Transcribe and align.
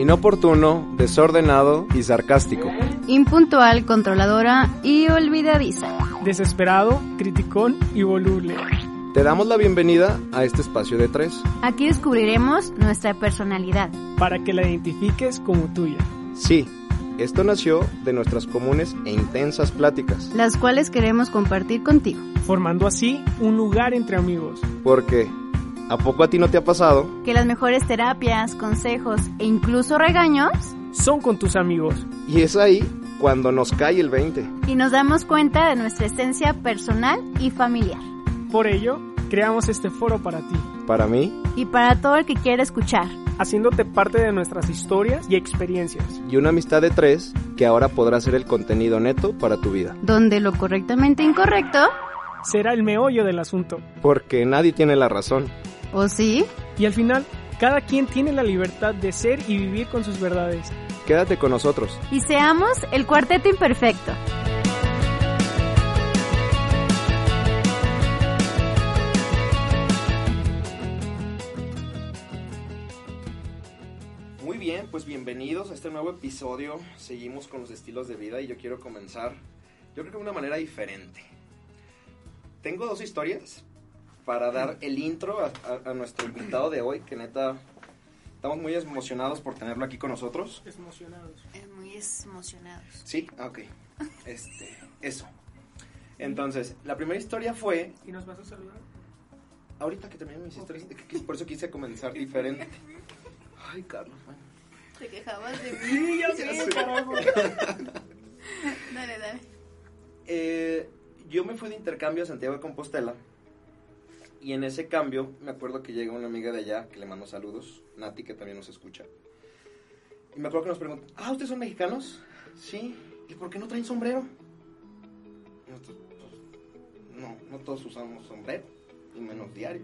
inoportuno, 0.00 0.88
desordenado 0.96 1.86
y 1.94 2.02
sarcástico. 2.02 2.70
Impuntual, 3.06 3.84
controladora 3.84 4.70
y 4.82 5.08
olvidadiza. 5.08 5.88
Desesperado, 6.24 7.02
criticón 7.18 7.76
y 7.94 8.02
voluble. 8.02 8.56
Te 9.12 9.22
damos 9.22 9.46
la 9.46 9.58
bienvenida 9.58 10.18
a 10.32 10.44
este 10.44 10.62
espacio 10.62 10.96
de 10.96 11.08
tres. 11.08 11.38
Aquí 11.60 11.86
descubriremos 11.86 12.70
nuestra 12.78 13.12
personalidad. 13.12 13.90
Para 14.16 14.38
que 14.38 14.54
la 14.54 14.66
identifiques 14.66 15.38
como 15.40 15.64
tuya. 15.74 15.98
Sí, 16.34 16.66
esto 17.18 17.44
nació 17.44 17.84
de 18.02 18.14
nuestras 18.14 18.46
comunes 18.46 18.96
e 19.04 19.10
intensas 19.10 19.70
pláticas. 19.70 20.30
Las 20.34 20.56
cuales 20.56 20.88
queremos 20.88 21.28
compartir 21.28 21.82
contigo. 21.82 22.20
Formando 22.46 22.86
así 22.86 23.22
un 23.38 23.58
lugar 23.58 23.92
entre 23.92 24.16
amigos. 24.16 24.60
Porque, 24.82 25.28
¿a 25.90 25.98
poco 25.98 26.22
a 26.22 26.30
ti 26.30 26.38
no 26.38 26.48
te 26.48 26.56
ha 26.56 26.64
pasado? 26.64 27.06
Que 27.24 27.34
las 27.34 27.44
mejores 27.44 27.86
terapias, 27.86 28.54
consejos 28.54 29.20
e 29.38 29.44
incluso 29.44 29.98
regaños 29.98 30.50
son 30.92 31.20
con 31.20 31.36
tus 31.36 31.56
amigos. 31.56 31.94
Y 32.28 32.42
es 32.42 32.56
ahí 32.56 32.88
cuando 33.18 33.50
nos 33.50 33.72
cae 33.72 34.00
el 34.00 34.08
20. 34.08 34.48
Y 34.68 34.76
nos 34.76 34.92
damos 34.92 35.24
cuenta 35.24 35.68
de 35.68 35.76
nuestra 35.76 36.06
esencia 36.06 36.54
personal 36.54 37.20
y 37.40 37.50
familiar. 37.50 38.00
Por 38.52 38.68
ello, 38.68 39.00
creamos 39.28 39.68
este 39.68 39.90
foro 39.90 40.20
para 40.20 40.38
ti. 40.38 40.56
Para 40.86 41.08
mí. 41.08 41.42
Y 41.56 41.66
para 41.66 42.00
todo 42.00 42.16
el 42.16 42.24
que 42.24 42.34
quiera 42.34 42.62
escuchar. 42.62 43.08
Haciéndote 43.38 43.84
parte 43.84 44.20
de 44.20 44.32
nuestras 44.32 44.70
historias 44.70 45.26
y 45.28 45.34
experiencias. 45.34 46.20
Y 46.30 46.36
una 46.36 46.50
amistad 46.50 46.82
de 46.82 46.90
tres 46.90 47.32
que 47.56 47.66
ahora 47.66 47.88
podrá 47.88 48.20
ser 48.20 48.36
el 48.36 48.44
contenido 48.44 49.00
neto 49.00 49.36
para 49.36 49.56
tu 49.56 49.72
vida. 49.72 49.96
Donde 50.02 50.40
lo 50.40 50.52
correctamente 50.52 51.24
incorrecto 51.24 51.78
será 52.44 52.74
el 52.74 52.84
meollo 52.84 53.24
del 53.24 53.38
asunto. 53.38 53.80
Porque 54.02 54.44
nadie 54.46 54.72
tiene 54.72 54.94
la 54.94 55.08
razón. 55.08 55.46
¿O 55.92 56.08
sí? 56.08 56.44
Y 56.78 56.86
al 56.86 56.92
final, 56.92 57.26
cada 57.58 57.80
quien 57.80 58.06
tiene 58.06 58.32
la 58.32 58.44
libertad 58.44 58.94
de 58.94 59.10
ser 59.10 59.40
y 59.48 59.56
vivir 59.56 59.88
con 59.88 60.04
sus 60.04 60.20
verdades. 60.20 60.70
Quédate 61.04 61.36
con 61.36 61.50
nosotros. 61.50 61.98
Y 62.12 62.20
seamos 62.20 62.70
el 62.92 63.06
cuarteto 63.06 63.48
imperfecto. 63.48 64.12
Muy 74.44 74.58
bien, 74.58 74.86
pues 74.92 75.04
bienvenidos 75.04 75.72
a 75.72 75.74
este 75.74 75.90
nuevo 75.90 76.10
episodio. 76.10 76.78
Seguimos 76.96 77.48
con 77.48 77.62
los 77.62 77.70
estilos 77.72 78.06
de 78.06 78.14
vida 78.14 78.40
y 78.40 78.46
yo 78.46 78.56
quiero 78.56 78.78
comenzar, 78.78 79.32
yo 79.96 80.02
creo 80.02 80.12
que 80.12 80.18
de 80.18 80.22
una 80.22 80.32
manera 80.32 80.54
diferente. 80.54 81.20
Tengo 82.62 82.86
dos 82.86 83.00
historias 83.00 83.64
para 84.24 84.50
dar 84.52 84.76
el 84.80 84.98
intro 84.98 85.40
a, 85.40 85.52
a, 85.68 85.90
a 85.90 85.94
nuestro 85.94 86.26
invitado 86.26 86.70
de 86.70 86.80
hoy, 86.80 87.00
que 87.00 87.16
neta 87.16 87.56
estamos 88.40 88.58
muy 88.58 88.74
emocionados 88.74 89.40
por 89.42 89.54
tenerlo 89.54 89.84
aquí 89.84 89.98
con 89.98 90.10
nosotros. 90.10 90.62
Emocionados. 90.64 91.44
Eh, 91.52 91.66
muy 91.76 91.92
emocionados. 92.24 92.86
Sí, 93.04 93.26
ah, 93.38 93.46
ok. 93.48 93.58
Este, 94.24 94.78
eso. 95.02 95.28
Entonces, 96.18 96.74
la 96.84 96.96
primera 96.96 97.18
historia 97.18 97.52
fue. 97.52 97.92
¿Y 98.06 98.12
nos 98.12 98.24
vas 98.24 98.38
a 98.38 98.44
saludar? 98.44 98.78
Ahorita 99.78 100.08
que 100.08 100.16
termine 100.16 100.38
mis 100.38 100.56
historias, 100.56 100.86
por 101.26 101.34
eso 101.34 101.44
quise 101.44 101.70
comenzar 101.70 102.12
diferente. 102.12 102.66
Ay, 103.72 103.82
Carlos, 103.82 104.16
bueno. 104.24 104.40
Te 104.98 105.08
quejabas 105.08 105.62
de 105.62 105.72
mí. 105.72 105.78
Sí, 105.82 106.18
ya 106.20 106.34
sé, 106.34 106.68
carajo. 106.70 107.12
dale, 108.94 109.18
dale. 109.18 109.40
Eh, 110.26 110.90
yo 111.28 111.44
me 111.44 111.54
fui 111.54 111.68
de 111.68 111.76
intercambio 111.76 112.24
a 112.24 112.26
Santiago 112.26 112.54
de 112.54 112.60
Compostela. 112.60 113.14
Y 114.40 114.54
en 114.54 114.64
ese 114.64 114.88
cambio, 114.88 115.32
me 115.42 115.50
acuerdo 115.50 115.82
que 115.82 115.92
llega 115.92 116.12
una 116.12 116.26
amiga 116.26 116.50
de 116.50 116.60
allá, 116.60 116.88
que 116.88 116.98
le 116.98 117.06
mando 117.06 117.26
saludos, 117.26 117.82
Nati, 117.96 118.24
que 118.24 118.32
también 118.32 118.56
nos 118.56 118.68
escucha. 118.68 119.04
Y 120.34 120.40
me 120.40 120.48
acuerdo 120.48 120.64
que 120.64 120.68
nos 120.70 120.78
preguntó, 120.78 121.06
ah, 121.16 121.30
¿ustedes 121.32 121.50
son 121.50 121.58
mexicanos? 121.58 122.22
Sí. 122.56 122.96
¿Y 123.28 123.34
por 123.34 123.50
qué 123.50 123.58
no 123.58 123.68
traen 123.68 123.84
sombrero? 123.84 124.24
Nosotros, 125.68 125.98
pues, 126.08 127.20
no, 127.20 127.36
no 127.50 127.58
todos 127.58 127.84
usamos 127.84 128.26
sombrero, 128.26 128.64
y 129.14 129.20
menos 129.20 129.52
diario. 129.54 129.82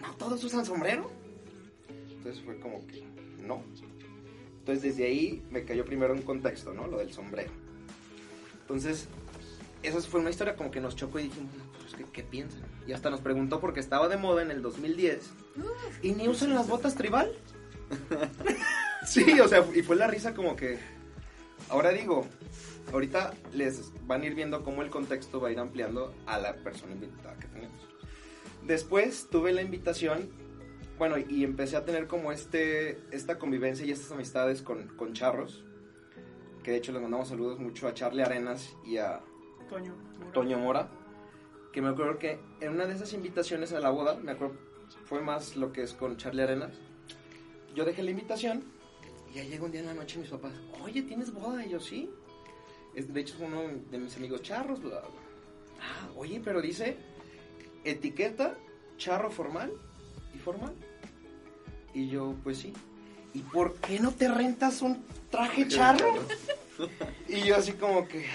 ¿No 0.00 0.14
todos 0.16 0.42
usan 0.42 0.66
sombrero? 0.66 1.10
Entonces 2.10 2.42
fue 2.42 2.58
como 2.58 2.84
que, 2.86 3.04
no. 3.40 3.62
Entonces 4.58 4.82
desde 4.82 5.04
ahí 5.04 5.42
me 5.50 5.64
cayó 5.64 5.84
primero 5.84 6.12
un 6.12 6.22
contexto, 6.22 6.74
¿no? 6.74 6.86
Lo 6.86 6.98
del 6.98 7.12
sombrero. 7.12 7.52
Entonces, 8.62 9.08
esa 9.82 10.00
fue 10.00 10.20
una 10.20 10.30
historia 10.30 10.56
como 10.56 10.70
que 10.70 10.80
nos 10.80 10.96
chocó 10.96 11.20
y 11.20 11.24
dijimos, 11.24 11.52
¿qué, 11.96 12.04
¿qué, 12.12 12.22
piensan? 12.22 12.62
Y 12.86 12.92
hasta 12.92 13.10
nos 13.10 13.20
preguntó 13.20 13.60
porque 13.60 13.80
estaba 13.80 14.08
de 14.08 14.16
moda 14.16 14.42
en 14.42 14.50
el 14.50 14.62
2010. 14.62 15.30
¿Y 16.02 16.12
ni 16.12 16.28
usan 16.28 16.54
las 16.54 16.68
botas 16.68 16.94
tribal? 16.94 17.32
sí, 19.06 19.40
o 19.40 19.48
sea, 19.48 19.64
y 19.74 19.82
fue 19.82 19.96
la 19.96 20.06
risa 20.06 20.34
como 20.34 20.56
que... 20.56 20.78
Ahora 21.68 21.90
digo, 21.90 22.26
ahorita 22.92 23.34
les 23.52 23.92
van 24.06 24.22
a 24.22 24.26
ir 24.26 24.34
viendo 24.34 24.62
cómo 24.62 24.82
el 24.82 24.90
contexto 24.90 25.40
va 25.40 25.48
a 25.48 25.52
ir 25.52 25.58
ampliando 25.58 26.14
a 26.26 26.38
la 26.38 26.56
persona 26.56 26.92
invitada 26.92 27.36
que 27.38 27.48
tenemos. 27.48 27.80
Después 28.66 29.28
tuve 29.30 29.52
la 29.52 29.62
invitación, 29.62 30.30
bueno, 30.98 31.16
y 31.18 31.44
empecé 31.44 31.76
a 31.76 31.84
tener 31.84 32.06
como 32.06 32.32
este, 32.32 32.98
esta 33.10 33.38
convivencia 33.38 33.84
y 33.84 33.90
estas 33.90 34.12
amistades 34.12 34.62
con, 34.62 34.88
con 34.96 35.12
charros, 35.12 35.64
que 36.62 36.70
de 36.70 36.78
hecho 36.78 36.92
les 36.92 37.02
mandamos 37.02 37.28
saludos 37.28 37.58
mucho 37.58 37.88
a 37.88 37.94
Charlie 37.94 38.22
Arenas 38.22 38.74
y 38.84 38.96
a 38.96 39.20
Toño. 39.68 39.94
Mora. 40.18 40.32
Toño 40.32 40.58
Mora, 40.58 40.90
que 41.74 41.82
me 41.82 41.88
acuerdo 41.88 42.20
que 42.20 42.38
en 42.60 42.70
una 42.70 42.86
de 42.86 42.94
esas 42.94 43.12
invitaciones 43.14 43.72
a 43.72 43.80
la 43.80 43.90
boda, 43.90 44.14
me 44.14 44.30
acuerdo, 44.30 44.54
fue 45.06 45.20
más 45.20 45.56
lo 45.56 45.72
que 45.72 45.82
es 45.82 45.92
con 45.92 46.16
Charlie 46.16 46.42
Arenas, 46.42 46.72
yo 47.74 47.84
dejé 47.84 48.04
la 48.04 48.12
invitación 48.12 48.62
y 49.32 49.34
ya 49.34 49.42
llega 49.42 49.64
un 49.64 49.72
día 49.72 49.80
en 49.80 49.86
la 49.86 49.94
noche 49.94 50.20
mis 50.20 50.30
papás, 50.30 50.52
oye, 50.80 51.02
¿tienes 51.02 51.32
boda? 51.32 51.66
Y 51.66 51.70
yo, 51.70 51.80
sí. 51.80 52.08
De 52.94 53.20
hecho, 53.20 53.34
es 53.34 53.40
uno 53.40 53.62
de 53.90 53.98
mis 53.98 54.16
amigos 54.16 54.42
charros, 54.42 54.80
bla, 54.80 55.00
bla. 55.00 55.08
Ah, 55.80 56.08
oye, 56.14 56.40
pero 56.44 56.62
dice 56.62 56.96
etiqueta, 57.82 58.56
charro 58.96 59.32
formal 59.32 59.72
y 60.32 60.38
formal. 60.38 60.74
Y 61.92 62.06
yo, 62.08 62.36
pues 62.44 62.58
sí. 62.58 62.72
¿Y 63.32 63.40
por 63.40 63.74
qué 63.74 63.98
no 63.98 64.12
te 64.12 64.28
rentas 64.28 64.80
un 64.80 65.04
traje 65.28 65.66
charro? 65.66 66.14
y 67.28 67.40
yo 67.40 67.56
así 67.56 67.72
como 67.72 68.06
que... 68.06 68.26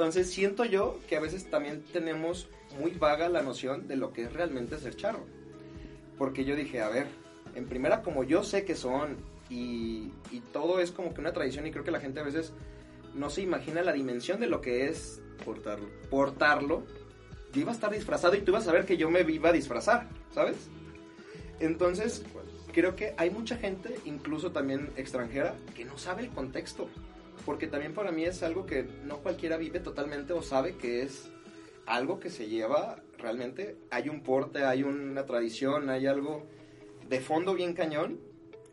Entonces 0.00 0.30
siento 0.30 0.64
yo 0.64 0.98
que 1.10 1.16
a 1.18 1.20
veces 1.20 1.50
también 1.50 1.84
tenemos 1.92 2.48
muy 2.80 2.92
vaga 2.92 3.28
la 3.28 3.42
noción 3.42 3.86
de 3.86 3.96
lo 3.96 4.14
que 4.14 4.22
es 4.22 4.32
realmente 4.32 4.78
ser 4.78 4.96
charro. 4.96 5.26
Porque 6.16 6.46
yo 6.46 6.56
dije, 6.56 6.80
a 6.80 6.88
ver, 6.88 7.06
en 7.54 7.66
primera 7.66 8.00
como 8.00 8.24
yo 8.24 8.42
sé 8.42 8.64
que 8.64 8.76
son 8.76 9.18
y, 9.50 10.10
y 10.30 10.40
todo 10.54 10.80
es 10.80 10.90
como 10.90 11.12
que 11.12 11.20
una 11.20 11.34
tradición 11.34 11.66
y 11.66 11.70
creo 11.70 11.84
que 11.84 11.90
la 11.90 12.00
gente 12.00 12.18
a 12.18 12.22
veces 12.22 12.54
no 13.14 13.28
se 13.28 13.42
imagina 13.42 13.82
la 13.82 13.92
dimensión 13.92 14.40
de 14.40 14.46
lo 14.46 14.62
que 14.62 14.86
es 14.86 15.20
Portarlo. 15.44 15.90
portarlo. 16.08 16.82
Yo 17.52 17.60
iba 17.60 17.70
a 17.70 17.74
estar 17.74 17.92
disfrazado 17.92 18.34
y 18.36 18.40
tú 18.40 18.52
ibas 18.52 18.68
a 18.68 18.72
ver 18.72 18.86
que 18.86 18.96
yo 18.96 19.10
me 19.10 19.20
iba 19.20 19.50
a 19.50 19.52
disfrazar, 19.52 20.08
¿sabes? 20.32 20.56
Entonces, 21.58 22.24
creo 22.72 22.96
que 22.96 23.12
hay 23.18 23.28
mucha 23.28 23.58
gente, 23.58 24.00
incluso 24.06 24.50
también 24.50 24.88
extranjera, 24.96 25.56
que 25.76 25.84
no 25.84 25.98
sabe 25.98 26.22
el 26.22 26.30
contexto. 26.30 26.88
Porque 27.50 27.66
también 27.66 27.94
para 27.94 28.12
mí 28.12 28.24
es 28.24 28.44
algo 28.44 28.64
que 28.64 28.84
no 29.04 29.18
cualquiera 29.24 29.56
vive 29.56 29.80
totalmente 29.80 30.32
o 30.32 30.40
sabe 30.40 30.76
que 30.76 31.02
es 31.02 31.28
algo 31.84 32.20
que 32.20 32.30
se 32.30 32.46
lleva 32.46 33.02
realmente. 33.18 33.76
Hay 33.90 34.08
un 34.08 34.22
porte, 34.22 34.62
hay 34.62 34.84
una 34.84 35.26
tradición, 35.26 35.90
hay 35.90 36.06
algo 36.06 36.46
de 37.08 37.18
fondo 37.18 37.54
bien 37.54 37.74
cañón. 37.74 38.20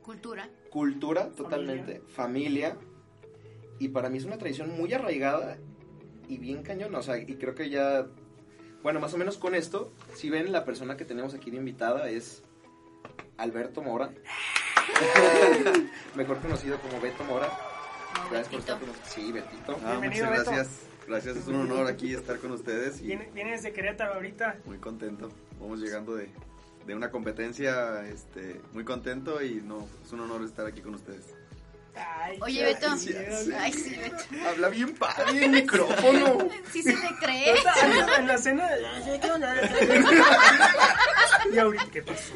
Cultura. 0.03 0.51
Cultura, 0.69 1.31
totalmente. 1.31 2.03
Familia. 2.05 2.77
Y 3.79 3.87
para 3.87 4.11
mí 4.11 4.19
es 4.19 4.25
una 4.25 4.37
tradición 4.37 4.77
muy 4.77 4.93
arraigada 4.93 5.57
y 6.27 6.37
bien 6.37 6.61
cañona. 6.61 6.99
O 6.99 7.01
sea, 7.01 7.17
y 7.17 7.33
creo 7.33 7.55
que 7.55 7.71
ya. 7.71 8.05
Bueno, 8.83 8.99
más 8.99 9.11
o 9.11 9.17
menos 9.17 9.39
con 9.39 9.55
esto, 9.55 9.91
si 10.13 10.29
ven, 10.29 10.51
la 10.51 10.65
persona 10.65 10.97
que 10.97 11.03
tenemos 11.03 11.33
aquí 11.33 11.49
de 11.49 11.57
invitada 11.57 12.11
es 12.11 12.43
Alberto 13.37 13.81
Mora. 13.81 14.11
Mejor 16.15 16.37
conocido 16.41 16.79
como 16.79 17.01
Beto 17.01 17.23
Mora. 17.23 17.49
Gracias 18.29 18.47
por 18.49 18.59
estar 18.59 18.77
con 18.79 18.87
nosotros. 18.87 19.13
Sí, 19.13 19.31
Betito. 19.31 19.79
Ah, 19.83 19.91
Bienvenido, 19.91 20.25
muchas 20.27 20.39
Beto. 20.39 20.51
gracias. 20.51 20.79
Gracias, 21.07 21.37
es 21.37 21.47
un 21.47 21.55
honor 21.61 21.87
aquí 21.87 22.13
estar 22.13 22.37
con 22.39 22.51
ustedes 22.51 22.99
y 23.01 23.07
Viene, 23.07 23.29
viene 23.33 23.51
desde 23.51 23.71
Querétaro 23.71 24.13
ahorita. 24.15 24.57
muy 24.65 24.77
contento. 24.77 25.31
Vamos 25.59 25.79
llegando 25.79 26.15
de, 26.15 26.29
de 26.85 26.95
una 26.95 27.09
competencia, 27.11 28.05
este, 28.07 28.59
muy 28.73 28.83
contento 28.83 29.41
y 29.41 29.55
no, 29.61 29.87
es 30.05 30.11
un 30.11 30.19
honor 30.21 30.43
estar 30.43 30.65
aquí 30.67 30.81
con 30.81 30.95
ustedes. 30.95 31.23
Ay, 31.95 32.37
Oye, 32.41 32.63
Beto. 32.63 32.91
Ay, 32.91 33.73
sí, 33.73 33.95
Beto. 33.95 34.47
Habla 34.47 34.69
bien 34.69 34.93
padre 34.93 35.45
el 35.45 35.51
micrófono. 35.51 36.37
Sí 36.71 36.83
se 36.83 36.91
te 36.93 37.07
cree. 37.19 37.55
En 37.57 37.63
la- 38.05 38.15
En 38.17 38.27
la 38.27 38.37
cena. 38.37 38.69
Y 41.53 41.57
ahorita, 41.57 41.85
¿qué 41.91 42.01
pasó? 42.01 42.33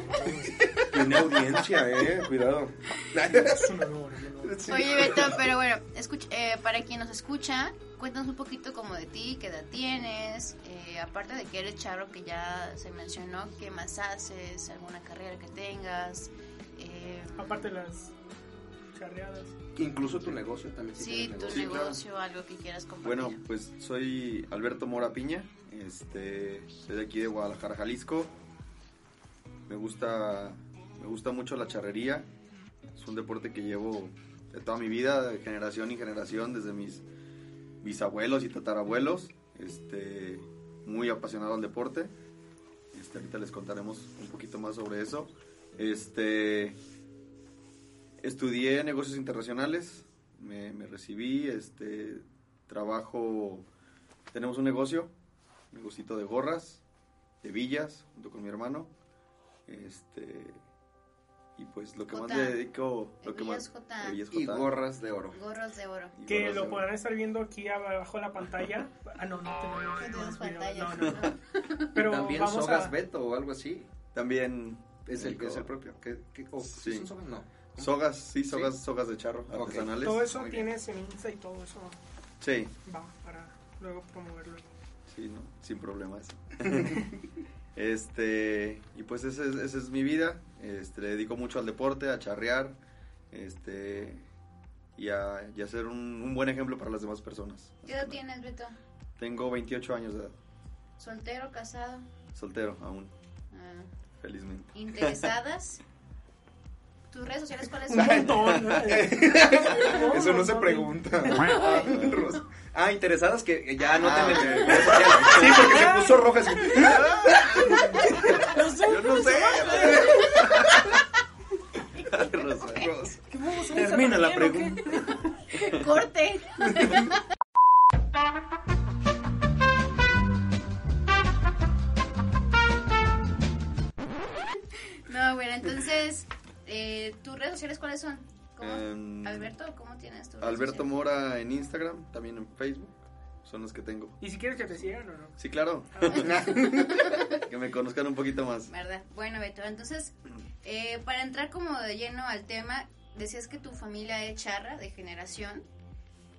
Tiene 0.92 1.16
audiencia, 1.16 1.88
eh. 1.88 2.22
Cuidado. 2.28 2.68
Es 3.14 3.70
un 3.70 3.82
honor, 3.82 4.12
un 4.12 4.50
honor. 4.50 4.56
Oye, 4.72 4.94
Beto, 4.94 5.22
pero 5.36 5.56
bueno, 5.56 5.76
escucha, 5.96 6.28
eh, 6.30 6.58
para 6.62 6.82
quien 6.82 7.00
nos 7.00 7.10
escucha, 7.10 7.72
cuéntanos 7.98 8.28
un 8.28 8.36
poquito 8.36 8.72
como 8.72 8.94
de 8.94 9.06
ti, 9.06 9.38
qué 9.40 9.46
edad 9.46 9.64
tienes, 9.70 10.56
eh, 10.66 11.00
aparte 11.00 11.34
de 11.34 11.44
que 11.44 11.60
eres 11.60 11.76
charro, 11.76 12.10
que 12.10 12.22
ya 12.22 12.72
se 12.76 12.90
mencionó, 12.90 13.48
qué 13.58 13.70
más 13.70 13.98
haces, 13.98 14.68
alguna 14.70 15.00
carrera 15.00 15.38
que 15.38 15.46
tengas, 15.48 16.30
eh, 16.78 17.22
Aparte 17.38 17.68
de 17.68 17.74
las 17.74 18.10
charreadas. 18.98 19.44
Incluso 19.78 20.20
tu 20.20 20.30
negocio 20.30 20.70
también. 20.70 20.96
si 20.96 21.04
sí, 21.04 21.28
tu 21.28 21.46
negocio. 21.46 21.72
negocio, 21.72 22.18
algo 22.18 22.44
que 22.44 22.56
quieras 22.56 22.84
compartir. 22.84 23.22
Bueno, 23.22 23.38
pues 23.46 23.72
soy 23.78 24.46
Alberto 24.50 24.86
Mora 24.86 25.12
Piña, 25.12 25.42
este, 25.72 26.60
soy 26.68 26.96
de 26.96 27.02
aquí 27.02 27.20
de 27.20 27.28
Guadalajara, 27.28 27.76
Jalisco. 27.76 28.26
Me 29.68 29.76
gusta, 29.76 30.52
me 31.02 31.08
gusta 31.08 31.32
mucho 31.32 31.56
la 31.56 31.66
charrería. 31.66 32.24
Es 32.94 33.06
un 33.08 33.16
deporte 33.16 33.52
que 33.52 33.62
llevo 33.62 34.08
de 34.52 34.60
toda 34.60 34.78
mi 34.78 34.88
vida, 34.88 35.28
de 35.28 35.38
generación 35.38 35.90
en 35.90 35.98
generación, 35.98 36.52
desde 36.52 36.72
mis 36.72 37.02
bisabuelos 37.82 38.44
y 38.44 38.48
tatarabuelos. 38.48 39.28
Este, 39.58 40.38
muy 40.86 41.08
apasionado 41.08 41.54
al 41.54 41.60
deporte. 41.60 42.06
Este, 43.00 43.18
ahorita 43.18 43.38
les 43.38 43.50
contaremos 43.50 43.98
un 44.20 44.28
poquito 44.28 44.58
más 44.58 44.76
sobre 44.76 45.00
eso. 45.00 45.26
Este, 45.76 46.72
estudié 48.22 48.84
negocios 48.84 49.16
internacionales, 49.16 50.04
me, 50.40 50.70
recibí, 50.86 51.48
este, 51.48 52.20
trabajo, 52.68 53.64
tenemos 54.32 54.58
un 54.58 54.64
negocio, 54.64 55.08
un 55.72 55.78
negocito 55.78 56.16
de 56.16 56.24
gorras, 56.24 56.80
de 57.42 57.50
villas, 57.50 58.04
junto 58.14 58.30
con 58.30 58.42
mi 58.42 58.48
hermano, 58.48 58.86
este, 59.66 60.46
y 61.58 61.64
pues 61.66 61.96
lo 61.96 62.06
que 62.06 62.16
más 62.16 62.28
le 62.34 62.42
dedico, 62.52 63.10
lo 63.24 63.34
que 63.36 63.44
más, 63.44 63.68
Jota. 63.68 64.12
Y 64.12 64.46
gorras 64.46 65.00
de 65.00 65.12
oro. 65.12 65.32
Gorros 65.38 65.76
de 65.76 65.86
oro. 65.86 66.08
Y 66.20 66.24
Que 66.26 66.52
lo 66.52 66.68
podrán 66.70 66.94
estar 66.94 67.14
viendo 67.14 67.40
aquí 67.40 67.68
abajo 67.68 68.16
de 68.18 68.22
la 68.22 68.32
pantalla. 68.32 68.88
Ah, 69.18 69.26
no, 69.26 69.40
no 69.42 69.50
tenemos, 69.60 69.84
No 69.84 69.98
tenemos 69.98 70.38
pantallas. 70.38 70.98
no, 70.98 71.10
no. 71.12 71.38
Pero 71.94 72.10
También 72.10 72.40
vamos 72.40 72.64
sogas 72.64 72.86
a... 72.86 72.88
Beto 72.90 73.24
o 73.24 73.34
algo 73.34 73.52
así. 73.52 73.84
También 74.14 74.76
Es 75.06 75.24
el, 75.24 75.40
es 75.42 75.56
el 75.56 75.64
propio. 75.64 75.94
¿Qué, 76.00 76.18
qué, 76.32 76.46
o- 76.50 76.60
Sí. 76.60 76.96
¿Son 76.98 77.06
sogas? 77.06 77.26
No. 77.28 77.44
sogas, 77.76 78.18
sí, 78.18 78.44
sogas, 78.44 78.76
Sí. 78.78 78.84
sogas 78.84 79.08
de 79.08 79.16
charro 79.16 79.46
Ok. 79.52 79.62
artesanales. 79.68 80.04
Todo 80.04 80.22
eso 80.22 80.40
Muy 80.40 80.50
bien. 80.50 80.64
tienes 80.66 80.88
en 80.88 80.98
Insta 80.98 81.30
y 81.30 81.36
todo 81.36 81.62
eso 81.62 81.80
Sí, 82.40 82.66
va 82.94 83.04
para 83.24 83.46
luego 83.80 84.02
promoverlo. 84.12 84.56
sí, 85.14 85.28
no, 85.28 85.40
sin 85.62 85.78
problemas. 85.78 86.26
este, 87.76 88.80
y 88.96 89.02
pues 89.02 89.24
esa 89.24 89.44
es, 89.44 89.54
esa 89.56 89.78
es 89.78 89.90
mi 89.90 90.02
vida. 90.02 90.40
Este, 90.62 91.00
le 91.00 91.08
dedico 91.08 91.36
mucho 91.36 91.58
al 91.58 91.66
deporte, 91.66 92.08
a 92.10 92.18
charrear, 92.18 92.70
este, 93.32 94.14
y 94.96 95.08
a, 95.08 95.48
y 95.56 95.62
a 95.62 95.66
ser 95.66 95.86
un, 95.86 96.22
un 96.22 96.34
buen 96.34 96.48
ejemplo 96.48 96.78
para 96.78 96.90
las 96.90 97.00
demás 97.02 97.20
personas. 97.20 97.72
¿Qué 97.86 97.92
edad 97.94 98.08
tienes, 98.08 98.40
Beto? 98.42 98.64
Tengo 99.18 99.50
28 99.50 99.94
años 99.94 100.14
de 100.14 100.20
edad, 100.20 100.30
¿Soltero, 100.98 101.50
casado? 101.50 101.98
soltero 102.34 102.76
aún, 102.82 103.06
Ah, 103.54 103.82
felizmente. 104.20 104.64
¿Interesadas? 104.78 105.80
¿Tus 107.12 107.26
redes 107.28 107.40
sociales 107.42 107.68
cuáles 107.68 107.90
Un 107.90 107.96
son? 108.06 108.06
montón. 108.06 108.64
¿no? 108.68 108.76
Eso 110.14 110.32
no 110.32 110.44
se 110.44 110.54
pregunta. 110.56 111.22
Ah, 112.74 112.86
Ah, 112.86 112.90
interesadas 112.90 113.42
que 113.42 113.76
ya 113.78 113.98
no 113.98 114.08
Ah, 114.08 114.14
te 114.16 114.32
ok. 114.32 114.38
Sí, 115.40 115.46
porque 115.54 115.78
se 115.78 115.86
puso 116.00 116.16
roja 116.16 116.40
así. 116.40 116.50
Yo 118.80 119.00
no 119.02 119.22
sé. 119.22 119.32
Termina 123.74 124.16
la 124.16 124.34
pregunta. 124.34 124.82
¡Corte! 125.84 126.40
No, 135.08 135.34
bueno, 135.34 135.52
entonces, 135.54 136.26
eh, 136.74 137.14
¿tus 137.22 137.38
redes 137.38 137.52
sociales 137.52 137.78
cuáles 137.78 138.00
son? 138.00 138.18
¿Cómo? 138.56 138.72
Alberto, 139.28 139.64
¿cómo 139.76 139.94
tienes 139.98 140.30
tus 140.30 140.42
Alberto? 140.42 140.84
Mora 140.86 141.38
en 141.38 141.52
Instagram, 141.52 142.10
también 142.12 142.38
en 142.38 142.46
Facebook, 142.56 142.88
son 143.44 143.60
los 143.60 143.74
que 143.74 143.82
tengo. 143.82 144.08
¿Y 144.22 144.30
si 144.30 144.38
quieres 144.38 144.56
que 144.56 144.64
te 144.64 144.78
sigan 144.78 145.06
o 145.10 145.12
no? 145.18 145.26
Sí, 145.36 145.50
claro. 145.50 145.84
que 147.50 147.58
me 147.58 147.70
conozcan 147.70 148.06
un 148.06 148.14
poquito 148.14 148.46
más. 148.46 148.70
¿Verdad? 148.70 149.02
Bueno, 149.14 149.38
Beto, 149.38 149.62
entonces, 149.62 150.14
eh, 150.64 150.98
para 151.04 151.22
entrar 151.22 151.50
como 151.50 151.78
de 151.78 151.98
lleno 151.98 152.26
al 152.26 152.46
tema, 152.46 152.88
decías 153.18 153.48
que 153.48 153.58
tu 153.58 153.72
familia 153.72 154.24
es 154.24 154.42
charra 154.42 154.78
de 154.78 154.90
generación, 154.90 155.62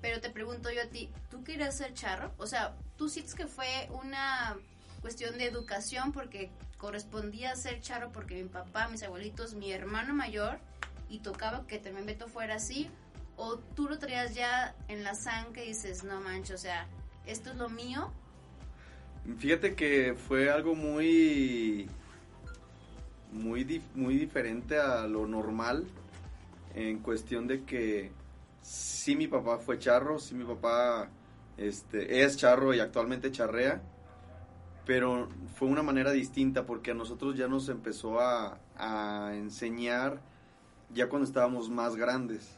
pero 0.01 0.19
te 0.19 0.31
pregunto 0.31 0.71
yo 0.71 0.81
a 0.81 0.87
ti, 0.87 1.11
¿tú 1.29 1.43
querías 1.43 1.77
ser 1.77 1.93
charro? 1.93 2.33
O 2.37 2.47
sea, 2.47 2.75
¿tú 2.97 3.07
sientes 3.07 3.35
que 3.35 3.45
fue 3.45 3.87
una 4.03 4.57
cuestión 5.01 5.37
de 5.37 5.45
educación 5.45 6.11
porque 6.11 6.49
correspondía 6.83 7.55
ser 7.55 7.79
charro 7.79 8.11
porque 8.11 8.35
mi 8.35 8.49
papá, 8.49 8.89
mis 8.89 9.03
abuelitos, 9.03 9.53
mi 9.53 9.71
hermano 9.71 10.13
mayor, 10.13 10.57
y 11.09 11.19
tocaba 11.19 11.65
que 11.65 11.79
también 11.79 12.05
Beto 12.05 12.27
fuera 12.27 12.55
así? 12.55 12.89
¿O 13.37 13.57
tú 13.57 13.87
lo 13.87 13.99
traías 13.99 14.35
ya 14.35 14.75
en 14.89 15.01
la 15.01 15.15
sangre 15.15 15.63
y 15.63 15.69
dices, 15.69 16.03
no 16.03 16.19
manches, 16.19 16.55
o 16.55 16.57
sea, 16.57 16.85
esto 17.25 17.51
es 17.51 17.55
lo 17.55 17.69
mío? 17.69 18.11
Fíjate 19.37 19.75
que 19.75 20.13
fue 20.27 20.51
algo 20.51 20.75
muy 20.75 21.89
muy 23.31 23.81
muy 23.95 24.17
diferente 24.17 24.77
a 24.77 25.07
lo 25.07 25.25
normal 25.25 25.85
en 26.75 26.99
cuestión 26.99 27.47
de 27.47 27.63
que 27.63 28.11
sí 28.61 29.15
mi 29.15 29.29
papá 29.29 29.57
fue 29.57 29.79
charro, 29.79 30.19
sí 30.19 30.35
mi 30.35 30.43
papá 30.43 31.07
este 31.55 32.25
es 32.25 32.35
charro 32.35 32.73
y 32.73 32.81
actualmente 32.81 33.31
charrea, 33.31 33.81
pero 34.85 35.29
fue 35.55 35.67
una 35.67 35.83
manera 35.83 36.11
distinta 36.11 36.65
porque 36.65 36.91
a 36.91 36.93
nosotros 36.95 37.35
ya 37.37 37.47
nos 37.47 37.69
empezó 37.69 38.19
a, 38.19 38.59
a 38.77 39.31
enseñar 39.35 40.21
ya 40.93 41.09
cuando 41.09 41.27
estábamos 41.27 41.69
más 41.69 41.95
grandes 41.95 42.57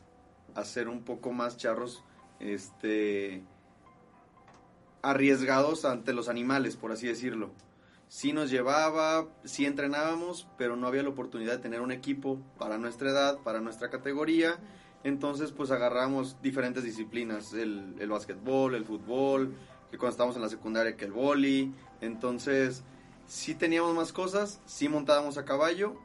a 0.56 0.64
ser 0.64 0.88
un 0.88 1.04
poco 1.04 1.32
más 1.32 1.58
charros 1.58 2.04
este 2.40 3.44
arriesgados 5.02 5.86
ante 5.86 6.14
los 6.14 6.30
animales, 6.30 6.76
por 6.76 6.92
así 6.92 7.08
decirlo. 7.08 7.52
Sí 8.08 8.34
nos 8.34 8.50
llevaba, 8.50 9.28
sí 9.44 9.66
entrenábamos, 9.66 10.48
pero 10.58 10.76
no 10.76 10.88
había 10.88 11.04
la 11.04 11.10
oportunidad 11.10 11.54
de 11.54 11.60
tener 11.60 11.82
un 11.82 11.92
equipo 11.92 12.40
para 12.58 12.78
nuestra 12.78 13.12
edad, 13.12 13.38
para 13.40 13.62
nuestra 13.62 13.90
categoría. 13.90 14.58
Entonces, 15.04 15.52
pues 15.52 15.70
agarramos 15.70 16.42
diferentes 16.42 16.84
disciplinas, 16.84 17.54
el, 17.54 17.96
el 18.00 18.10
básquetbol, 18.10 18.74
el 18.74 18.86
fútbol, 18.86 19.54
que 19.96 20.00
cuando 20.00 20.12
estábamos 20.12 20.36
en 20.36 20.42
la 20.42 20.50
secundaria 20.50 20.98
que 20.98 21.06
el 21.06 21.12
boli. 21.12 21.74
Entonces, 22.02 22.84
sí 23.28 23.56
teníamos 23.56 23.96
más 23.96 24.12
cosas, 24.12 24.60
sí 24.66 24.90
montábamos 24.90 25.38
a 25.38 25.46
caballo. 25.46 25.96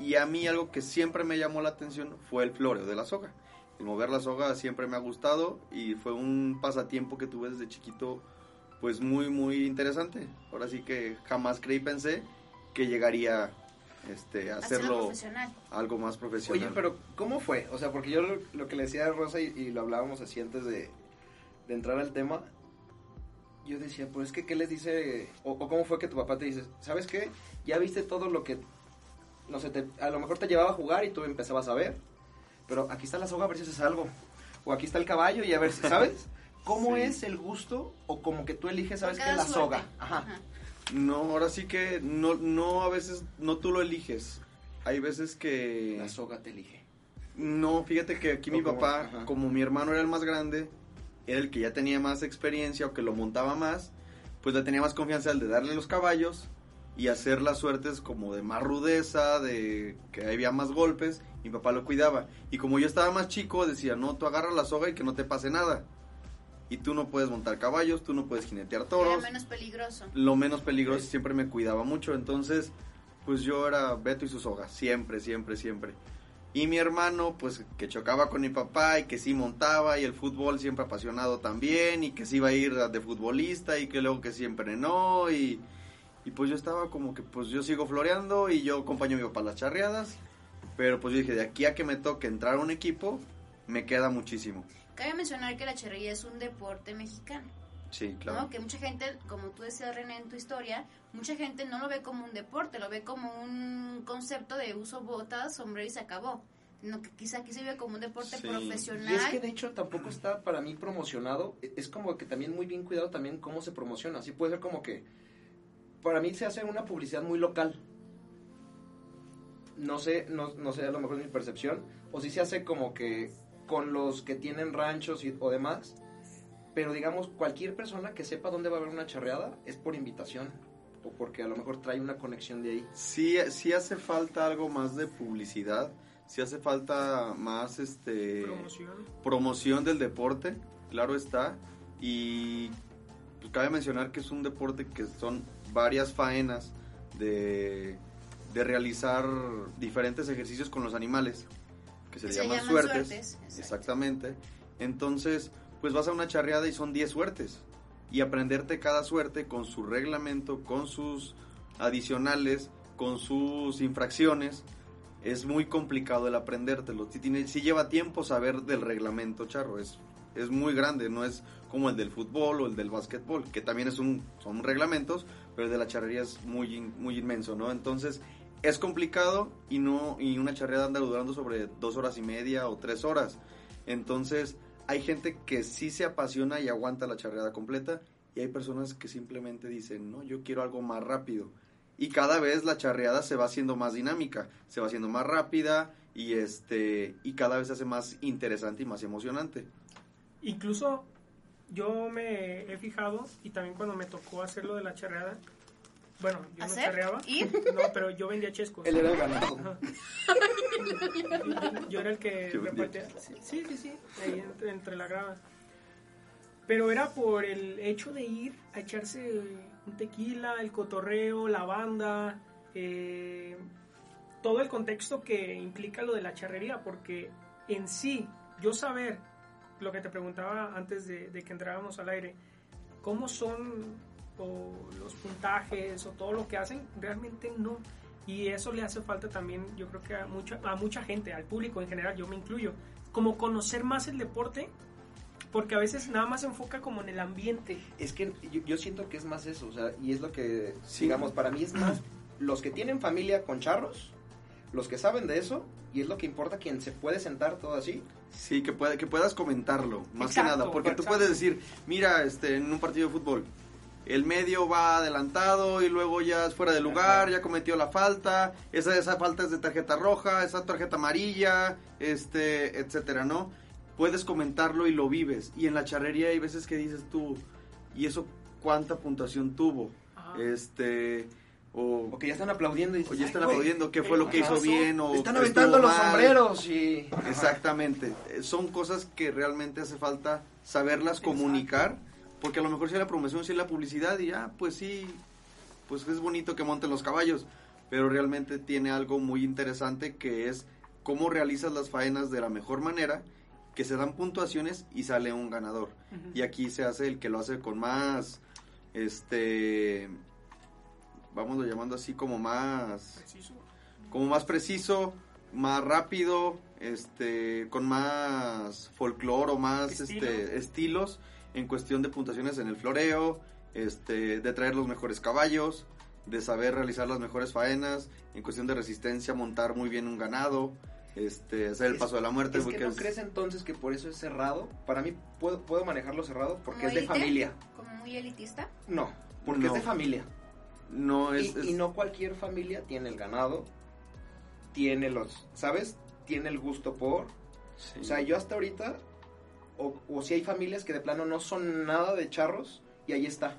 Y 0.00 0.16
a 0.16 0.26
mí 0.26 0.46
algo 0.46 0.70
que 0.70 0.80
siempre 0.80 1.24
me 1.24 1.38
llamó 1.38 1.62
la 1.62 1.68
atención 1.68 2.16
fue 2.30 2.44
el 2.44 2.50
floreo 2.50 2.86
de 2.86 2.96
la 2.96 3.04
soga. 3.04 3.32
El 3.78 3.86
mover 3.86 4.08
la 4.08 4.20
soga 4.20 4.54
siempre 4.54 4.86
me 4.86 4.96
ha 4.96 5.00
gustado 5.00 5.58
y 5.70 5.94
fue 5.94 6.12
un 6.12 6.58
pasatiempo 6.60 7.18
que 7.18 7.26
tuve 7.26 7.50
desde 7.50 7.68
chiquito 7.68 8.22
pues 8.80 9.00
muy 9.00 9.30
muy 9.30 9.66
interesante. 9.66 10.26
Ahora 10.50 10.68
sí 10.68 10.82
que 10.82 11.16
jamás 11.24 11.60
creí 11.60 11.78
pensé 11.78 12.22
que 12.72 12.86
llegaría 12.86 13.52
este 14.10 14.50
a 14.50 14.58
Hacerlo 14.58 15.10
algo 15.70 15.98
más 15.98 16.16
profesional. 16.16 16.62
Oye, 16.64 16.72
pero 16.74 16.96
¿cómo 17.14 17.40
fue? 17.40 17.68
O 17.72 17.78
sea, 17.78 17.92
porque 17.92 18.10
yo 18.10 18.20
lo, 18.20 18.38
lo 18.52 18.68
que 18.68 18.76
le 18.76 18.84
decía 18.84 19.06
a 19.06 19.10
Rosa 19.10 19.40
y, 19.40 19.46
y 19.56 19.70
lo 19.70 19.82
hablábamos 19.82 20.20
así 20.20 20.40
antes 20.40 20.64
de, 20.64 20.90
de 21.68 21.74
entrar 21.74 21.98
al 21.98 22.12
tema, 22.12 22.42
yo 23.66 23.78
decía, 23.78 24.08
pues 24.12 24.28
es 24.28 24.32
que, 24.32 24.46
¿qué 24.46 24.54
les 24.56 24.68
dice? 24.68 25.28
O, 25.44 25.52
o 25.52 25.68
cómo 25.68 25.84
fue 25.84 25.98
que 25.98 26.08
tu 26.08 26.16
papá 26.16 26.38
te 26.38 26.44
dice, 26.44 26.64
¿sabes 26.80 27.06
qué? 27.06 27.30
Ya 27.66 27.78
viste 27.78 28.02
todo 28.02 28.28
lo 28.28 28.44
que, 28.44 28.58
no 29.48 29.58
sé, 29.60 29.70
te- 29.70 29.88
a 30.00 30.10
lo 30.10 30.20
mejor 30.20 30.38
te 30.38 30.46
llevaba 30.48 30.70
a 30.70 30.74
jugar 30.74 31.04
y 31.04 31.10
tú 31.10 31.24
empezabas 31.24 31.68
a 31.68 31.74
ver, 31.74 31.96
pero 32.68 32.90
aquí 32.90 33.04
está 33.06 33.18
la 33.18 33.26
soga 33.26 33.44
a 33.44 33.48
ver 33.48 33.56
si 33.58 33.62
haces 33.64 33.80
algo. 33.80 34.06
O 34.64 34.72
aquí 34.72 34.86
está 34.86 34.98
el 34.98 35.04
caballo 35.04 35.44
y 35.44 35.52
a 35.54 35.58
ver 35.58 35.72
si, 35.72 35.80
¿sabes? 35.88 36.26
¿Cómo 36.64 36.96
Sí. 36.96 37.02
es 37.02 37.22
el 37.22 37.36
gusto 37.36 37.94
o 38.06 38.22
como 38.22 38.44
que 38.46 38.54
tú 38.54 38.68
eliges, 38.68 39.00
sabes 39.00 39.18
qué? 39.18 39.24
La 39.26 39.44
suerte. 39.44 39.52
soga. 39.54 39.86
Ajá. 39.98 40.18
Ajá. 40.18 40.40
No, 40.92 41.16
ahora 41.16 41.48
sí 41.48 41.66
que 41.66 42.00
no 42.02 42.34
no 42.34 42.82
a 42.82 42.88
veces 42.90 43.24
no 43.38 43.56
tú 43.58 43.70
lo 43.70 43.80
eliges. 43.82 44.40
Hay 44.84 44.98
veces 45.00 45.34
que 45.36 45.96
La 45.98 46.08
soga 46.10 46.42
te 46.42 46.50
elige. 46.50 46.82
No, 47.36 47.84
fíjate 47.84 48.18
que 48.18 48.32
aquí 48.32 48.50
O 48.50 48.52
mi 48.52 48.62
como- 48.62 48.78
papá, 48.80 49.00
ajá. 49.06 49.24
como 49.26 49.48
mi 49.50 49.60
hermano 49.62 49.92
era 49.92 50.00
el 50.02 50.06
más 50.06 50.24
grande, 50.24 50.68
era 51.26 51.40
el 51.40 51.50
que 51.50 51.60
ya 51.60 51.72
tenía 51.72 52.00
más 52.00 52.22
experiencia 52.22 52.86
o 52.86 52.94
que 52.94 53.02
lo 53.02 53.14
montaba 53.14 53.54
más, 53.54 53.92
pues 54.42 54.54
le 54.54 54.62
tenía 54.62 54.80
más 54.80 54.94
confianza 54.94 55.30
al 55.30 55.40
de 55.40 55.48
darle 55.48 55.74
los 55.74 55.86
caballos 55.86 56.48
y 56.96 57.08
hacer 57.08 57.42
las 57.42 57.58
suertes 57.58 58.00
como 58.00 58.34
de 58.34 58.42
más 58.42 58.62
rudeza, 58.62 59.40
de 59.40 59.96
que 60.12 60.26
había 60.26 60.52
más 60.52 60.70
golpes, 60.70 61.22
mi 61.42 61.50
papá 61.50 61.72
lo 61.72 61.84
cuidaba. 61.84 62.28
Y 62.50 62.58
como 62.58 62.78
yo 62.78 62.86
estaba 62.86 63.10
más 63.10 63.28
chico, 63.28 63.66
decía, 63.66 63.96
no, 63.96 64.16
tú 64.16 64.26
agarra 64.26 64.52
la 64.52 64.64
soga 64.64 64.88
y 64.88 64.94
que 64.94 65.02
no 65.02 65.14
te 65.14 65.24
pase 65.24 65.50
nada. 65.50 65.84
Y 66.68 66.78
tú 66.78 66.94
no 66.94 67.08
puedes 67.08 67.30
montar 67.30 67.58
caballos, 67.58 68.04
tú 68.04 68.14
no 68.14 68.26
puedes 68.26 68.46
jinetear 68.46 68.84
toros 68.84 69.22
menos 69.22 69.44
peligroso. 69.44 70.06
lo 70.14 70.36
menos 70.36 70.60
peligroso 70.62 71.06
siempre 71.06 71.34
me 71.34 71.48
cuidaba 71.48 71.84
mucho, 71.84 72.14
entonces 72.14 72.72
pues 73.26 73.42
yo 73.42 73.66
era 73.66 73.94
Beto 73.94 74.24
y 74.24 74.28
su 74.28 74.38
soga, 74.38 74.68
siempre, 74.68 75.20
siempre, 75.20 75.56
siempre. 75.56 75.94
Y 76.54 76.68
mi 76.68 76.78
hermano, 76.78 77.36
pues 77.36 77.64
que 77.76 77.88
chocaba 77.88 78.30
con 78.30 78.40
mi 78.40 78.48
papá 78.48 79.00
y 79.00 79.04
que 79.04 79.18
sí 79.18 79.34
montaba 79.34 79.98
y 79.98 80.04
el 80.04 80.14
fútbol 80.14 80.60
siempre 80.60 80.84
apasionado 80.84 81.40
también 81.40 82.04
y 82.04 82.12
que 82.12 82.24
sí 82.24 82.36
iba 82.36 82.48
a 82.48 82.52
ir 82.52 82.74
de 82.74 83.00
futbolista 83.00 83.78
y 83.80 83.88
que 83.88 84.00
luego 84.00 84.20
que 84.20 84.32
siempre 84.32 84.76
no 84.76 85.30
y, 85.32 85.60
y 86.24 86.30
pues 86.30 86.48
yo 86.48 86.54
estaba 86.56 86.90
como 86.90 87.12
que 87.12 87.22
pues 87.22 87.48
yo 87.48 87.64
sigo 87.64 87.86
floreando 87.88 88.50
y 88.50 88.62
yo 88.62 88.78
acompaño 88.78 89.16
a 89.16 89.20
mi 89.20 89.26
papá 89.26 89.40
a 89.40 89.44
las 89.44 89.56
charreadas 89.56 90.16
Pero 90.76 91.00
pues 91.00 91.12
yo 91.12 91.18
dije, 91.18 91.34
de 91.34 91.42
aquí 91.42 91.64
a 91.66 91.74
que 91.74 91.82
me 91.84 91.96
toque 91.96 92.28
entrar 92.28 92.54
a 92.54 92.58
un 92.60 92.70
equipo, 92.70 93.18
me 93.66 93.84
queda 93.84 94.08
muchísimo. 94.10 94.64
Cabe 94.94 95.14
mencionar 95.14 95.56
que 95.56 95.66
la 95.66 95.74
charrería 95.74 96.12
es 96.12 96.24
un 96.24 96.38
deporte 96.38 96.94
mexicano. 96.94 97.48
Sí, 97.94 98.16
claro. 98.18 98.40
¿no? 98.42 98.50
Que 98.50 98.58
mucha 98.58 98.78
gente, 98.78 99.06
como 99.28 99.50
tú 99.50 99.62
decías, 99.62 99.94
René, 99.94 100.16
en 100.16 100.28
tu 100.28 100.34
historia, 100.34 100.84
mucha 101.12 101.36
gente 101.36 101.64
no 101.64 101.78
lo 101.78 101.88
ve 101.88 102.02
como 102.02 102.24
un 102.24 102.32
deporte, 102.32 102.80
lo 102.80 102.88
ve 102.88 103.04
como 103.04 103.32
un 103.40 104.02
concepto 104.04 104.56
de 104.56 104.74
uso 104.74 105.00
botas, 105.02 105.54
sombrero 105.54 105.86
y 105.86 105.90
se 105.90 106.00
acabó. 106.00 106.42
No, 106.82 107.00
que 107.00 107.10
quizá 107.12 107.38
aquí 107.38 107.52
se 107.52 107.62
ve 107.62 107.76
como 107.76 107.94
un 107.94 108.00
deporte 108.00 108.36
Sí. 108.36 108.48
profesional. 108.48 109.12
Y 109.12 109.14
es 109.14 109.24
que 109.26 109.38
de 109.38 109.46
hecho 109.48 109.70
tampoco 109.74 110.08
está 110.08 110.42
para 110.42 110.60
mí 110.60 110.74
promocionado. 110.74 111.56
E- 111.62 111.72
Es 111.76 111.88
como 111.88 112.16
que 112.18 112.26
también 112.26 112.52
muy 112.54 112.66
bien 112.66 112.82
cuidado 112.82 113.10
también 113.10 113.38
cómo 113.38 113.62
se 113.62 113.70
promociona. 113.70 114.18
Así 114.18 114.32
puede 114.32 114.50
ser 114.54 114.60
como 114.60 114.82
que 114.82 115.04
para 116.02 116.20
mí 116.20 116.34
se 116.34 116.46
hace 116.46 116.64
una 116.64 116.84
publicidad 116.84 117.22
muy 117.22 117.38
local. 117.38 117.80
No 119.76 119.98
sé, 119.98 120.26
no, 120.28 120.52
no 120.54 120.72
sé, 120.72 120.84
a 120.86 120.90
lo 120.90 121.00
mejor 121.00 121.18
es 121.20 121.26
mi 121.26 121.30
percepción. 121.32 121.84
O 122.12 122.20
si 122.20 122.28
se 122.30 122.40
hace 122.40 122.64
como 122.64 122.92
que 122.92 123.30
con 123.66 123.92
los 123.92 124.22
que 124.22 124.34
tienen 124.34 124.72
ranchos 124.72 125.24
y, 125.24 125.34
o 125.38 125.48
demás. 125.50 125.94
Pero 126.74 126.92
digamos, 126.92 127.28
cualquier 127.28 127.74
persona 127.76 128.12
que 128.14 128.24
sepa 128.24 128.50
dónde 128.50 128.68
va 128.68 128.76
a 128.76 128.80
haber 128.80 128.92
una 128.92 129.06
charreada 129.06 129.56
es 129.64 129.76
por 129.76 129.94
invitación. 129.94 130.50
O 131.04 131.10
porque 131.10 131.42
a 131.42 131.48
lo 131.48 131.56
mejor 131.56 131.82
trae 131.82 132.00
una 132.00 132.16
conexión 132.16 132.62
de 132.62 132.70
ahí. 132.70 132.86
Sí, 132.94 133.36
sí 133.50 133.72
hace 133.72 133.96
falta 133.96 134.46
algo 134.46 134.68
más 134.68 134.96
de 134.96 135.06
publicidad, 135.06 135.92
sí 136.26 136.40
hace 136.40 136.58
falta 136.58 137.34
más 137.36 137.78
este 137.78 138.42
Promoción. 138.42 138.90
promoción 139.22 139.84
del 139.84 139.98
deporte, 139.98 140.56
claro 140.90 141.14
está, 141.14 141.56
y 142.00 142.70
pues, 143.40 143.52
cabe 143.52 143.68
mencionar 143.68 144.12
que 144.12 144.20
es 144.20 144.30
un 144.30 144.42
deporte 144.42 144.86
que 144.86 145.04
son 145.04 145.44
varias 145.74 146.14
faenas 146.14 146.72
de, 147.18 147.98
de 148.54 148.64
realizar 148.64 149.26
diferentes 149.78 150.28
ejercicios 150.30 150.70
con 150.70 150.82
los 150.82 150.94
animales, 150.94 151.46
que 152.10 152.18
se, 152.18 152.26
Que 152.26 152.28
le 152.28 152.32
se 152.32 152.42
llaman, 152.44 152.56
llaman 152.60 152.70
suertes, 152.70 153.38
exactamente. 153.58 154.34
Entonces, 154.78 155.52
pues 155.84 155.92
vas 155.92 156.08
a 156.08 156.12
una 156.12 156.26
charreada 156.26 156.66
y 156.66 156.72
son 156.72 156.94
10 156.94 157.10
suertes, 157.10 157.60
y 158.10 158.22
aprenderte 158.22 158.80
cada 158.80 159.04
suerte 159.04 159.46
con 159.46 159.66
su 159.66 159.84
reglamento, 159.84 160.64
con 160.64 160.86
sus 160.86 161.34
adicionales, 161.78 162.70
con 162.96 163.18
sus 163.18 163.82
infracciones, 163.82 164.64
es 165.22 165.44
muy 165.44 165.66
complicado 165.66 166.26
el 166.26 166.36
aprendértelo. 166.36 167.06
Si, 167.10 167.18
tiene, 167.18 167.46
si 167.48 167.60
lleva 167.60 167.90
tiempo 167.90 168.24
saber 168.24 168.62
del 168.62 168.80
reglamento, 168.80 169.44
charro, 169.44 169.78
es, 169.78 169.98
es 170.34 170.48
muy 170.48 170.72
grande, 170.72 171.10
no 171.10 171.22
es 171.22 171.42
como 171.70 171.90
el 171.90 171.98
del 171.98 172.10
fútbol 172.10 172.62
o 172.62 172.66
el 172.66 172.76
del 172.76 172.88
básquetbol, 172.88 173.44
que 173.52 173.60
también 173.60 173.88
es 173.88 173.98
un, 173.98 174.24
son 174.38 174.62
reglamentos, 174.62 175.26
pero 175.54 175.66
el 175.66 175.72
de 175.72 175.76
la 175.76 175.86
charrería 175.86 176.22
es 176.22 176.42
muy, 176.46 176.80
muy 176.80 177.18
inmenso, 177.18 177.56
¿no? 177.56 177.70
Entonces, 177.70 178.22
es 178.62 178.78
complicado 178.78 179.52
y, 179.68 179.80
no, 179.80 180.16
y 180.18 180.38
una 180.38 180.54
charreada 180.54 180.86
anda 180.86 181.00
durando 181.00 181.34
sobre 181.34 181.66
dos 181.78 181.98
horas 181.98 182.16
y 182.16 182.22
media 182.22 182.68
o 182.70 182.78
tres 182.78 183.04
horas. 183.04 183.38
Entonces, 183.84 184.56
hay 184.86 185.02
gente 185.02 185.38
que 185.46 185.62
sí 185.62 185.90
se 185.90 186.04
apasiona 186.04 186.60
y 186.60 186.68
aguanta 186.68 187.06
la 187.06 187.16
charreada 187.16 187.52
completa 187.52 188.00
y 188.34 188.40
hay 188.40 188.48
personas 188.48 188.94
que 188.94 189.08
simplemente 189.08 189.68
dicen, 189.68 190.10
no, 190.10 190.22
yo 190.22 190.42
quiero 190.42 190.62
algo 190.62 190.82
más 190.82 191.02
rápido. 191.02 191.50
Y 191.96 192.08
cada 192.08 192.40
vez 192.40 192.64
la 192.64 192.76
charreada 192.76 193.22
se 193.22 193.36
va 193.36 193.44
haciendo 193.44 193.76
más 193.76 193.94
dinámica, 193.94 194.48
se 194.68 194.80
va 194.80 194.88
haciendo 194.88 195.08
más 195.08 195.26
rápida 195.26 195.94
y 196.14 196.34
este 196.34 197.14
y 197.22 197.34
cada 197.34 197.58
vez 197.58 197.68
se 197.68 197.74
hace 197.74 197.84
más 197.84 198.16
interesante 198.20 198.82
y 198.82 198.86
más 198.86 199.02
emocionante. 199.04 199.64
Incluso 200.42 201.04
yo 201.70 202.08
me 202.10 202.62
he 202.72 202.76
fijado 202.78 203.26
y 203.44 203.50
también 203.50 203.76
cuando 203.76 203.94
me 203.94 204.06
tocó 204.06 204.42
hacer 204.42 204.64
lo 204.64 204.74
de 204.74 204.82
la 204.82 204.94
charreada, 204.94 205.38
bueno, 206.20 206.40
yo 206.54 206.58
no 206.58 206.64
¿Hacer? 206.64 206.84
charreaba, 206.84 207.20
¿Ir? 207.26 207.52
no, 207.74 207.80
pero 207.92 208.10
yo 208.10 208.28
vendía 208.28 208.52
chescos. 208.52 208.86
Él 208.86 208.96
era 208.96 209.10
el 209.10 209.16
ganado. 209.18 209.78
Yo- 211.82 211.88
Yo 211.88 212.00
era 212.00 212.10
el 212.10 212.18
que 212.18 212.50
repartía. 212.50 213.08
Sí, 213.18 213.34
sí, 213.40 213.64
sí, 213.68 213.76
sí, 213.76 213.92
ahí 214.22 214.40
entre, 214.40 214.70
entre 214.70 214.96
la 214.96 215.06
grava. 215.06 215.36
Pero 216.66 216.90
era 216.90 217.10
por 217.10 217.44
el 217.44 217.78
hecho 217.78 218.12
de 218.12 218.22
ir 218.22 218.54
a 218.72 218.80
echarse 218.80 219.30
un 219.86 219.96
tequila, 219.96 220.54
el 220.60 220.72
cotorreo, 220.72 221.46
la 221.46 221.64
banda, 221.64 222.38
eh, 222.74 223.56
todo 224.42 224.60
el 224.62 224.68
contexto 224.68 225.20
que 225.22 225.54
implica 225.54 226.02
lo 226.02 226.14
de 226.14 226.22
la 226.22 226.32
charrería, 226.32 226.82
porque 226.82 227.30
en 227.68 227.86
sí, 227.86 228.26
yo 228.60 228.72
saber 228.72 229.18
lo 229.80 229.92
que 229.92 230.00
te 230.00 230.08
preguntaba 230.08 230.72
antes 230.74 231.06
de, 231.06 231.28
de 231.28 231.42
que 231.42 231.52
entrábamos 231.52 231.98
al 231.98 232.08
aire, 232.08 232.34
cómo 233.02 233.28
son 233.28 233.96
o 234.38 234.72
los 234.98 235.14
puntajes 235.14 236.04
o 236.06 236.10
todo 236.10 236.32
lo 236.32 236.48
que 236.48 236.56
hacen, 236.56 236.82
realmente 237.00 237.52
no. 237.56 237.78
Y 238.26 238.48
eso 238.48 238.72
le 238.72 238.82
hace 238.82 239.00
falta 239.02 239.28
también, 239.28 239.64
yo 239.76 239.86
creo 239.88 240.02
que 240.02 240.14
a 240.16 240.26
mucha, 240.26 240.58
a 240.64 240.76
mucha 240.76 241.02
gente, 241.02 241.32
al 241.32 241.44
público 241.44 241.82
en 241.82 241.88
general, 241.88 242.16
yo 242.16 242.26
me 242.26 242.36
incluyo, 242.36 242.72
como 243.12 243.36
conocer 243.36 243.84
más 243.84 244.08
el 244.08 244.16
deporte, 244.18 244.68
porque 245.52 245.74
a 245.74 245.78
veces 245.78 246.08
nada 246.08 246.26
más 246.26 246.40
se 246.40 246.46
enfoca 246.46 246.80
como 246.80 247.02
en 247.02 247.10
el 247.10 247.20
ambiente. 247.20 247.78
Es 247.98 248.12
que 248.12 248.32
yo, 248.50 248.60
yo 248.64 248.76
siento 248.76 249.08
que 249.08 249.18
es 249.18 249.24
más 249.24 249.46
eso, 249.46 249.68
o 249.68 249.72
sea, 249.72 249.92
y 250.02 250.12
es 250.12 250.20
lo 250.20 250.32
que, 250.32 250.74
Sí. 250.84 251.04
digamos, 251.04 251.32
para 251.32 251.50
mí 251.50 251.62
es 251.62 251.74
más 251.74 252.00
los 252.40 252.60
que 252.62 252.70
tienen 252.70 252.98
familia 253.00 253.44
con 253.44 253.60
charros, 253.60 254.10
los 254.72 254.88
que 254.88 254.98
saben 254.98 255.26
de 255.28 255.38
eso, 255.38 255.64
y 255.92 256.00
es 256.00 256.08
lo 256.08 256.18
que 256.18 256.26
importa 256.26 256.56
quien 256.58 256.80
se 256.80 256.90
puede 256.90 257.20
sentar 257.20 257.58
todo 257.58 257.74
así. 257.74 258.02
Sí, 258.32 258.62
que, 258.64 258.72
pueda, 258.72 258.96
que 258.96 259.06
puedas 259.06 259.32
comentarlo, 259.34 260.00
más 260.12 260.34
que 260.34 260.40
Exacto, 260.40 260.58
nada, 260.58 260.72
porque 260.72 260.90
tú 260.90 261.02
exacto. 261.02 261.10
puedes 261.18 261.28
decir, 261.28 261.60
mira, 261.86 262.24
este, 262.24 262.56
en 262.56 262.72
un 262.72 262.80
partido 262.80 263.06
de 263.06 263.12
fútbol, 263.12 263.44
el 264.06 264.24
medio 264.24 264.68
va 264.68 264.98
adelantado 264.98 265.82
y 265.82 265.88
luego 265.88 266.20
ya 266.20 266.46
es 266.46 266.54
fuera 266.54 266.72
de 266.72 266.80
lugar, 266.80 267.30
ya 267.30 267.40
cometió 267.40 267.76
la 267.76 267.88
falta, 267.88 268.52
esa, 268.72 268.96
esa 268.98 269.16
falta 269.16 269.44
es 269.44 269.50
de 269.50 269.58
tarjeta 269.58 269.96
roja, 269.96 270.44
esa 270.44 270.64
tarjeta 270.64 270.96
amarilla, 270.96 271.76
este, 272.00 272.78
etcétera, 272.78 273.24
¿no? 273.24 273.50
Puedes 273.96 274.24
comentarlo 274.24 274.86
y 274.86 274.92
lo 274.92 275.08
vives. 275.08 275.52
Y 275.56 275.66
en 275.66 275.74
la 275.74 275.84
charrería 275.84 276.28
hay 276.28 276.38
veces 276.38 276.66
que 276.66 276.76
dices 276.76 277.02
tú, 277.10 277.36
¿y 277.94 278.06
eso 278.06 278.26
cuánta 278.62 278.96
puntuación 278.96 279.54
tuvo? 279.56 279.90
Ajá. 280.16 280.34
Este, 280.42 281.28
o, 281.72 282.08
O 282.12 282.18
que 282.18 282.26
ya 282.28 282.34
están 282.34 282.50
aplaudiendo 282.50 282.98
y 282.98 283.02
o 283.08 283.14
ya 283.14 283.26
están 283.26 283.42
"Ay, 283.42 283.46
güey, 283.46 283.56
aplaudiendo, 283.56 283.90
qué 283.90 284.02
fue 284.02 284.16
lo 284.18 284.30
que 284.30 284.38
hizo 284.38 284.60
bien 284.60 285.00
o 285.00 285.14
están 285.14 285.36
aventando 285.36 285.78
los 285.78 285.90
mal". 285.90 286.10
sombreros 286.10 286.66
y... 286.68 287.08
Ajá. 287.10 287.28
Exactamente. 287.30 288.12
Son 288.42 288.68
cosas 288.68 289.08
que 289.16 289.30
realmente 289.30 289.80
hace 289.80 289.96
falta 289.96 290.42
saberlas 290.62 291.20
comunicar, 291.20 291.96
porque 292.44 292.60
a 292.60 292.62
lo 292.62 292.68
mejor 292.68 292.90
si 292.90 292.96
la 292.96 293.06
promoción, 293.06 293.42
si 293.42 293.54
la 293.54 293.66
publicidad 293.66 294.18
y 294.18 294.26
ya, 294.26 294.52
pues 294.58 294.74
sí, 294.74 295.06
pues 295.88 296.06
es 296.06 296.20
bonito 296.20 296.54
que 296.54 296.62
monten 296.62 296.90
los 296.90 297.02
caballos, 297.02 297.46
pero 297.88 298.10
realmente 298.10 298.58
tiene 298.58 298.90
algo 298.90 299.18
muy 299.18 299.42
interesante 299.42 300.16
que 300.16 300.50
es 300.50 300.66
cómo 301.02 301.30
realizas 301.30 301.72
las 301.72 301.88
faenas 301.88 302.30
de 302.30 302.42
la 302.42 302.50
mejor 302.50 302.82
manera, 302.82 303.22
que 303.74 303.82
se 303.82 303.96
dan 303.96 304.12
puntuaciones 304.12 304.84
y 304.94 305.04
sale 305.04 305.32
un 305.32 305.48
ganador. 305.48 305.88
Y 306.34 306.42
aquí 306.42 306.68
se 306.68 306.84
hace 306.84 307.06
el 307.06 307.18
que 307.18 307.30
lo 307.30 307.38
hace 307.38 307.60
con 307.60 307.78
más, 307.78 308.42
este, 308.92 310.10
vamos 311.34 311.64
llamando 311.64 311.94
así 311.94 312.12
como 312.12 312.38
más 312.38 313.20
Preciso. 313.20 313.54
como 314.10 314.26
más 314.26 314.44
preciso, 314.44 315.14
más 315.54 315.82
rápido, 315.82 316.58
este, 316.78 317.68
con 317.70 317.86
más 317.86 318.90
folclore 318.96 319.52
o 319.52 319.58
más 319.58 319.98
Estilo. 319.98 320.26
este, 320.28 320.58
estilos 320.58 321.20
en 321.54 321.66
cuestión 321.68 322.02
de 322.02 322.08
puntuaciones 322.08 322.58
en 322.58 322.68
el 322.68 322.76
floreo, 322.76 323.40
este, 323.74 324.40
de 324.40 324.52
traer 324.52 324.74
los 324.74 324.86
mejores 324.88 325.20
caballos, 325.20 325.86
de 326.26 326.40
saber 326.40 326.74
realizar 326.74 327.08
las 327.08 327.20
mejores 327.20 327.52
faenas, 327.52 328.10
en 328.34 328.42
cuestión 328.42 328.66
de 328.66 328.74
resistencia, 328.74 329.34
montar 329.34 329.76
muy 329.76 329.88
bien 329.88 330.06
un 330.08 330.18
ganado, 330.18 330.72
este, 331.16 331.68
hacer 331.68 331.88
el 331.88 331.92
Es- 331.94 332.00
paso 332.00 332.16
de 332.16 332.22
la 332.22 332.30
muerte, 332.30 332.58
Es 332.58 332.64
que 332.64 332.70
porque 332.72 332.84
no 332.84 332.90
es- 332.90 332.96
crees 332.96 333.18
entonces 333.18 333.62
que 333.62 333.74
por 333.74 333.92
eso 333.92 334.08
es 334.08 334.16
cerrado. 334.16 334.68
Para 334.86 335.00
mí 335.02 335.14
puedo, 335.38 335.62
puedo 335.64 335.84
manejarlo 335.84 336.24
cerrado 336.24 336.58
porque 336.64 336.80
¿Como 336.86 336.88
es 336.88 336.94
de 337.02 337.06
familia. 337.06 337.52
Como 337.76 337.88
muy 337.96 338.16
elitista. 338.16 338.68
No, 338.88 339.12
porque 339.46 339.62
No. 339.62 339.66
es 339.68 339.74
de 339.74 339.80
familia. 339.80 340.24
no 340.90 341.34
Y, 341.36 341.46
es, 341.46 341.56
es- 341.56 341.64
y 341.66 341.72
no 341.72 341.92
cualquier 341.92 342.34
familia 342.36 342.82
tiene 342.86 343.08
el 343.08 343.16
ganado, 343.16 343.64
tiene 344.72 345.10
los, 345.10 345.46
¿sabes? 345.54 345.96
Tiene 346.26 346.48
el 346.48 346.58
gusto 346.58 346.94
por... 346.94 347.26
sí. 347.76 348.00
O 348.00 348.04
sea, 348.04 348.20
yo 348.20 348.36
hasta 348.36 348.54
ahorita, 348.54 348.96
o, 349.78 350.00
o 350.08 350.22
si 350.22 350.34
hay 350.34 350.44
familias 350.44 350.84
que 350.84 350.92
de 350.92 351.00
plano 351.00 351.24
no 351.26 351.40
son 351.40 351.86
nada 351.86 352.14
de 352.14 352.30
charros, 352.30 352.82
y 353.06 353.12
ahí 353.12 353.26
está. 353.26 353.58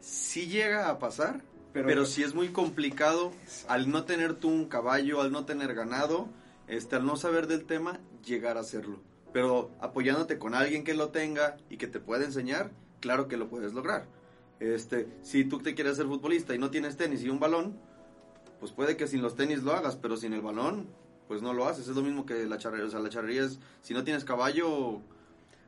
sí 0.00 0.46
llega 0.46 0.88
a 0.88 0.98
pasar, 0.98 1.42
Pero, 1.72 1.88
pero, 1.88 2.06
sí 2.06 2.22
es 2.22 2.34
muy 2.34 2.48
complicado 2.48 3.32
al 3.68 3.90
no 3.90 4.04
tener 4.04 4.34
tú 4.34 4.48
un 4.48 4.66
caballo, 4.66 5.20
al 5.20 5.32
no 5.32 5.44
tener 5.44 5.74
ganado, 5.74 6.28
este, 6.68 6.96
al 6.96 7.04
no 7.04 7.16
saber 7.16 7.46
del 7.46 7.64
tema, 7.64 8.00
llegar 8.24 8.56
a 8.56 8.60
hacerlo. 8.60 9.00
Pero 9.32 9.70
apoyándote 9.80 10.38
con 10.38 10.54
alguien 10.54 10.84
que 10.84 10.94
lo 10.94 11.10
tenga 11.10 11.58
y 11.68 11.76
que 11.76 11.86
te 11.86 12.00
pueda 12.00 12.24
enseñar, 12.24 12.70
claro 13.00 13.28
que 13.28 13.36
lo 13.36 13.48
puedes 13.48 13.74
lograr. 13.74 14.06
Este, 14.58 15.06
si 15.22 15.44
tú 15.44 15.58
te 15.58 15.74
quieres 15.74 15.96
ser 15.96 16.06
futbolista 16.06 16.54
y 16.54 16.58
no 16.58 16.70
tienes 16.70 16.96
tenis 16.96 17.22
y 17.22 17.28
un 17.28 17.38
balón, 17.38 17.78
pues 18.58 18.72
puede 18.72 18.96
que 18.96 19.06
sin 19.06 19.20
los 19.20 19.36
tenis 19.36 19.62
lo 19.62 19.72
hagas, 19.74 19.96
pero 19.96 20.16
sin 20.16 20.32
el 20.32 20.40
balón, 20.40 20.86
pues 21.28 21.42
no 21.42 21.52
lo 21.52 21.66
haces. 21.68 21.88
Es 21.88 21.96
lo 21.96 22.02
mismo 22.02 22.24
que 22.24 22.46
la 22.46 22.56
charrería. 22.56 22.86
O 22.86 22.90
sea, 22.90 23.00
la 23.00 23.10
charrería 23.10 23.44
es, 23.44 23.58
si 23.82 23.92
no 23.92 24.02
tienes 24.02 24.24
caballo, 24.24 25.02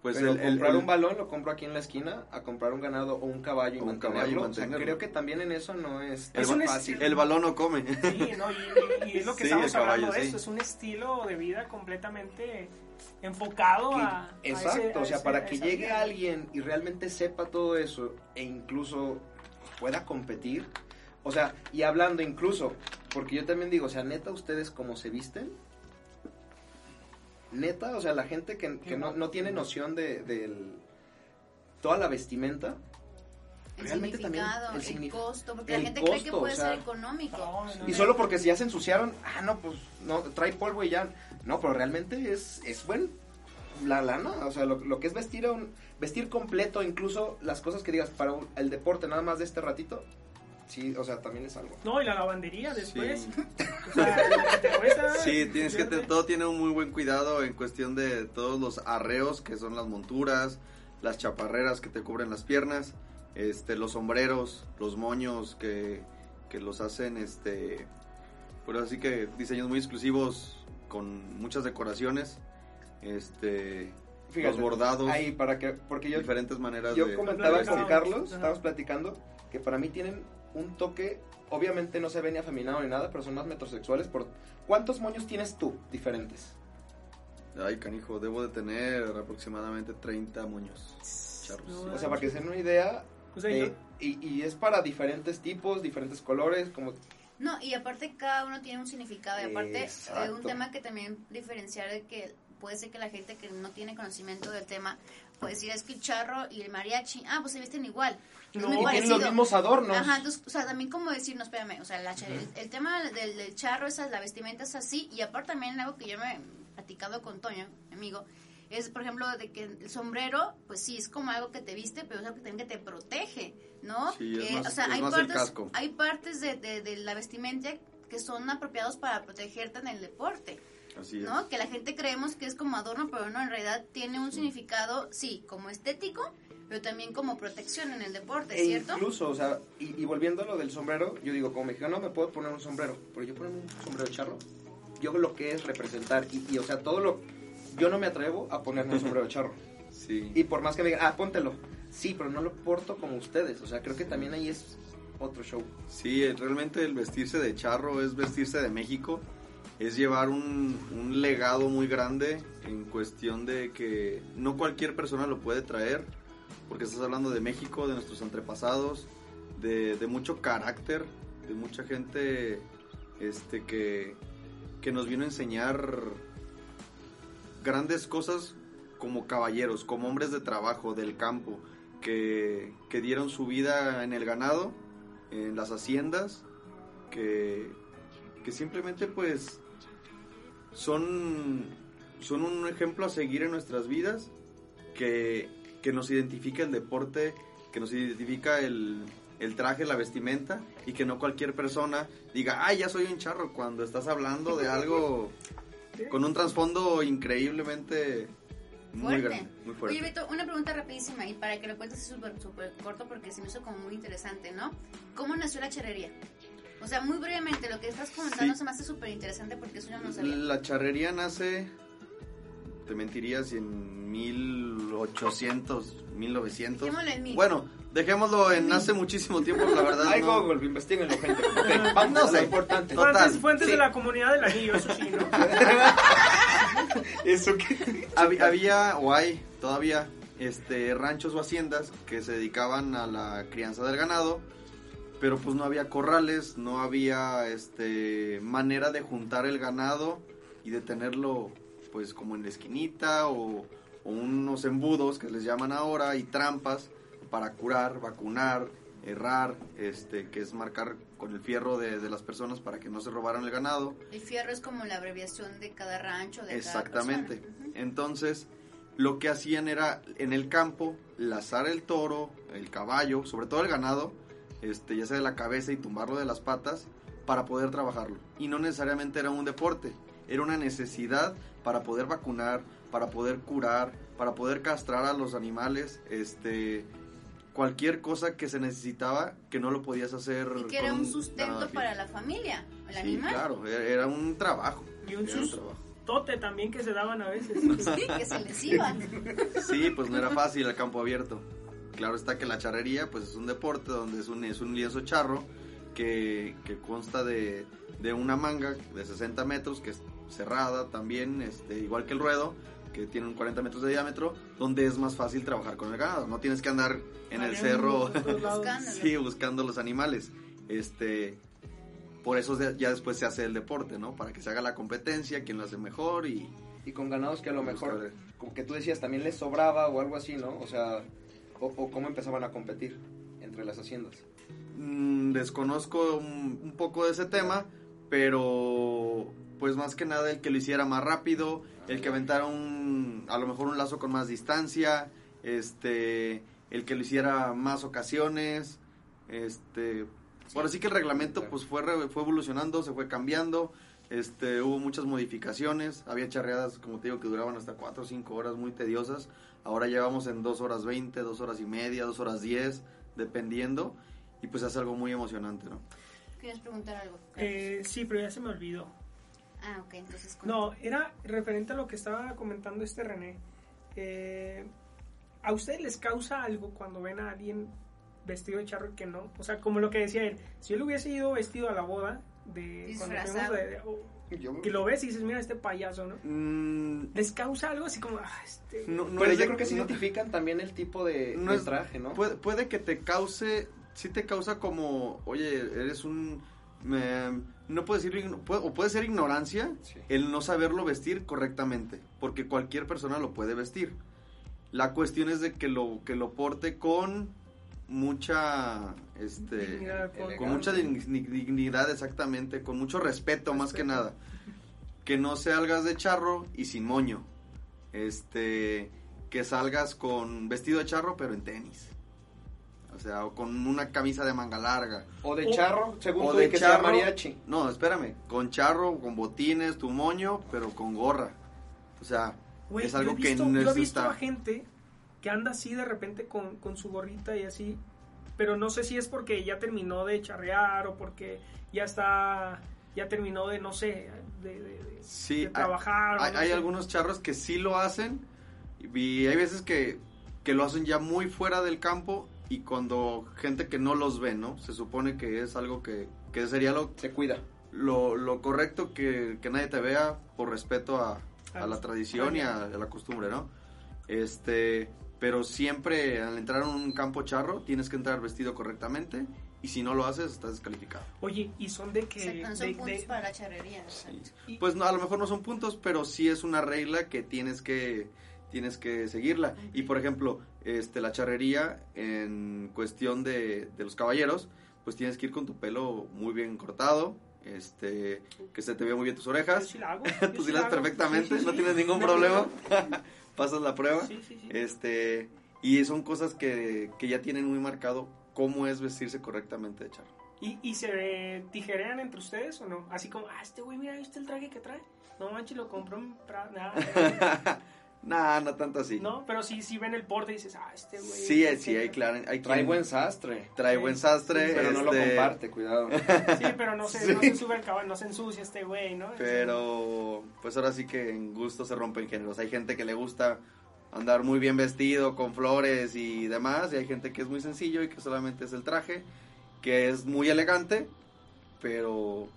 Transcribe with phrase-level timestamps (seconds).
[0.03, 2.43] Pues Pero el, el- comprar el- un balón lo compro aquí en la esquina a
[2.43, 4.15] comprar un ganado o un caballo y un mantenerlo.
[4.21, 4.85] caballo y O sea, mantenerlo.
[4.85, 7.03] creo que también en eso no es, Es tan un fácil.
[7.03, 7.81] el balón no come.
[7.83, 8.55] Sí, no, y,
[9.09, 10.27] y- y es lo que Sí, estamos el caballo, hablando de sí.
[10.27, 12.69] esto, es un estilo de vida completamente
[13.23, 14.23] enfocado Que- a...
[14.25, 16.01] a exacto, ese- a o sea, ese- para que llegue vida.
[16.01, 19.19] alguien y realmente sepa todo eso e incluso
[19.81, 20.67] pueda competir,
[21.25, 22.73] o sea, y hablando incluso,
[23.13, 25.51] porque yo también digo, o sea, neta, ustedes cómo se visten,
[27.53, 30.75] neta, o sea, la gente que, que no, no tiene noción de del
[31.81, 32.75] toda la vestimenta,
[33.77, 36.79] El Realmente también el costo, porque el la gente cree que puede o sea, ser
[36.81, 37.37] económico.
[37.39, 37.97] No, no, y no.
[37.97, 41.09] solo porque si ya se ensuciaron, ah, no, pues, no, trae polvo y ya,
[41.45, 43.11] no, pero realmente es, es buen,
[43.85, 47.61] la lana, o sea, lo, lo que es vestir a un, vestir completo, incluso las
[47.61, 50.03] cosas que digas para un- el deporte nada más de este ratito,
[50.69, 51.77] sí, o sea, también es algo.
[51.85, 53.23] No, y la lavandería después.
[53.23, 53.43] Sí.
[53.91, 55.15] O sea, lo que te cuesta.
[55.17, 58.79] Sí, tienes que te- todo tiene un muy buen cuidado en cuestión de todos los
[58.87, 60.59] arreos que son las monturas,
[61.03, 62.95] las chaparreras que te cubren las piernas,
[63.35, 66.03] este, los sombreros, los moños que,
[66.51, 67.87] que los hacen, este,
[68.67, 70.57] pues así que diseños muy exclusivos
[70.89, 72.39] con muchas decoraciones,
[73.03, 73.93] este,
[74.31, 77.85] Fíjate, los bordados, Ahí, para que, porque yo, diferentes maneras yo de comentaba de con.
[77.87, 79.17] Carlos, estábamos platicando,
[79.51, 80.23] que para mí tienen
[80.59, 84.09] un toque, obviamente no se ve ni afeminado ni nada, pero son más metrosexuales.
[84.09, 84.27] Por,
[84.67, 86.55] ¿Cuántos moños tienes tú diferentes?
[87.59, 90.97] Ay, canijo, debo de tener aproximadamente 30 moños.
[91.47, 91.87] Charros.
[91.87, 93.05] No, O sea, para que se den una idea,
[93.37, 96.93] sea, eh, y, y es para diferentes tipos, diferentes colores, como
[97.39, 99.41] No, y aparte cada uno tiene un significado.
[99.41, 100.35] Y aparte, eh, Exacto.
[100.35, 103.95] un tema que también diferenciar de que puede ser que la gente que no tiene
[103.97, 104.97] conocimiento del tema,
[105.41, 108.19] pues decir es que el charro y el mariachi, ah, pues se visten igual.
[108.55, 109.97] No, y tienen los mismos adornos.
[109.97, 113.03] Ajá, entonces, o sea, también como decir, no, espérame, o sea, la el, el tema
[113.05, 116.33] del, del charro, esa, la vestimenta es así, y aparte también algo que yo me
[116.35, 116.41] he
[116.75, 118.25] platicado con Toño, mi amigo,
[118.71, 122.05] es, por ejemplo, de que el sombrero, pues sí, es como algo que te viste,
[122.05, 124.13] pero es algo que también que te protege, ¿no?
[124.17, 125.71] Sí, es Eh, más- o sea, es hay más el partes, casco.
[125.75, 127.71] hay partes de, de- de la vestimenta
[128.11, 130.59] que son apropiados para protegerte en el deporte,
[131.01, 131.25] Así es.
[131.25, 131.49] ¿no?
[131.49, 135.09] Que la gente creemos que es como adorno, pero no, en realidad tiene un significado,
[135.13, 136.33] sí, como estético,
[136.69, 138.95] pero también como protección en el deporte, E ¿cierto?
[138.95, 142.11] incluso, o sea, y, y volviendo a lo del sombrero, yo digo, como mexicano me
[142.11, 144.39] puedo poner un sombrero, pero yo ponerme un sombrero charro,
[145.01, 147.21] yo lo que es representar, y, y, o sea, todo lo,
[147.79, 149.53] yo no me atrevo a ponerme un sombrero charro.
[149.91, 150.31] Sí.
[150.35, 151.55] Y por más que me digan, ah, póntelo,
[151.91, 154.77] sí, pero no lo porto como ustedes, o sea, creo que también ahí es
[155.19, 155.65] otro show.
[155.89, 159.19] Sí, eh, realmente el vestirse de charro es vestirse de México,
[159.79, 165.39] es llevar un, un legado muy grande en cuestión de que no cualquier persona lo
[165.39, 166.05] puede traer,
[166.69, 169.07] porque estás hablando de México, de nuestros antepasados,
[169.61, 171.05] de, de mucho carácter,
[171.47, 172.61] de mucha gente
[173.21, 174.17] este, que,
[174.81, 176.03] que nos vino a enseñar
[177.65, 178.55] grandes cosas
[178.99, 181.59] como caballeros, como hombres de trabajo del campo,
[182.01, 184.73] que, que dieron su vida en el ganado,
[185.31, 186.43] en las haciendas,
[187.11, 187.71] que,
[188.45, 189.61] que simplemente pues
[190.75, 191.65] son,
[192.21, 194.31] son un ejemplo a seguir en nuestras vidas,
[194.95, 195.49] que,
[195.83, 197.35] que nos identifica el deporte,
[197.73, 199.05] que nos identifica el,
[199.41, 203.53] el traje, la vestimenta, y que no cualquier persona diga, ay, ya soy un charro,
[203.53, 205.31] cuando estás hablando de algo
[206.11, 208.29] con un trasfondo increíblemente
[208.93, 209.23] muy Fuerte.
[209.23, 209.99] grande, muy fuerte.
[209.99, 213.43] Oye, Beto, una pregunta rapidísima y para que lo cuentes súper súper corto porque se
[213.43, 214.71] me hizo como muy interesante, ¿no?
[215.15, 216.11] ¿Cómo nació la charrería?
[216.83, 218.59] O sea, muy brevemente, lo que estás comentando Sí.
[218.59, 220.37] se me hace súper interesante porque eso yo no sabía.
[220.37, 221.69] La charrería nace,
[222.87, 226.81] te mentiría si en 1800, 1900.
[226.87, 227.35] Dejémoslo en mil.
[227.35, 230.07] Bueno, dejémoslo en hace muchísimo tiempo, la verdad.
[230.09, 230.41] Ay, no.
[230.43, 231.43] Google, investiguenlo, gente.
[231.95, 232.45] Vamos No sé.
[232.45, 232.95] importante.
[232.95, 233.01] No.
[233.03, 233.73] Fue antes, Total, fue antes sí.
[233.73, 235.29] de la comunidad del anillo, eso sí, ¿no?
[237.25, 238.09] Eso que...
[238.17, 243.85] Hab- había o hay todavía este ranchos o haciendas que se dedicaban a la crianza
[243.85, 244.41] del ganado,
[245.21, 250.21] pero pues no había corrales, no había este manera de juntar el ganado
[250.65, 251.51] y de tenerlo
[251.93, 253.67] pues como en la esquinita o,
[254.05, 256.91] o unos embudos que les llaman ahora y trampas
[257.31, 258.69] para curar, vacunar,
[259.05, 263.01] errar, este que es marcar con el fierro de, de las personas para que no
[263.01, 263.95] se robaran el ganado.
[264.13, 267.37] El fierro es como la abreviación de cada rancho, de Exactamente.
[267.39, 267.69] cada persona.
[267.69, 267.73] Ujú.
[267.75, 268.47] Entonces,
[268.97, 273.69] lo que hacían era en el campo lazar el toro, el caballo, sobre todo el
[273.69, 274.13] ganado,
[274.63, 276.87] este, ya sea de la cabeza y tumbarlo de las patas
[277.27, 278.17] para poder trabajarlo.
[278.39, 279.93] Y no necesariamente era un deporte,
[280.29, 286.01] era una necesidad para poder vacunar, para poder curar, para poder castrar a los animales,
[286.11, 286.85] este
[287.53, 291.69] cualquier cosa que se necesitaba que no lo podías hacer Y que era un sustento
[291.71, 293.33] para la familia, el Sí, animal.
[293.35, 294.85] claro, era era un trabajo.
[295.09, 296.41] Y un era un trabajo.
[296.41, 297.61] también que se daban a veces.
[297.61, 299.01] Sí, que se les iban.
[299.69, 301.41] Sí, pues no era fácil el campo abierto.
[301.99, 305.01] Claro está que la charrería pues es un deporte donde es un, es un lienzo
[305.01, 305.45] charro
[305.97, 307.67] que, que consta de,
[308.01, 312.55] de una manga de 60 metros que es cerrada también, este, igual que el ruedo,
[312.93, 316.29] que tiene un 40 metros de diámetro, donde es más fácil trabajar con el ganado.
[316.29, 318.13] No tienes que andar en el cerro
[319.03, 320.31] sí, buscando los animales.
[320.69, 321.37] Este,
[322.23, 324.15] por eso ya después se hace el deporte, ¿no?
[324.15, 326.49] Para que se haga la competencia, quién lo hace mejor y
[326.87, 330.01] Y con ganados que a lo mejor, como que tú decías, también les sobraba o
[330.01, 330.57] algo así, ¿no?
[330.61, 331.03] O sea,
[331.61, 332.97] o, o cómo empezaban a competir
[333.41, 334.15] entre las haciendas.
[334.77, 337.67] Mm, desconozco un, un poco de ese tema,
[338.11, 339.27] pero
[339.59, 343.39] pues más que nada el que lo hiciera más rápido, el que aventara un, a
[343.39, 345.11] lo mejor un lazo con más distancia,
[345.43, 348.79] este, el que lo hiciera más ocasiones,
[349.29, 350.07] este,
[350.55, 353.73] por así que el reglamento pues fue, fue evolucionando, se fue cambiando,
[354.11, 358.35] este, hubo muchas modificaciones, había charreadas como te digo que duraban hasta 4 o 5
[358.35, 359.29] horas muy tediosas,
[359.65, 362.83] ahora llevamos en 2 horas 20, 2 horas y media, 2 horas 10,
[363.17, 363.95] dependiendo,
[364.43, 365.81] y pues hace algo muy emocionante, ¿no?
[366.41, 367.19] ¿Quieres preguntar algo?
[367.37, 368.87] Eh, sí, pero ya se me olvidó.
[369.63, 370.37] Ah, ok, entonces...
[370.37, 373.37] con- No, era referente a lo que estaba comentando este René.
[373.97, 374.65] Eh,
[375.43, 377.69] ¿A ustedes les causa algo cuando ven a alguien
[378.25, 379.33] vestido de charro y que no?
[379.39, 382.21] O sea, como lo que decía él, si él hubiese ido vestido a la boda
[382.55, 386.17] de cuando fuimos de- de- Yo, que lo ves y dices, mira este payaso, ¿no?
[386.23, 388.85] Mm, ¿Les causa algo así como, ah, este...
[388.87, 391.53] no, no pero es yo de- creo que no- identifican también el tipo de, no
[391.53, 392.13] de es- traje, ¿no?
[392.13, 396.43] Puede, puede que te cause, sí te causa como, oye, eres un,
[396.85, 399.99] me- no puedo decir, puede- o puede ser ignorancia Sí.
[400.11, 403.93] el no saberlo vestir correctamente, porque cualquier persona lo puede vestir.
[404.73, 407.31] La cuestión es de que lo, que lo porte con
[407.89, 409.89] mucha, este,
[410.39, 414.13] con- mucha dig- dig- dignidad exactamente, con mucho respeto, más que nada.
[415.05, 417.23] Que no salgas de charro y sin moño.
[417.93, 418.91] Este,
[419.31, 421.89] que salgas con vestido de charro pero en tenis.
[422.95, 425.05] O sea, o con una camisa de manga larga.
[425.23, 426.83] O de charro, según O tú, de que sea charro.
[426.85, 427.37] mariachi.
[427.47, 431.31] No, espérame, con charro, con botines, tu moño, pero con gorra.
[432.01, 432.35] O sea,
[432.83, 434.65] es algo yo he que visto, no yo he visto a gente
[435.21, 437.77] que anda así de repente con, con su gorrita y así,
[438.39, 441.39] pero no sé si es porque ya terminó de charrear o porque
[441.73, 442.63] ya está,
[442.97, 444.11] ya terminó de, no sé,
[444.43, 446.17] de, de- de- Sí, de hay- trabajar.
[446.19, 448.21] o Hay, no hay algunos charros que sí lo hacen
[448.95, 449.99] y hay veces que,
[450.45, 454.35] que lo hacen ya muy fuera del campo y cuando gente que no los ve,
[454.35, 454.57] ¿no?
[454.59, 457.39] Se supone que es algo que, que sería lo, Se cuida.
[457.73, 461.21] lo, lo correcto que, que nadie te vea por respeto a,
[461.55, 463.49] a A la tradición y a, a la costumbre, ¿no?
[464.07, 469.27] Este, pero siempre al entrar en un campo charro tienes que entrar vestido correctamente
[469.63, 471.05] y si no lo haces estás descalificado.
[471.21, 472.23] Oye, y son de que...
[472.41, 473.85] Exacto, no son de- puntos de- para la charrería.
[474.47, 477.23] y- Pues no, a lo mejor no son puntos, pero sí es una regla que
[477.23, 478.09] tienes que
[478.53, 479.55] tienes que seguirla.
[479.75, 484.49] Y por ejemplo, este la charrería en cuestión de, de los caballeros,
[484.85, 488.23] pues tienes que ir con tu pelo muy bien cortado, este
[488.55, 489.67] que se te vea muy bien tus yo orejas.
[489.67, 490.71] sí la hago, yo Tú sí sí la hago.
[490.71, 491.57] perfectamente, Sí, sí, no sí.
[491.59, 492.47] tienes ningún problema.
[493.39, 494.05] Pasas la prueba.
[494.07, 494.49] Sí, sí, sí.
[494.51, 495.29] Este,
[495.63, 500.19] y son cosas que, que ya tienen muy marcado cómo es vestirse correctamente de charro.
[500.41, 502.87] ¿Y, ¿Y se tijerean entre ustedes o no?
[502.91, 504.81] Así como, ah, este güey, mira, ¿viste el traje que trae?
[505.19, 506.51] No manches, lo compró Prada.
[506.51, 507.61] Nada,
[508.03, 509.01] nah, no tanto así.
[509.01, 511.11] no, pero sí, sí ven el porte y dices, ah, este güey.
[511.11, 513.49] Sí, este sí, hay claro, hay Trae quien- buen sastre.
[513.57, 515.89] trae Sí, buen sastre, sí, Pero no lo este, comparte, cuidado.
[516.39, 517.15] Sí, pero no se, Sí.
[517.15, 519.11] no se sube el caballo, no se ensucia este güey, ¿no?
[519.19, 522.39] Pero pues ahora sí que en gusto se rompen géneros.
[522.39, 523.39] Hay gente que le gusta
[523.93, 527.83] andar muy bien vestido, con flores y demás, y hay gente que es muy sencillo
[527.83, 529.03] y que solamente es el traje,
[529.63, 530.87] que es muy elegante,
[531.63, 532.29] pero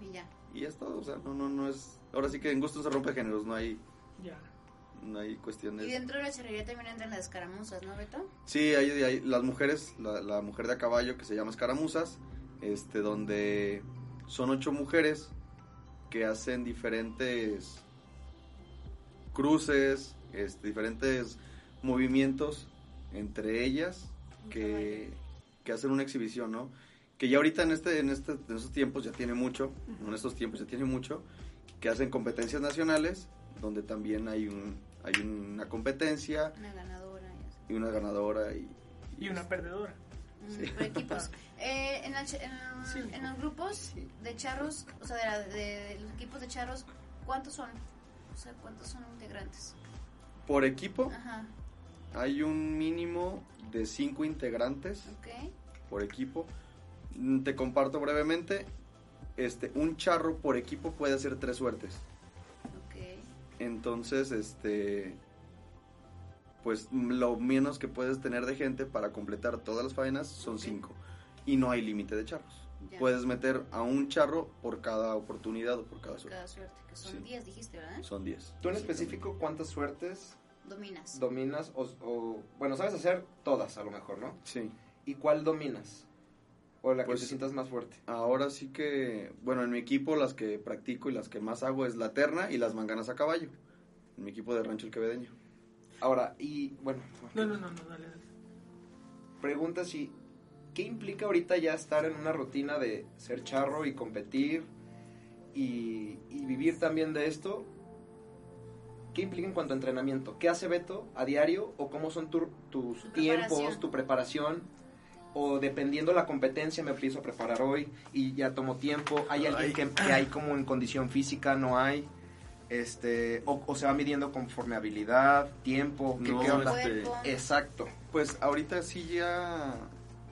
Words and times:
Y 0.00 0.12
ya. 0.12 0.24
y 0.54 0.64
es 0.64 0.76
todo, 0.76 0.98
o 0.98 1.04
sea, 1.04 1.16
no 1.24 1.34
no 1.34 1.48
no 1.48 1.68
es 1.68 1.98
ahora 2.12 2.28
sí 2.28 2.38
que 2.40 2.50
en 2.50 2.60
gusto 2.60 2.82
se 2.82 2.90
rompe 2.90 3.12
géneros, 3.12 3.44
no 3.44 3.54
hay 3.54 3.76
Ya. 4.24 4.38
no 5.02 5.20
hay 5.20 5.32
Y 5.32 5.36
cuestiones. 5.36 5.86
dentro 5.86 6.16
de 6.18 6.24
la 6.24 6.30
charrería 6.32 6.64
también 6.64 6.88
entran 6.88 7.10
las 7.10 7.20
escaramuzas, 7.20 7.82
¿no, 7.82 7.96
Beto? 7.96 8.28
Sí, 8.44 8.74
hay, 8.74 8.90
hay 9.02 9.20
las 9.20 9.42
mujeres, 9.42 9.94
la, 9.98 10.20
la 10.20 10.40
mujer 10.42 10.66
de 10.66 10.72
a 10.74 10.78
caballo 10.78 11.16
que 11.16 11.24
se 11.24 11.34
llama 11.36 11.50
escaramuzas, 11.50 12.18
este, 12.62 13.00
donde 13.00 13.82
son 14.26 14.50
ocho 14.50 14.72
mujeres 14.72 15.28
que 16.10 16.24
hacen 16.24 16.64
diferentes 16.64 17.78
cruces, 19.32 20.14
este, 20.32 20.68
diferentes 20.68 21.38
movimientos 21.82 22.68
entre 23.12 23.64
ellas 23.64 24.08
que, 24.50 25.10
que 25.64 25.72
hacen 25.72 25.90
una 25.90 26.02
exhibición, 26.02 26.50
¿no? 26.52 26.70
Que 27.18 27.28
ya 27.28 27.36
ahorita 27.38 27.62
en 27.62 27.72
este, 27.72 27.98
en 27.98 28.10
este, 28.10 28.32
en 28.32 28.56
estos 28.56 28.72
tiempos 28.72 29.04
ya 29.04 29.12
tiene 29.12 29.34
mucho, 29.34 29.72
en 30.06 30.12
estos 30.12 30.34
tiempos 30.34 30.60
ya 30.60 30.66
tiene 30.66 30.84
mucho, 30.84 31.22
que 31.80 31.88
hacen 31.88 32.10
competencias 32.10 32.60
nacionales, 32.60 33.28
donde 33.60 33.82
también 33.82 34.28
hay 34.28 34.48
un, 34.48 34.78
hay 35.04 35.14
una 35.22 35.68
competencia 35.68 36.52
Una 36.58 36.72
ganadora. 36.72 37.28
y 37.68 37.74
una 37.74 37.90
ganadora 37.90 38.52
y, 38.54 38.68
Y 39.18 39.28
una 39.28 39.48
perdedora. 39.48 39.94
Mm, 40.46 40.50
Sí. 40.50 40.66
Por 40.72 40.82
equipos. 40.82 41.30
Eh, 41.58 42.02
en, 42.04 42.12
la 42.12 42.22
ch- 42.22 42.38
en- 42.38 42.84
Sí. 42.86 42.98
en 43.14 43.22
los 43.22 43.38
grupos 43.38 43.94
de 44.22 44.36
charros, 44.36 44.86
o 45.00 45.06
sea, 45.06 45.16
de, 45.16 45.24
la- 45.24 45.38
de- 45.38 45.54
de 45.94 46.00
los 46.00 46.12
equipos 46.12 46.38
de 46.42 46.48
charros, 46.48 46.84
¿cuántos 47.24 47.54
son? 47.54 47.70
O 48.34 48.36
sea, 48.36 48.52
¿cuántos 48.60 48.88
son 48.88 49.02
integrantes? 49.14 49.74
por 50.46 50.64
equipo 50.66 51.10
Ajá, 51.12 51.44
hay 52.14 52.42
un 52.42 52.76
mínimo 52.78 53.42
de 53.72 53.84
cinco 53.86 54.24
integrantes 54.24 55.02
por 55.90 56.02
equipo 56.04 56.46
Mm, 57.16 57.42
te 57.42 57.56
comparto 57.56 57.98
brevemente 58.00 58.66
este 59.38 59.72
un 59.74 59.96
charro 59.96 60.36
por 60.36 60.56
equipo 60.58 60.92
puede 60.92 61.14
hacer 61.14 61.36
tres 61.40 61.56
suertes 61.56 61.96
Entonces, 63.58 64.32
este, 64.32 65.16
pues 66.62 66.88
lo 66.92 67.36
menos 67.36 67.78
que 67.78 67.88
puedes 67.88 68.20
tener 68.20 68.44
de 68.46 68.56
gente 68.56 68.86
para 68.86 69.12
completar 69.12 69.58
todas 69.58 69.84
las 69.84 69.94
faenas 69.94 70.26
son 70.26 70.58
cinco. 70.58 70.90
Y 71.46 71.56
no 71.56 71.70
hay 71.70 71.80
límite 71.82 72.16
de 72.16 72.24
charros. 72.24 72.62
Ya. 72.90 72.98
Puedes 72.98 73.24
meter 73.24 73.64
a 73.70 73.82
un 73.82 74.08
charro 74.08 74.48
por 74.62 74.80
cada 74.80 75.14
oportunidad 75.14 75.78
o 75.78 75.84
por 75.84 76.00
cada 76.00 76.12
Por 76.14 76.20
suerte. 76.20 76.36
cada 76.36 76.48
suerte, 76.48 76.74
que 76.88 76.96
son 76.96 77.12
Sí. 77.12 77.18
10, 77.18 77.44
dijiste, 77.46 77.78
¿verdad? 77.78 78.02
Son 78.02 78.24
10. 78.24 78.54
¿Tú 78.60 78.68
en 78.68 78.76
específico 78.76 79.36
cuántas 79.40 79.68
suertes 79.68 80.36
Dominas. 80.68 81.18
dominas? 81.18 81.72
O, 81.74 81.84
o- 82.02 82.42
bueno, 82.58 82.76
sabes 82.76 82.94
hacer 82.94 83.24
todas 83.44 83.78
a 83.78 83.84
lo 83.84 83.90
mejor, 83.90 84.18
¿no? 84.18 84.34
Sí. 84.44 84.70
¿Y 85.04 85.14
cuál 85.14 85.44
dominas? 85.44 86.06
O 86.88 86.94
la 86.94 87.02
que 87.02 87.08
Pues- 87.08 87.20
te 87.22 87.26
sientas 87.26 87.52
más 87.52 87.68
fuerte. 87.68 87.96
Ahora 88.06 88.48
sí 88.48 88.68
que, 88.68 89.32
bueno, 89.42 89.64
en 89.64 89.70
mi 89.70 89.78
equipo 89.78 90.14
las 90.14 90.34
que 90.34 90.56
practico 90.60 91.10
y 91.10 91.12
las 91.12 91.28
que 91.28 91.40
más 91.40 91.64
hago 91.64 91.84
es 91.84 91.96
la 91.96 92.14
terna 92.14 92.52
y 92.52 92.58
las 92.58 92.74
manganas 92.76 93.08
a 93.08 93.16
caballo. 93.16 93.48
En 94.16 94.22
mi 94.22 94.30
equipo 94.30 94.54
de 94.54 94.62
Rancho 94.62 94.86
El 94.86 94.92
Quevedeño. 94.92 95.30
Ahora, 96.00 96.36
y 96.38 96.74
bueno, 96.84 97.02
No, 97.34 97.44
no, 97.44 97.54
no, 97.56 97.68
no, 97.72 97.82
dale, 97.88 98.06
dale. 98.06 98.22
pregunta 99.40 99.84
si, 99.84 100.12
¿qué 100.74 100.82
implica 100.82 101.26
ahorita 101.26 101.56
ya 101.56 101.74
estar 101.74 102.04
en 102.04 102.14
una 102.14 102.30
rutina 102.30 102.78
de 102.78 103.04
ser 103.16 103.42
charro 103.42 103.84
y 103.84 103.94
competir 103.94 104.62
y, 105.56 106.20
y 106.30 106.44
vivir 106.46 106.78
también 106.78 107.12
de 107.12 107.26
esto? 107.26 107.64
¿Qué 109.12 109.22
implica 109.22 109.48
en 109.48 109.54
cuanto 109.54 109.72
a 109.72 109.76
entrenamiento? 109.76 110.38
¿Qué 110.38 110.48
hace 110.48 110.68
Beto 110.68 111.08
a 111.16 111.24
diario 111.24 111.72
o 111.78 111.90
cómo 111.90 112.10
son 112.12 112.30
tu- 112.30 112.48
tus 112.70 113.02
Tu 113.02 113.08
tiempos, 113.10 113.80
tu 113.80 113.90
preparación? 113.90 114.62
O 115.38 115.58
dependiendo 115.58 116.14
la 116.14 116.24
competencia 116.24 116.82
me 116.82 116.92
empiezo 116.92 117.18
a 117.18 117.22
preparar 117.22 117.60
hoy 117.60 117.88
y 118.14 118.32
ya 118.32 118.54
tomo 118.54 118.76
tiempo. 118.76 119.26
¿Hay 119.28 119.44
alguien 119.44 119.74
que, 119.74 119.90
que 119.90 120.10
hay 120.10 120.24
como 120.24 120.54
en 120.54 120.64
condición 120.64 121.10
física? 121.10 121.56
¿No 121.56 121.78
hay? 121.78 122.08
Este, 122.70 123.42
o, 123.44 123.62
o 123.66 123.74
se 123.74 123.84
va 123.84 123.92
midiendo 123.92 124.32
conforme 124.32 124.76
habilidad, 124.76 125.50
tiempo, 125.62 126.18
¿qué, 126.24 126.32
No, 126.32 126.40
qué 126.40 126.50
onda? 126.50 126.82
este. 126.82 127.04
Exacto. 127.30 127.86
Pues 128.12 128.38
ahorita 128.40 128.80
sí 128.80 129.06
ya... 129.12 129.74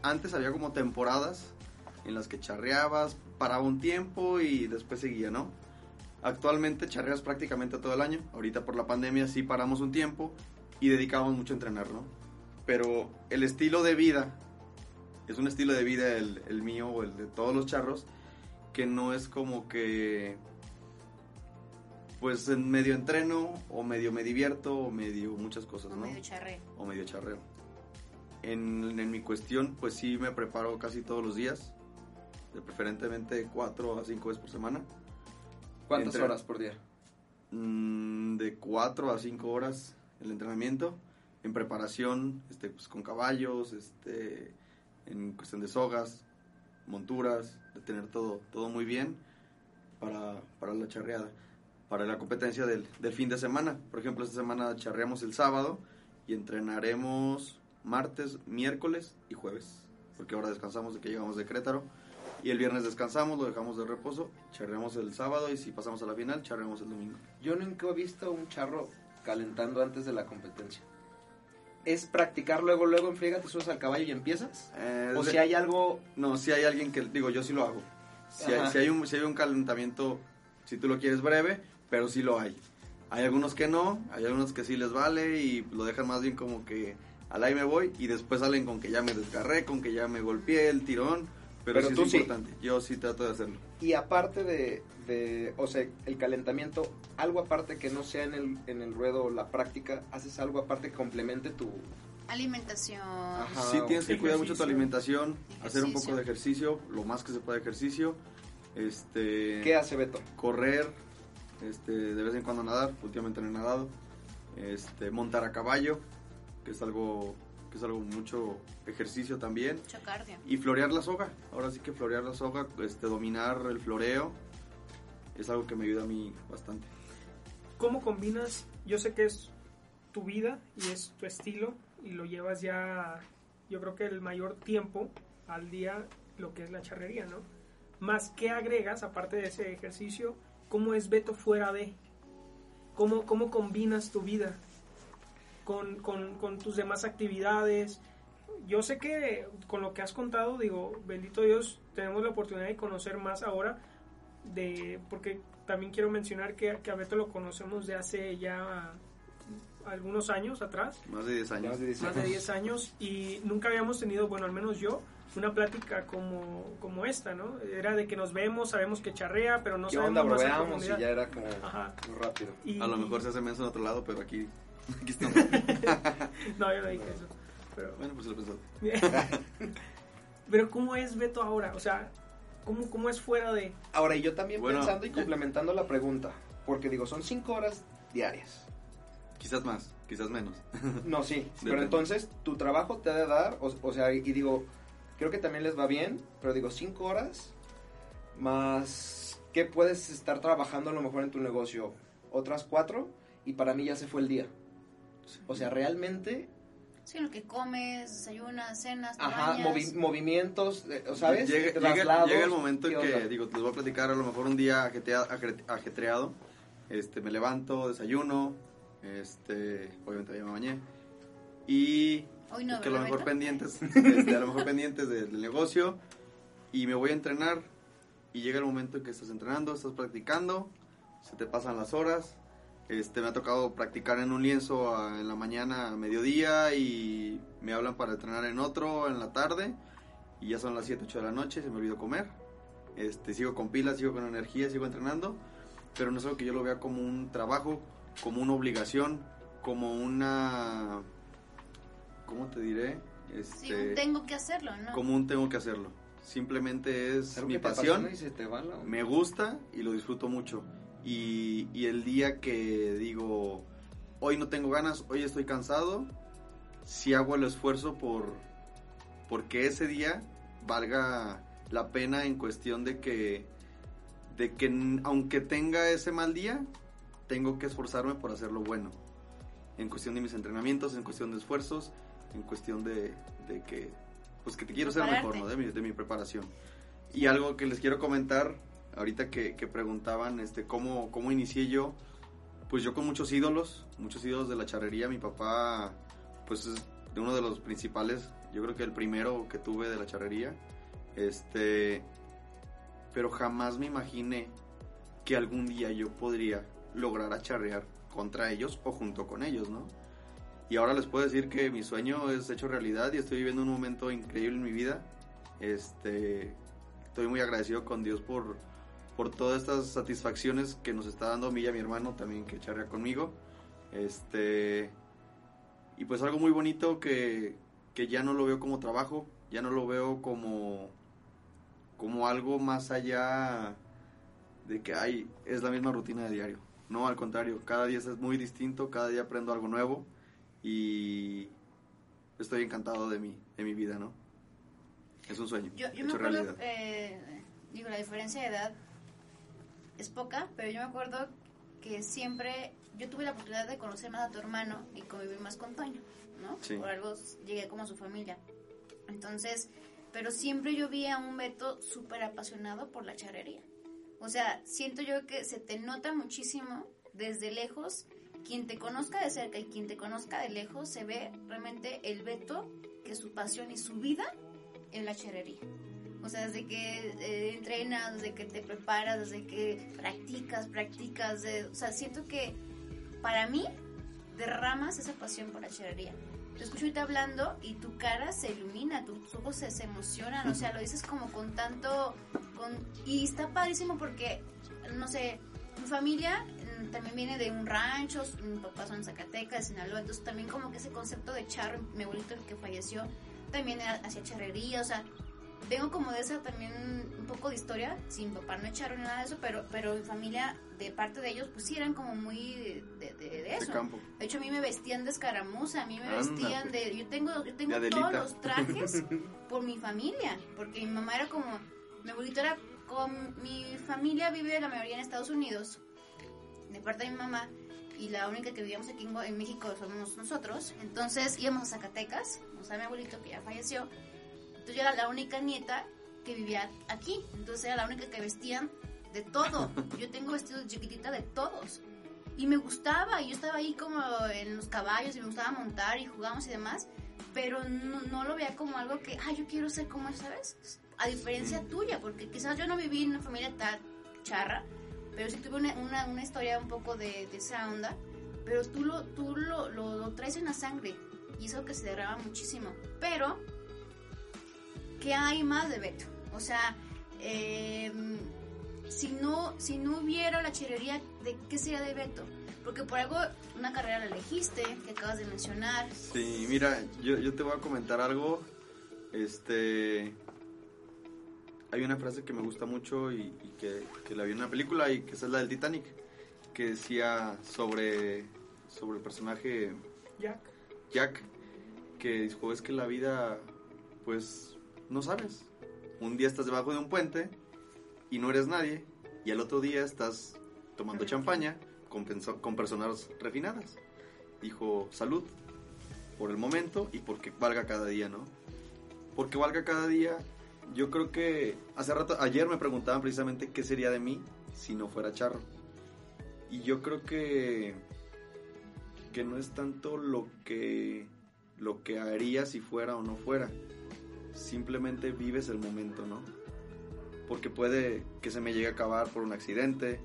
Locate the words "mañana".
235.35-235.89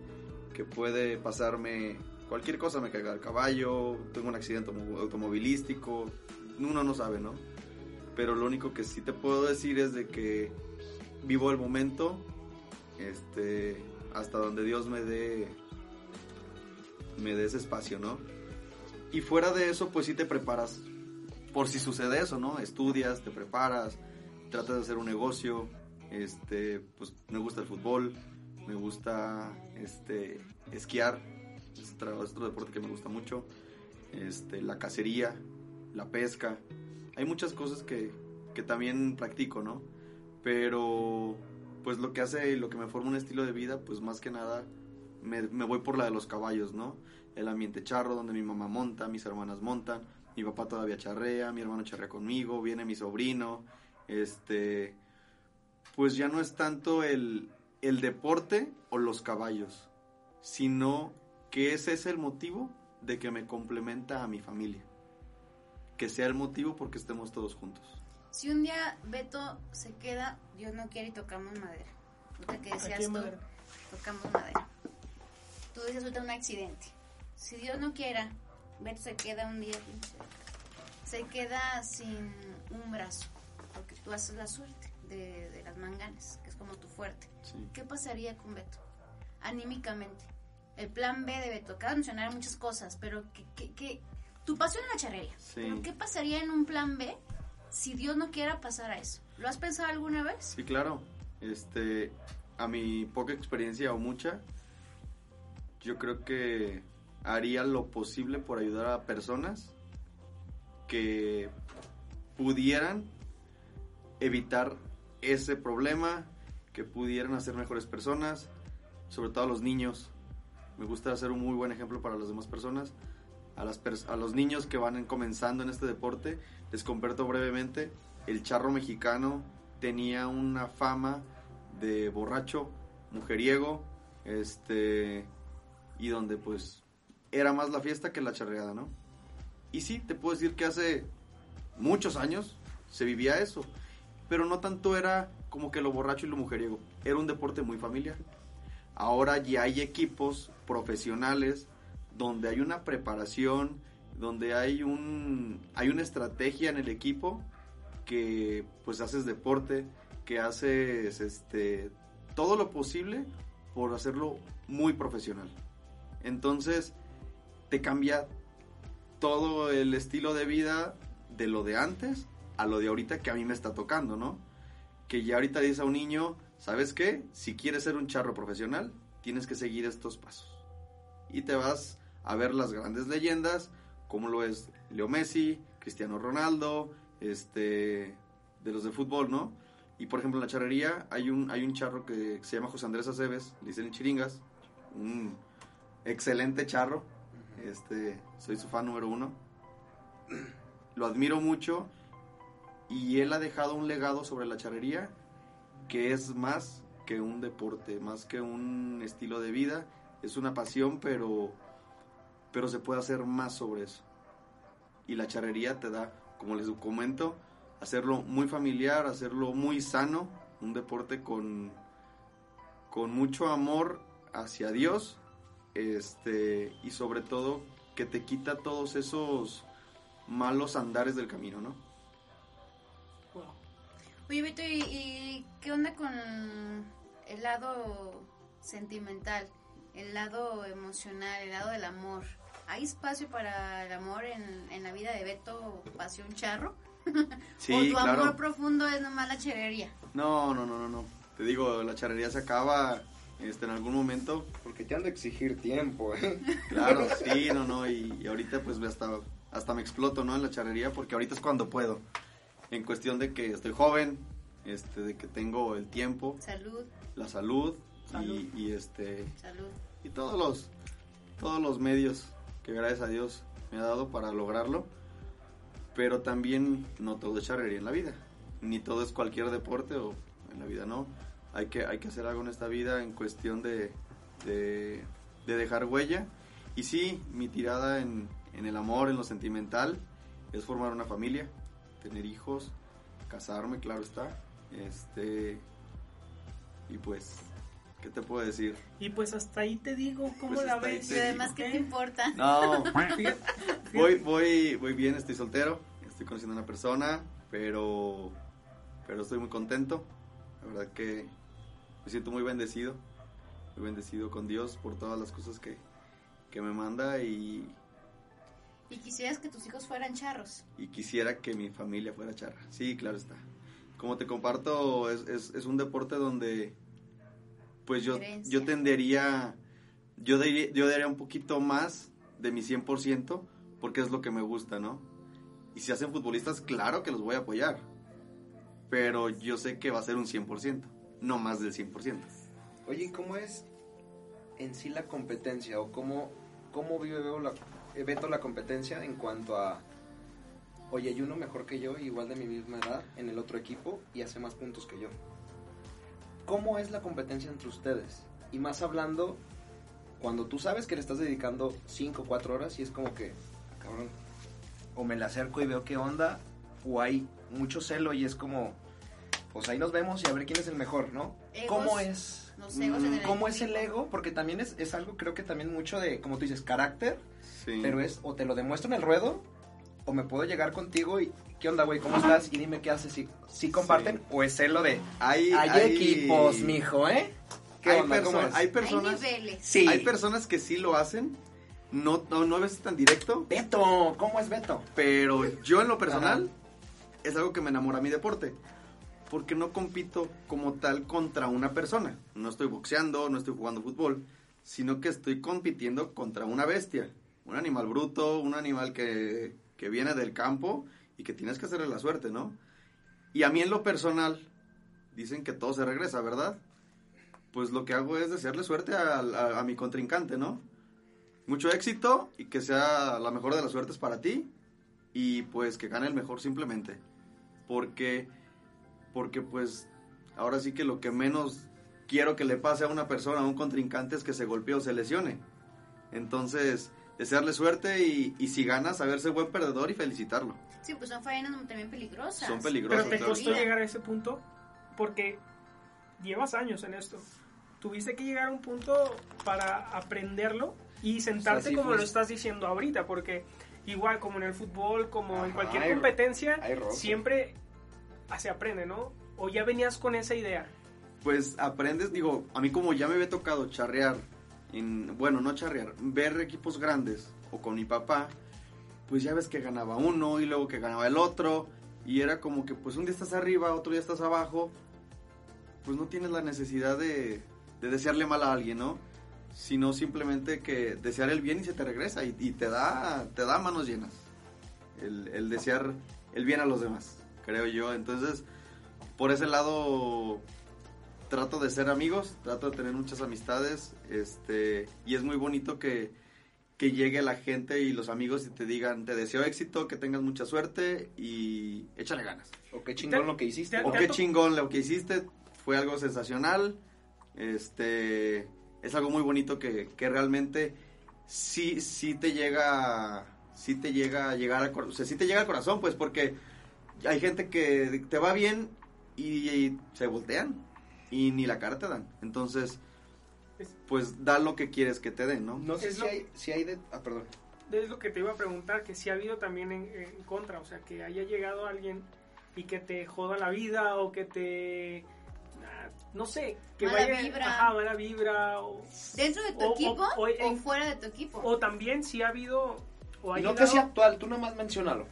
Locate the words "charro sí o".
246.36-247.80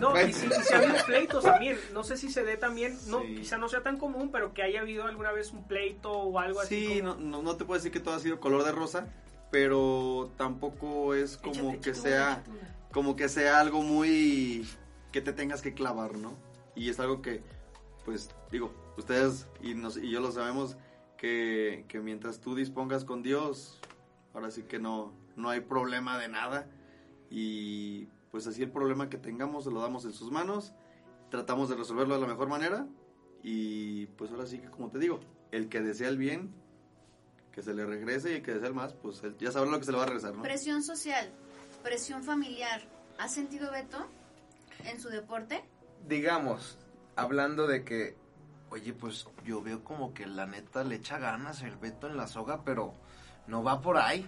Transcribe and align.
No, 0.00 0.20
y 0.20 0.32
si, 0.32 0.46
y 0.46 0.50
si 0.50 0.74
ha 0.74 0.78
habido 0.78 1.04
pleitos 1.06 1.44
también. 1.44 1.78
No 1.92 2.02
sé 2.02 2.16
si 2.16 2.30
se 2.30 2.42
dé 2.44 2.56
también, 2.56 2.98
no, 3.06 3.20
Sí. 3.22 3.36
quizá 3.36 3.56
no 3.58 3.68
sea 3.68 3.82
tan 3.82 3.98
común, 3.98 4.30
pero 4.32 4.52
que 4.52 4.62
haya 4.62 4.80
habido 4.80 5.04
alguna 5.04 5.30
vez 5.32 5.52
un 5.52 5.66
pleito 5.66 6.10
o 6.12 6.38
algo 6.38 6.60
así. 6.60 6.86
Sí, 6.86 7.00
como- 7.00 7.14
no, 7.14 7.20
no, 7.20 7.42
no 7.42 7.56
te 7.56 7.64
puedo 7.64 7.78
decir 7.78 7.92
que 7.92 8.00
todo 8.00 8.14
ha 8.14 8.20
sido 8.20 8.40
color 8.40 8.64
de 8.64 8.72
rosa, 8.72 9.06
pero 9.50 10.30
tampoco 10.36 11.14
es 11.14 11.36
como 11.36 11.70
Échate, 11.70 11.80
que 11.80 11.90
échate 11.90 12.08
sea... 12.08 12.32
échate 12.44 12.50
como 12.90 13.14
que 13.14 13.28
sea 13.28 13.60
algo 13.60 13.82
muy 13.82 14.66
que 15.12 15.20
te 15.20 15.32
tengas 15.32 15.62
que 15.62 15.74
clavar, 15.74 16.16
¿no? 16.18 16.34
Y 16.74 16.88
es 16.90 16.98
algo 16.98 17.22
que, 17.22 17.40
pues, 18.04 18.30
digo, 18.50 18.72
ustedes 18.96 19.46
y, 19.62 19.74
nos, 19.74 19.96
y 19.96 20.10
yo 20.10 20.18
lo 20.20 20.32
sabemos 20.32 20.76
que, 21.16 21.84
que 21.86 22.00
mientras 22.00 22.40
tú 22.40 22.56
dispongas 22.56 23.04
con 23.04 23.22
Dios, 23.22 23.78
ahora 24.34 24.50
sí 24.50 24.64
que 24.64 24.80
no, 24.80 25.12
no 25.36 25.50
hay 25.50 25.60
problema 25.60 26.18
de 26.18 26.26
nada. 26.30 26.66
Y 27.30 28.08
pues 28.30 28.46
así 28.46 28.62
el 28.62 28.70
problema 28.70 29.08
que 29.08 29.18
tengamos 29.18 29.64
se 29.64 29.70
lo 29.70 29.80
damos 29.80 30.04
en 30.04 30.12
sus 30.12 30.30
manos, 30.30 30.72
tratamos 31.30 31.68
de 31.68 31.76
resolverlo 31.76 32.14
de 32.14 32.20
la 32.20 32.26
mejor 32.26 32.48
manera. 32.48 32.86
Y 33.42 34.06
pues 34.06 34.30
ahora 34.30 34.46
sí 34.46 34.58
que, 34.58 34.68
como 34.68 34.90
te 34.90 34.98
digo, 34.98 35.20
el 35.50 35.68
que 35.68 35.80
desea 35.80 36.08
el 36.08 36.18
bien, 36.18 36.52
que 37.52 37.62
se 37.62 37.74
le 37.74 37.86
regrese 37.86 38.32
y 38.32 38.34
el 38.36 38.42
que 38.42 38.52
desea 38.52 38.68
el 38.68 38.74
más, 38.74 38.92
pues 38.94 39.22
él 39.22 39.36
ya 39.38 39.50
sabrá 39.50 39.70
lo 39.70 39.78
que 39.78 39.84
se 39.84 39.92
le 39.92 39.98
va 39.98 40.04
a 40.04 40.06
regresar, 40.06 40.34
¿no? 40.34 40.42
Presión 40.42 40.82
social, 40.82 41.30
presión 41.82 42.22
familiar. 42.22 42.82
¿Ha 43.18 43.28
sentido 43.28 43.70
Beto 43.70 44.06
en 44.84 45.00
su 45.00 45.08
deporte? 45.08 45.64
Digamos, 46.06 46.78
hablando 47.16 47.66
de 47.66 47.84
que 47.84 48.16
oye, 48.70 48.92
pues 48.92 49.26
yo 49.44 49.62
veo 49.62 49.84
como 49.84 50.14
que 50.14 50.26
la 50.26 50.46
neta 50.46 50.84
le 50.84 50.96
echa 50.96 51.18
ganas 51.18 51.62
el 51.62 51.76
Beto 51.76 52.06
en 52.06 52.16
la 52.16 52.26
soga, 52.26 52.62
pero 52.64 52.94
no 53.46 53.62
va 53.62 53.80
por 53.80 53.98
ahí. 53.98 54.26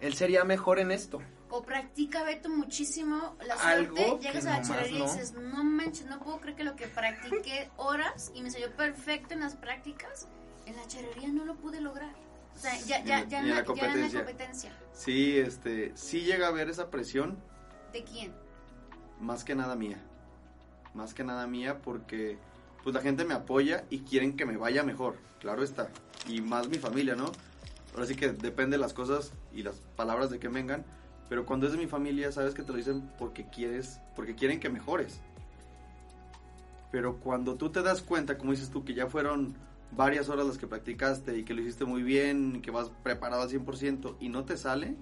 Él 0.00 0.14
sería 0.14 0.44
mejor 0.44 0.78
en 0.78 0.90
esto. 0.90 1.20
O 1.56 1.62
practica 1.62 2.24
Beto 2.24 2.48
muchísimo 2.48 3.36
la 3.46 3.54
Algo 3.54 3.94
suerte, 3.96 4.18
que 4.18 4.26
llegas 4.26 4.44
a 4.46 4.50
la 4.50 4.60
nomás 4.60 4.68
charrería 4.68 4.96
y 4.96 4.98
no. 4.98 5.04
dices, 5.12 5.32
no 5.34 5.62
manches, 5.62 6.06
no 6.06 6.18
puedo 6.18 6.40
creer 6.40 6.56
que 6.56 6.64
lo 6.64 6.74
que 6.74 6.88
practiqué 6.88 7.70
horas 7.76 8.32
y 8.34 8.42
me 8.42 8.50
salió 8.50 8.72
perfecto 8.74 9.34
en 9.34 9.40
las 9.40 9.54
prácticas, 9.54 10.26
en 10.66 10.74
la 10.74 10.84
charrería 10.88 11.28
no 11.28 11.44
lo 11.44 11.54
pude 11.54 11.80
lograr. 11.80 12.10
O 12.56 12.58
sea, 12.58 12.76
ya, 12.80 13.04
ya, 13.04 13.20
en- 13.20 13.30
ya, 13.30 13.38
en 13.38 13.48
la, 13.50 13.54
la 13.54 13.54
ya 13.54 13.54
en 13.54 13.56
la 13.58 13.64
competencia. 13.64 14.18
competencia. 14.24 14.72
Sí, 14.92 15.38
este, 15.38 15.92
sí 15.96 16.22
llega 16.22 16.46
a 16.46 16.48
haber 16.48 16.68
esa 16.70 16.90
presión, 16.90 17.38
¿De 17.92 18.02
quién? 18.02 18.32
más 19.20 19.44
que 19.44 19.54
nada 19.54 19.76
mía. 19.76 19.98
Más 20.92 21.14
que 21.14 21.22
nada 21.22 21.46
mía 21.46 21.78
porque 21.82 22.36
pues 22.82 22.94
la 22.96 23.00
gente 23.00 23.24
me 23.24 23.34
apoya 23.34 23.84
y 23.90 24.00
quieren 24.00 24.36
que 24.36 24.44
me 24.44 24.56
vaya 24.56 24.82
mejor, 24.82 25.18
claro 25.38 25.62
está. 25.62 25.88
Y 26.26 26.40
más 26.40 26.66
mi 26.68 26.78
familia, 26.78 27.14
¿no? 27.14 27.30
Ahora 27.92 28.06
sí 28.06 28.16
que 28.16 28.30
depende 28.32 28.76
de 28.76 28.80
las 28.80 28.92
cosas 28.92 29.30
y 29.52 29.62
las 29.62 29.76
palabras 29.94 30.30
de 30.30 30.40
que 30.40 30.48
vengan, 30.48 30.84
pero 31.28 31.46
cuando 31.46 31.66
es 31.66 31.72
de 31.72 31.78
mi 31.78 31.86
familia 31.86 32.30
sabes 32.32 32.54
que 32.54 32.62
te 32.62 32.72
lo 32.72 32.78
dicen 32.78 33.10
porque 33.18 33.46
quieres, 33.46 34.00
porque 34.14 34.34
quieren 34.34 34.60
que 34.60 34.68
mejores. 34.68 35.20
Pero 36.90 37.16
cuando 37.16 37.56
tú 37.56 37.70
te 37.70 37.82
das 37.82 38.02
cuenta, 38.02 38.38
como 38.38 38.52
dices 38.52 38.70
tú, 38.70 38.84
que 38.84 38.94
ya 38.94 39.06
fueron 39.06 39.54
varias 39.90 40.28
horas 40.28 40.46
las 40.46 40.58
que 40.58 40.66
practicaste 40.66 41.36
y 41.36 41.44
que 41.44 41.54
lo 41.54 41.62
hiciste 41.62 41.84
muy 41.84 42.02
bien, 42.02 42.62
que 42.62 42.70
vas 42.70 42.90
preparado 43.02 43.42
al 43.42 43.48
100% 43.48 44.16
y 44.20 44.28
no 44.28 44.44
te 44.44 44.56
sale, 44.56 44.96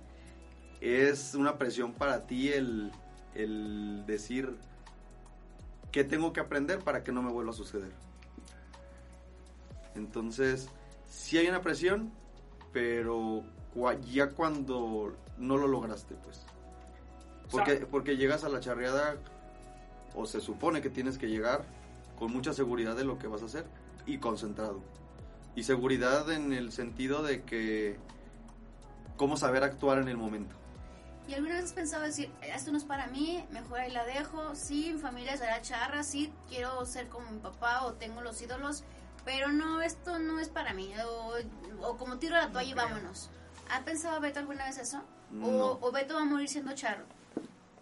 es 0.81 1.35
una 1.35 1.59
presión 1.59 1.93
para 1.93 2.27
ti 2.27 2.49
el, 2.49 2.93
el 3.35 4.05
decir 4.07 4.57
qué 5.91 6.05
tengo 6.05 6.33
que 6.33 6.41
aprender 6.41 6.79
para 6.81 7.05
que 7.05 7.13
no 7.13 7.23
me 7.23 7.31
vuelva 7.31 7.51
a 7.51 7.55
suceder. 7.55 7.93
Entonces, 9.95 10.69
sí 11.07 11.37
hay 11.37 11.49
una 11.49 11.61
presión, 11.61 12.11
pero 12.73 13.45
ya 14.11 14.31
cuando 14.31 15.15
no 15.39 15.57
lo 15.57 15.67
lograste, 15.67 16.15
pues. 16.15 16.45
Porque, 17.51 17.87
porque 17.87 18.17
llegas 18.17 18.45
a 18.45 18.49
la 18.49 18.61
charreada, 18.61 19.17
o 20.15 20.27
se 20.27 20.41
supone 20.41 20.81
que 20.81 20.91
tienes 20.91 21.19
que 21.19 21.29
llegar 21.29 21.65
con 22.19 22.33
mucha 22.33 22.53
seguridad 22.53 22.97
de 22.97 23.05
lo 23.05 23.19
que 23.19 23.27
vas 23.27 23.43
a 23.43 23.47
hacer 23.47 23.67
y 24.07 24.19
concentrado. 24.19 24.81
Y 25.55 25.65
seguridad 25.65 26.31
en 26.31 26.53
el 26.53 26.73
sentido 26.73 27.23
de 27.23 27.43
que 27.43 27.99
cómo 29.17 29.37
saber 29.37 29.65
actuar 29.65 29.99
en 29.99 30.09
el 30.09 30.17
momento. 30.17 30.57
¿Y 31.29 31.35
alguna 31.35 31.55
vez 31.55 31.65
has 31.65 31.73
pensado 31.73 32.03
decir, 32.03 32.31
esto 32.43 32.73
no 32.73 32.79
es 32.79 32.85
para 32.85 33.07
mí, 33.07 33.45
mejor 33.51 33.81
ahí 33.81 33.93
la 33.93 34.05
dejo? 34.05 34.55
Sí, 34.55 34.91
mi 34.93 34.99
familia 34.99 35.37
será 35.37 35.63
charra, 35.63 36.03
sí, 36.03 36.33
quiero 36.49 36.85
ser 36.85 37.09
como 37.09 37.31
mi 37.31 37.39
papá 37.39 37.85
o 37.85 37.93
tengo 37.95 38.23
los 38.23 38.41
ídolos, 38.43 38.83
pero 39.25 39.53
no, 39.53 39.83
esto 39.83 40.19
no 40.19 40.41
es 40.41 40.49
para 40.49 40.75
mí. 40.75 40.93
O, 41.07 41.35
o 41.87 41.97
como 41.97 42.19
tiro 42.19 42.35
la 42.35 42.51
toalla 42.51 42.71
y 42.71 42.73
creo. 42.73 42.85
vámonos. 42.89 43.31
¿Ha 43.71 43.85
pensado 43.85 44.21
Beto 44.21 44.41
alguna 44.41 44.65
vez 44.65 44.79
eso? 44.79 45.03
No. 45.33 45.47
O, 45.49 45.89
¿O 45.89 45.93
Beto 45.93 46.15
va 46.15 46.23
a 46.23 46.25
morir 46.25 46.49
siendo 46.49 46.73
charro? 46.75 47.05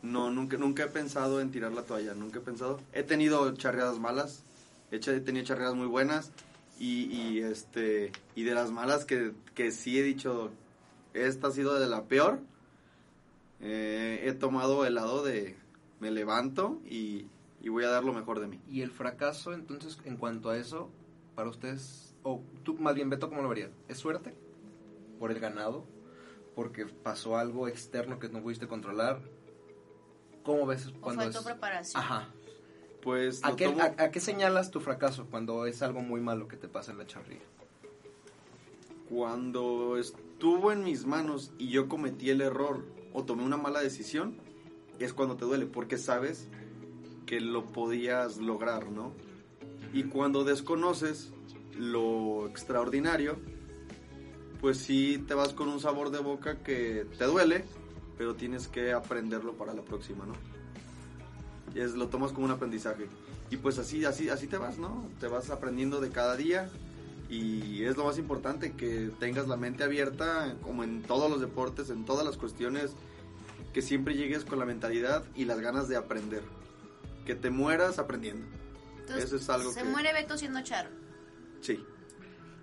No, 0.02 0.30
nunca, 0.30 0.56
nunca 0.56 0.84
he 0.84 0.88
pensado 0.88 1.40
en 1.40 1.50
tirar 1.50 1.72
la 1.72 1.82
toalla, 1.82 2.14
nunca 2.14 2.38
he 2.38 2.42
pensado. 2.42 2.80
He 2.92 3.02
tenido 3.02 3.52
charreadas 3.54 3.98
malas, 3.98 4.44
he, 4.90 4.96
hecho- 4.96 5.12
he 5.12 5.20
tenido 5.20 5.44
charreadas 5.44 5.74
muy 5.74 5.86
buenas 5.86 6.30
y, 6.78 7.04
y, 7.14 7.40
este 7.40 8.12
y 8.34 8.44
de 8.44 8.54
las 8.54 8.70
malas 8.70 9.04
que, 9.04 9.32
que 9.54 9.70
sí 9.72 9.98
he 9.98 10.02
dicho, 10.02 10.50
esta 11.12 11.48
ha 11.48 11.50
sido 11.50 11.78
de 11.78 11.86
la 11.88 12.04
peor. 12.04 12.40
eh, 13.60 14.22
he 14.24 14.32
tomado 14.32 14.86
el 14.86 14.94
lado 14.94 15.22
de 15.22 15.56
me 16.00 16.10
levanto 16.10 16.80
y, 16.88 17.26
y 17.60 17.68
voy 17.68 17.84
a 17.84 17.90
dar 17.90 18.04
lo 18.04 18.12
mejor 18.14 18.40
de 18.40 18.46
mí. 18.48 18.58
Y 18.70 18.80
el 18.82 18.90
fracaso, 18.90 19.52
entonces, 19.52 19.98
en 20.06 20.16
cuanto 20.16 20.48
a 20.50 20.56
eso, 20.56 20.88
para 21.34 21.50
ustedes, 21.50 22.14
o 22.22 22.42
tú 22.62 22.74
más 22.78 22.94
bien, 22.94 23.10
Beto, 23.10 23.28
¿cómo 23.28 23.42
lo 23.42 23.48
verías? 23.50 23.70
¿Es 23.88 23.98
suerte? 23.98 24.32
¿Por 25.18 25.30
el 25.30 25.40
ganado? 25.40 25.84
¿Porque 26.54 26.86
pasó 26.86 27.36
algo 27.38 27.68
externo 27.68 28.18
que 28.18 28.28
no 28.28 28.42
pudiste 28.42 28.66
controlar? 28.68 29.20
¿Cómo 30.42 30.66
ves 30.66 30.88
¿O 30.88 31.00
cuando 31.00 31.22
faltó 31.22 31.38
es...? 31.40 31.44
preparación? 31.44 32.02
Ajá. 32.02 32.28
Pues 33.02 33.40
¿A 33.44 33.56
qué, 33.56 33.66
tomo- 33.66 33.80
a- 33.82 34.02
a 34.02 34.10
qué 34.10 34.20
señalas 34.20 34.70
tu 34.70 34.80
fracaso 34.80 35.26
cuando 35.30 35.64
es 35.66 35.80
algo 35.82 36.00
muy 36.02 36.20
malo 36.20 36.48
que 36.48 36.56
te 36.56 36.68
pasa 36.68 36.92
en 36.92 36.98
la 36.98 37.06
charrería? 37.06 37.42
cuando 39.08 39.96
estuvo 39.96 40.70
en 40.70 40.84
mis 40.84 41.04
manos 41.04 41.50
y 41.58 41.68
yo 41.68 41.88
cometí 41.88 42.30
el 42.30 42.40
error 42.40 42.84
o 43.12 43.24
tomé 43.24 43.42
una 43.42 43.56
mala 43.56 43.80
decisión, 43.80 44.36
es 45.00 45.12
cuando 45.12 45.36
te 45.36 45.44
duele, 45.46 45.66
porque 45.66 45.98
sabes 45.98 46.46
que 47.26 47.40
lo 47.40 47.66
podías 47.66 48.36
lograr, 48.36 48.88
¿no? 48.90 49.12
Y 49.92 50.04
cuando 50.04 50.44
desconoces 50.44 51.32
lo 51.76 52.46
extraordinario, 52.46 53.40
pues 54.60 54.78
sí 54.78 55.22
te 55.26 55.34
vas 55.34 55.52
con 55.52 55.68
un 55.68 55.80
sabor 55.80 56.10
de 56.10 56.18
boca 56.18 56.58
que 56.62 57.06
te 57.18 57.24
duele, 57.24 57.64
pero 58.18 58.34
tienes 58.34 58.68
que 58.68 58.92
aprenderlo 58.92 59.54
para 59.54 59.72
la 59.74 59.82
próxima, 59.82 60.26
¿no? 60.26 60.34
Y 61.74 61.80
es, 61.80 61.92
lo 61.94 62.08
tomas 62.08 62.32
como 62.32 62.46
un 62.46 62.52
aprendizaje. 62.52 63.06
Y 63.50 63.56
pues 63.56 63.78
así, 63.78 64.04
así, 64.04 64.28
así 64.28 64.46
te 64.46 64.58
vas, 64.58 64.78
¿no? 64.78 65.08
Te 65.20 65.26
vas 65.28 65.50
aprendiendo 65.50 66.00
de 66.00 66.10
cada 66.10 66.36
día 66.36 66.68
y 67.28 67.84
es 67.84 67.96
lo 67.96 68.04
más 68.04 68.18
importante 68.18 68.72
que 68.72 69.10
tengas 69.20 69.46
la 69.48 69.56
mente 69.56 69.84
abierta 69.84 70.56
como 70.62 70.82
en 70.84 71.02
todos 71.02 71.30
los 71.30 71.40
deportes, 71.40 71.90
en 71.90 72.04
todas 72.04 72.24
las 72.26 72.36
cuestiones, 72.36 72.92
que 73.72 73.82
siempre 73.82 74.14
llegues 74.14 74.44
con 74.44 74.58
la 74.58 74.64
mentalidad 74.66 75.24
y 75.36 75.44
las 75.44 75.60
ganas 75.60 75.88
de 75.88 75.96
aprender. 75.96 76.42
Que 77.24 77.34
te 77.36 77.50
mueras 77.50 77.98
aprendiendo. 77.98 78.44
Entonces, 79.00 79.24
Eso 79.24 79.36
es 79.36 79.48
algo 79.48 79.72
se 79.72 79.82
que- 79.82 79.88
muere 79.88 80.12
Beto 80.12 80.36
siendo 80.36 80.60
charro. 80.62 80.90
Sí. 81.60 81.84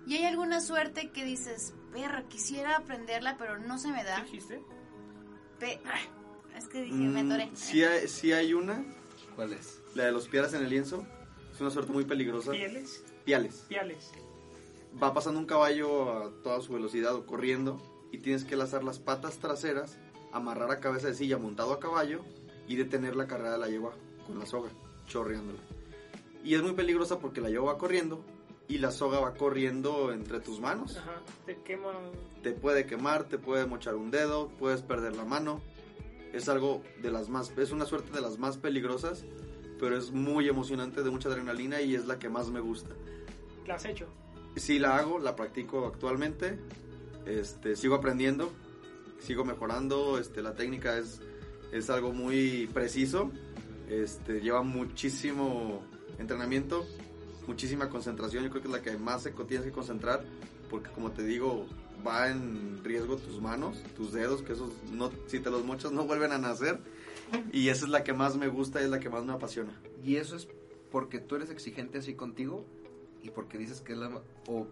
¿Y 0.08 0.16
hay 0.16 0.24
alguna 0.24 0.60
suerte 0.60 1.10
que 1.10 1.24
dices, 1.24 1.74
perra, 1.92 2.22
quisiera 2.28 2.76
aprenderla, 2.76 3.36
pero 3.38 3.58
no 3.58 3.78
se 3.78 3.88
me 3.88 3.98
¿Qué 4.00 4.04
da? 4.04 4.22
dijiste? 4.22 4.62
Pe- 5.60 5.80
ah, 5.84 6.56
es 6.56 6.66
que 6.66 6.80
dije, 6.82 6.94
me 6.96 7.22
Mm, 7.22 7.26
atoré. 7.32 7.50
sí, 7.54 7.84
hay, 7.84 8.08
sí 8.08 8.32
hay 8.32 8.54
una, 8.54 8.84
¿Cuál 9.36 9.52
es? 9.52 9.80
la 9.94 10.04
de 10.06 10.12
los 10.12 10.26
piedras 10.28 10.54
en 10.54 10.62
el 10.62 10.70
lienzo. 10.70 11.06
Es 11.52 11.60
una 11.60 11.70
suerte 11.70 11.92
muy 11.92 12.04
peligrosa. 12.04 12.52
Pieles. 12.52 13.04
Piales. 13.24 13.64
Piales. 13.68 14.10
va 15.02 15.12
pasando 15.12 15.38
un 15.38 15.46
caballo 15.46 16.12
a 16.24 16.30
toda 16.42 16.60
su 16.62 16.72
velocidad 16.72 17.14
o 17.14 17.26
corriendo 17.26 17.78
y 18.10 18.18
tienes 18.18 18.44
que 18.44 18.56
lanzar 18.56 18.82
las 18.82 18.98
patas 18.98 19.36
traseras, 19.38 19.98
amarrar 20.32 20.70
a 20.70 20.80
cabeza 20.80 21.08
de 21.08 21.14
silla 21.14 21.36
montado 21.36 21.72
a 21.74 21.78
caballo 21.80 22.24
y 22.66 22.76
detener 22.76 23.14
la 23.14 23.26
carrera 23.26 23.52
de 23.52 23.58
la 23.58 23.68
yegua 23.68 23.92
con 24.26 24.38
la 24.38 24.46
soga, 24.46 24.70
chorreándola. 25.06 25.58
Y 26.42 26.54
es 26.54 26.62
muy 26.62 26.72
peligrosa 26.72 27.18
porque 27.18 27.42
la 27.42 27.50
yegua 27.50 27.74
va 27.74 27.78
corriendo 27.78 28.24
y 28.68 28.78
la 28.78 28.90
soga 28.90 29.18
va 29.18 29.34
corriendo 29.34 30.12
entre 30.12 30.40
tus 30.40 30.60
manos. 30.60 30.96
Ajá. 30.98 31.22
Te 31.46 31.56
quema. 31.62 31.92
Te 32.42 32.52
puede 32.52 32.86
quemar, 32.86 33.24
te 33.24 33.38
puede 33.38 33.66
mochar 33.66 33.94
un 33.94 34.10
dedo, 34.10 34.48
puedes 34.58 34.82
perder 34.82 35.16
la 35.16 35.24
mano. 35.24 35.60
Es 36.32 36.48
algo 36.48 36.82
de 37.00 37.10
las 37.10 37.30
más, 37.30 37.50
es 37.56 37.72
una 37.72 37.86
suerte 37.86 38.12
de 38.12 38.20
las 38.20 38.38
más 38.38 38.58
peligrosas, 38.58 39.24
pero 39.80 39.96
es 39.96 40.12
muy 40.12 40.48
emocionante, 40.48 41.02
de 41.02 41.10
mucha 41.10 41.30
adrenalina 41.30 41.80
y 41.80 41.94
es 41.94 42.06
la 42.06 42.18
que 42.18 42.28
más 42.28 42.50
me 42.50 42.60
gusta. 42.60 42.94
La 43.66 43.74
has 43.74 43.86
hecho. 43.86 44.06
Sí 44.56 44.78
la 44.78 44.96
hago, 44.96 45.18
la 45.18 45.34
practico 45.34 45.86
actualmente. 45.86 46.58
Este, 47.26 47.76
sigo 47.76 47.94
aprendiendo, 47.94 48.50
sigo 49.18 49.44
mejorando. 49.44 50.18
Este, 50.18 50.42
la 50.42 50.54
técnica 50.54 50.98
es, 50.98 51.20
es 51.72 51.88
algo 51.88 52.12
muy 52.12 52.68
preciso. 52.74 53.30
Este, 53.88 54.40
lleva 54.40 54.62
muchísimo 54.62 55.82
entrenamiento, 56.18 56.86
muchísima 57.48 57.88
concentración. 57.88 58.44
Yo 58.44 58.50
creo 58.50 58.62
que 58.62 58.68
es 58.68 58.72
la 58.72 58.82
que 58.82 58.96
más 58.96 59.22
se 59.22 59.32
tienes 59.32 59.66
que 59.66 59.72
concentrar, 59.72 60.22
porque 60.70 60.90
como 60.90 61.10
te 61.10 61.24
digo, 61.24 61.66
va 62.06 62.28
en 62.28 62.84
riesgo 62.84 63.16
tus 63.16 63.40
manos, 63.40 63.82
tus 63.96 64.12
dedos, 64.12 64.42
que 64.42 64.52
esos 64.52 64.70
no, 64.92 65.10
si 65.26 65.40
te 65.40 65.50
los 65.50 65.64
mochas 65.64 65.90
no 65.90 66.06
vuelven 66.06 66.30
a 66.30 66.38
nacer. 66.38 66.78
Y 67.52 67.68
esa 67.68 67.86
es 67.86 67.90
la 67.90 68.04
que 68.04 68.12
más 68.12 68.36
me 68.36 68.48
gusta, 68.48 68.80
es 68.80 68.90
la 68.90 69.00
que 69.00 69.08
más 69.10 69.24
me 69.24 69.32
apasiona. 69.32 69.72
¿Y 70.04 70.16
eso 70.16 70.36
es 70.36 70.46
porque 70.92 71.18
tú 71.18 71.36
eres 71.36 71.50
exigente 71.50 71.98
así 71.98 72.14
contigo? 72.14 72.64
¿Y 73.22 73.30
porque 73.30 73.58
dices 73.58 73.80
que 73.80 73.94
es 73.94 73.98
la... 73.98 74.22
o 74.46 74.66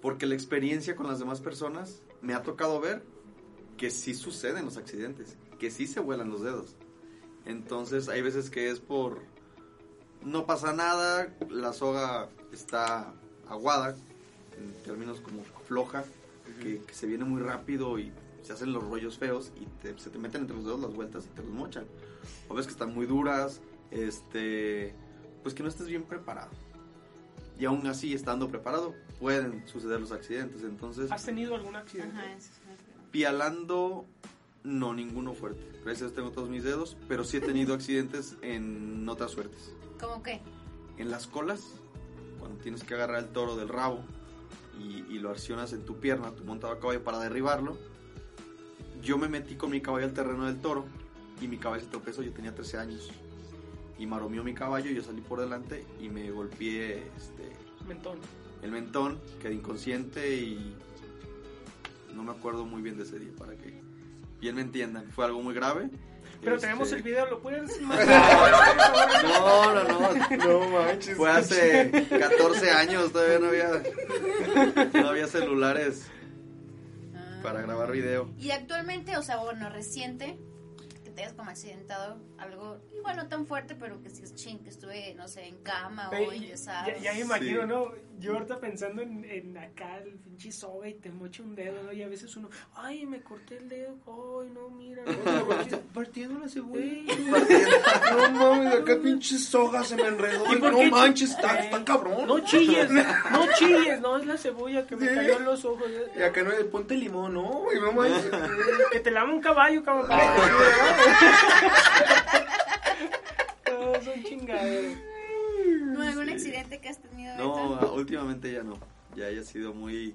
Porque 0.00 0.26
la 0.26 0.34
experiencia 0.34 0.96
con 0.96 1.06
las 1.06 1.18
demás 1.18 1.40
personas 1.40 2.02
me 2.22 2.34
ha 2.34 2.42
tocado 2.42 2.80
ver 2.80 3.02
que 3.76 3.90
sí 3.90 4.14
suceden 4.14 4.64
los 4.64 4.76
accidentes, 4.76 5.36
que 5.58 5.70
sí 5.70 5.86
se 5.86 6.00
vuelan 6.00 6.30
los 6.30 6.42
dedos. 6.42 6.76
Entonces 7.44 8.08
hay 8.08 8.22
veces 8.22 8.48
que 8.48 8.70
es 8.70 8.78
por... 8.80 9.22
No 10.24 10.46
pasa 10.46 10.72
nada, 10.72 11.28
la 11.50 11.72
soga 11.72 12.28
está 12.52 13.12
aguada, 13.48 13.94
en 14.58 14.72
términos 14.84 15.20
como 15.20 15.42
floja, 15.66 16.04
que, 16.62 16.80
que 16.82 16.94
se 16.94 17.06
viene 17.06 17.24
muy 17.24 17.40
rápido 17.40 17.98
y 17.98 18.12
se 18.42 18.52
hacen 18.52 18.72
los 18.72 18.82
rollos 18.82 19.18
feos 19.18 19.52
y 19.60 19.66
te- 19.82 19.98
se 19.98 20.10
te 20.10 20.18
meten 20.18 20.42
entre 20.42 20.56
los 20.56 20.64
dedos 20.66 20.80
las 20.80 20.92
vueltas 20.92 21.24
y 21.26 21.28
te 21.28 21.42
los 21.42 21.50
mochan. 21.52 21.84
O 22.48 22.54
ves 22.54 22.66
que 22.66 22.72
están 22.72 22.92
muy 22.94 23.06
duras, 23.06 23.60
este, 23.90 24.94
pues 25.42 25.54
que 25.54 25.62
no 25.62 25.68
estés 25.68 25.86
bien 25.86 26.02
preparado. 26.02 26.50
Y 27.58 27.64
aún 27.64 27.86
así, 27.86 28.14
estando 28.14 28.48
preparado, 28.48 28.94
pueden 29.18 29.66
suceder 29.66 30.00
los 30.00 30.12
accidentes. 30.12 30.62
Entonces, 30.62 31.10
¿Has 31.10 31.24
tenido 31.24 31.54
algún 31.54 31.74
accidente? 31.76 32.16
Ajá, 32.16 32.32
es 32.32 32.50
pialando, 33.10 34.04
no, 34.64 34.92
ninguno 34.94 35.34
fuerte. 35.34 35.64
Gracias 35.84 36.12
tengo 36.12 36.30
todos 36.30 36.48
mis 36.50 36.62
dedos, 36.64 36.96
pero 37.08 37.24
sí 37.24 37.38
he 37.38 37.40
tenido 37.40 37.74
accidentes 37.74 38.36
en 38.42 39.08
otras 39.08 39.30
suertes. 39.32 39.72
¿Cómo 40.00 40.22
qué? 40.22 40.40
En 40.96 41.10
las 41.10 41.26
colas, 41.26 41.74
cuando 42.38 42.58
tienes 42.58 42.84
que 42.84 42.94
agarrar 42.94 43.18
el 43.22 43.28
toro 43.28 43.56
del 43.56 43.68
rabo 43.68 44.00
y, 44.78 45.04
y 45.12 45.18
lo 45.18 45.30
accionas 45.30 45.72
en 45.72 45.84
tu 45.84 45.98
pierna, 45.98 46.32
tu 46.32 46.44
montado 46.44 46.72
a 46.72 46.78
caballo 46.80 47.02
para 47.02 47.18
derribarlo. 47.18 47.76
Yo 49.02 49.16
me 49.18 49.28
metí 49.28 49.54
con 49.54 49.70
mi 49.70 49.80
caballo 49.80 50.06
al 50.06 50.12
terreno 50.12 50.46
del 50.46 50.60
toro 50.60 50.84
y 51.40 51.48
mi 51.48 51.56
caballo 51.56 51.84
se 51.84 51.90
tropezó, 51.90 52.22
yo 52.22 52.32
tenía 52.32 52.54
13 52.54 52.78
años. 52.78 53.10
Y 53.98 54.06
maromeó 54.06 54.44
mi 54.44 54.54
caballo, 54.54 54.90
yo 54.90 55.02
salí 55.02 55.20
por 55.20 55.40
delante 55.40 55.84
y 56.00 56.08
me 56.08 56.30
golpeé 56.30 57.10
este, 57.16 57.52
Mentón. 57.86 58.18
el 58.62 58.70
mentón, 58.70 59.18
quedé 59.40 59.54
inconsciente 59.54 60.36
y 60.36 60.76
no 62.14 62.22
me 62.22 62.30
acuerdo 62.30 62.64
muy 62.64 62.80
bien 62.82 62.96
de 62.96 63.02
ese 63.02 63.18
día 63.18 63.32
para 63.36 63.56
que 63.56 63.80
bien 64.40 64.54
me 64.54 64.62
entiendan. 64.62 65.10
Fue 65.10 65.24
algo 65.24 65.42
muy 65.42 65.54
grave. 65.54 65.90
Pero 66.40 66.54
Este, 66.54 66.66
tenemos 66.68 66.92
el 66.92 67.02
video, 67.02 67.26
¿lo 67.26 67.40
puedes 67.40 67.80
mandar? 67.80 69.22
No, 69.24 69.74
no, 69.74 69.84
no. 69.84 70.36
No 70.36 70.68
manches. 70.70 71.16
Fue 71.16 71.30
hace 71.30 71.90
14 72.08 72.70
años, 72.70 73.12
todavía 73.12 73.38
no 73.40 73.46
había, 73.48 73.82
no 74.92 75.08
había 75.08 75.26
celulares 75.26 76.06
Ah. 77.16 77.40
para 77.42 77.62
grabar 77.62 77.90
video. 77.90 78.30
Y 78.38 78.50
actualmente, 78.52 79.16
o 79.16 79.22
sea, 79.22 79.38
bueno, 79.38 79.68
reciente, 79.68 80.38
que 81.04 81.10
te 81.10 81.22
hayas 81.22 81.34
como 81.34 81.50
accidentado, 81.50 82.18
algo 82.38 82.78
igual 82.96 83.16
no 83.16 83.26
tan 83.28 83.44
fuerte, 83.46 83.74
pero 83.74 84.00
que 84.02 84.10
si 84.10 84.22
es 84.22 84.34
ching, 84.34 84.58
que 84.62 84.68
estuve, 84.70 85.14
no 85.16 85.26
sé, 85.26 85.46
en 85.46 85.56
cama 85.58 86.10
o 86.10 86.32
enyesado. 86.32 86.86
ya, 86.88 86.98
ya 86.98 87.12
me 87.14 87.20
imagino, 87.20 87.62
Sí. 87.62 87.66
¿no? 87.68 87.92
Yo 88.18 88.32
ahorita 88.34 88.58
pensando 88.58 89.00
en, 89.02 89.24
en 89.24 89.56
acá 89.56 89.98
el 89.98 90.14
pinche 90.18 90.50
soga 90.50 90.88
y 90.88 90.94
te 90.94 91.10
mocha 91.10 91.42
un 91.42 91.54
dedo, 91.54 91.82
¿no? 91.84 91.92
Y 91.92 92.02
a 92.02 92.08
veces 92.08 92.34
uno, 92.36 92.50
ay, 92.74 93.06
me 93.06 93.20
corté 93.22 93.58
el 93.58 93.68
dedo, 93.68 93.94
ay, 94.06 94.50
no, 94.52 94.68
mira, 94.70 95.02
no, 95.04 95.48
Partiendo 95.94 96.40
la 96.40 96.48
cebolla. 96.48 97.14
No 98.12 98.30
mames, 98.30 98.74
acá 98.74 98.96
pinche 99.02 99.38
soga 99.38 99.84
se 99.84 99.94
me 99.96 100.06
enredó. 100.08 100.52
¿Y 100.52 100.56
por 100.56 100.72
no 100.72 100.82
manches, 100.90 101.30
está, 101.30 101.58
Eh, 101.60 101.64
está 101.66 101.84
cabrón. 101.84 102.26
No 102.26 102.40
chilles, 102.40 102.90
no 102.90 103.46
chilles, 103.56 104.00
no, 104.00 104.16
es 104.18 104.26
la 104.26 104.36
cebolla 104.36 104.86
que 104.86 104.96
me 104.96 105.08
Sí. 105.08 105.14
cayó 105.14 105.36
en 105.38 105.44
los 105.44 105.64
ojos. 105.64 105.88
Y 106.16 106.22
acá 106.22 106.42
no 106.42 106.50
ponte 106.70 106.94
limón, 106.96 107.34
no, 107.34 107.42
güey, 107.42 107.80
no 107.80 107.92
manches. 107.92 108.30
Que 108.92 109.00
te 109.00 109.10
lama 109.10 109.32
un 109.34 109.40
caballo, 109.40 109.82
cabrón. 109.84 110.08
No, 113.70 113.94
son 114.02 114.22
chingaderas. 114.24 114.98
¿No, 115.98 116.08
¿Algún 116.08 116.28
accidente 116.30 116.78
que 116.80 116.88
has 116.88 116.98
tenido? 116.98 117.36
No, 117.36 117.74
Beto? 117.76 117.94
últimamente 117.94 118.52
ya 118.52 118.62
no. 118.62 118.78
Ya 119.16 119.28
he 119.28 119.42
sido 119.44 119.74
muy, 119.74 120.14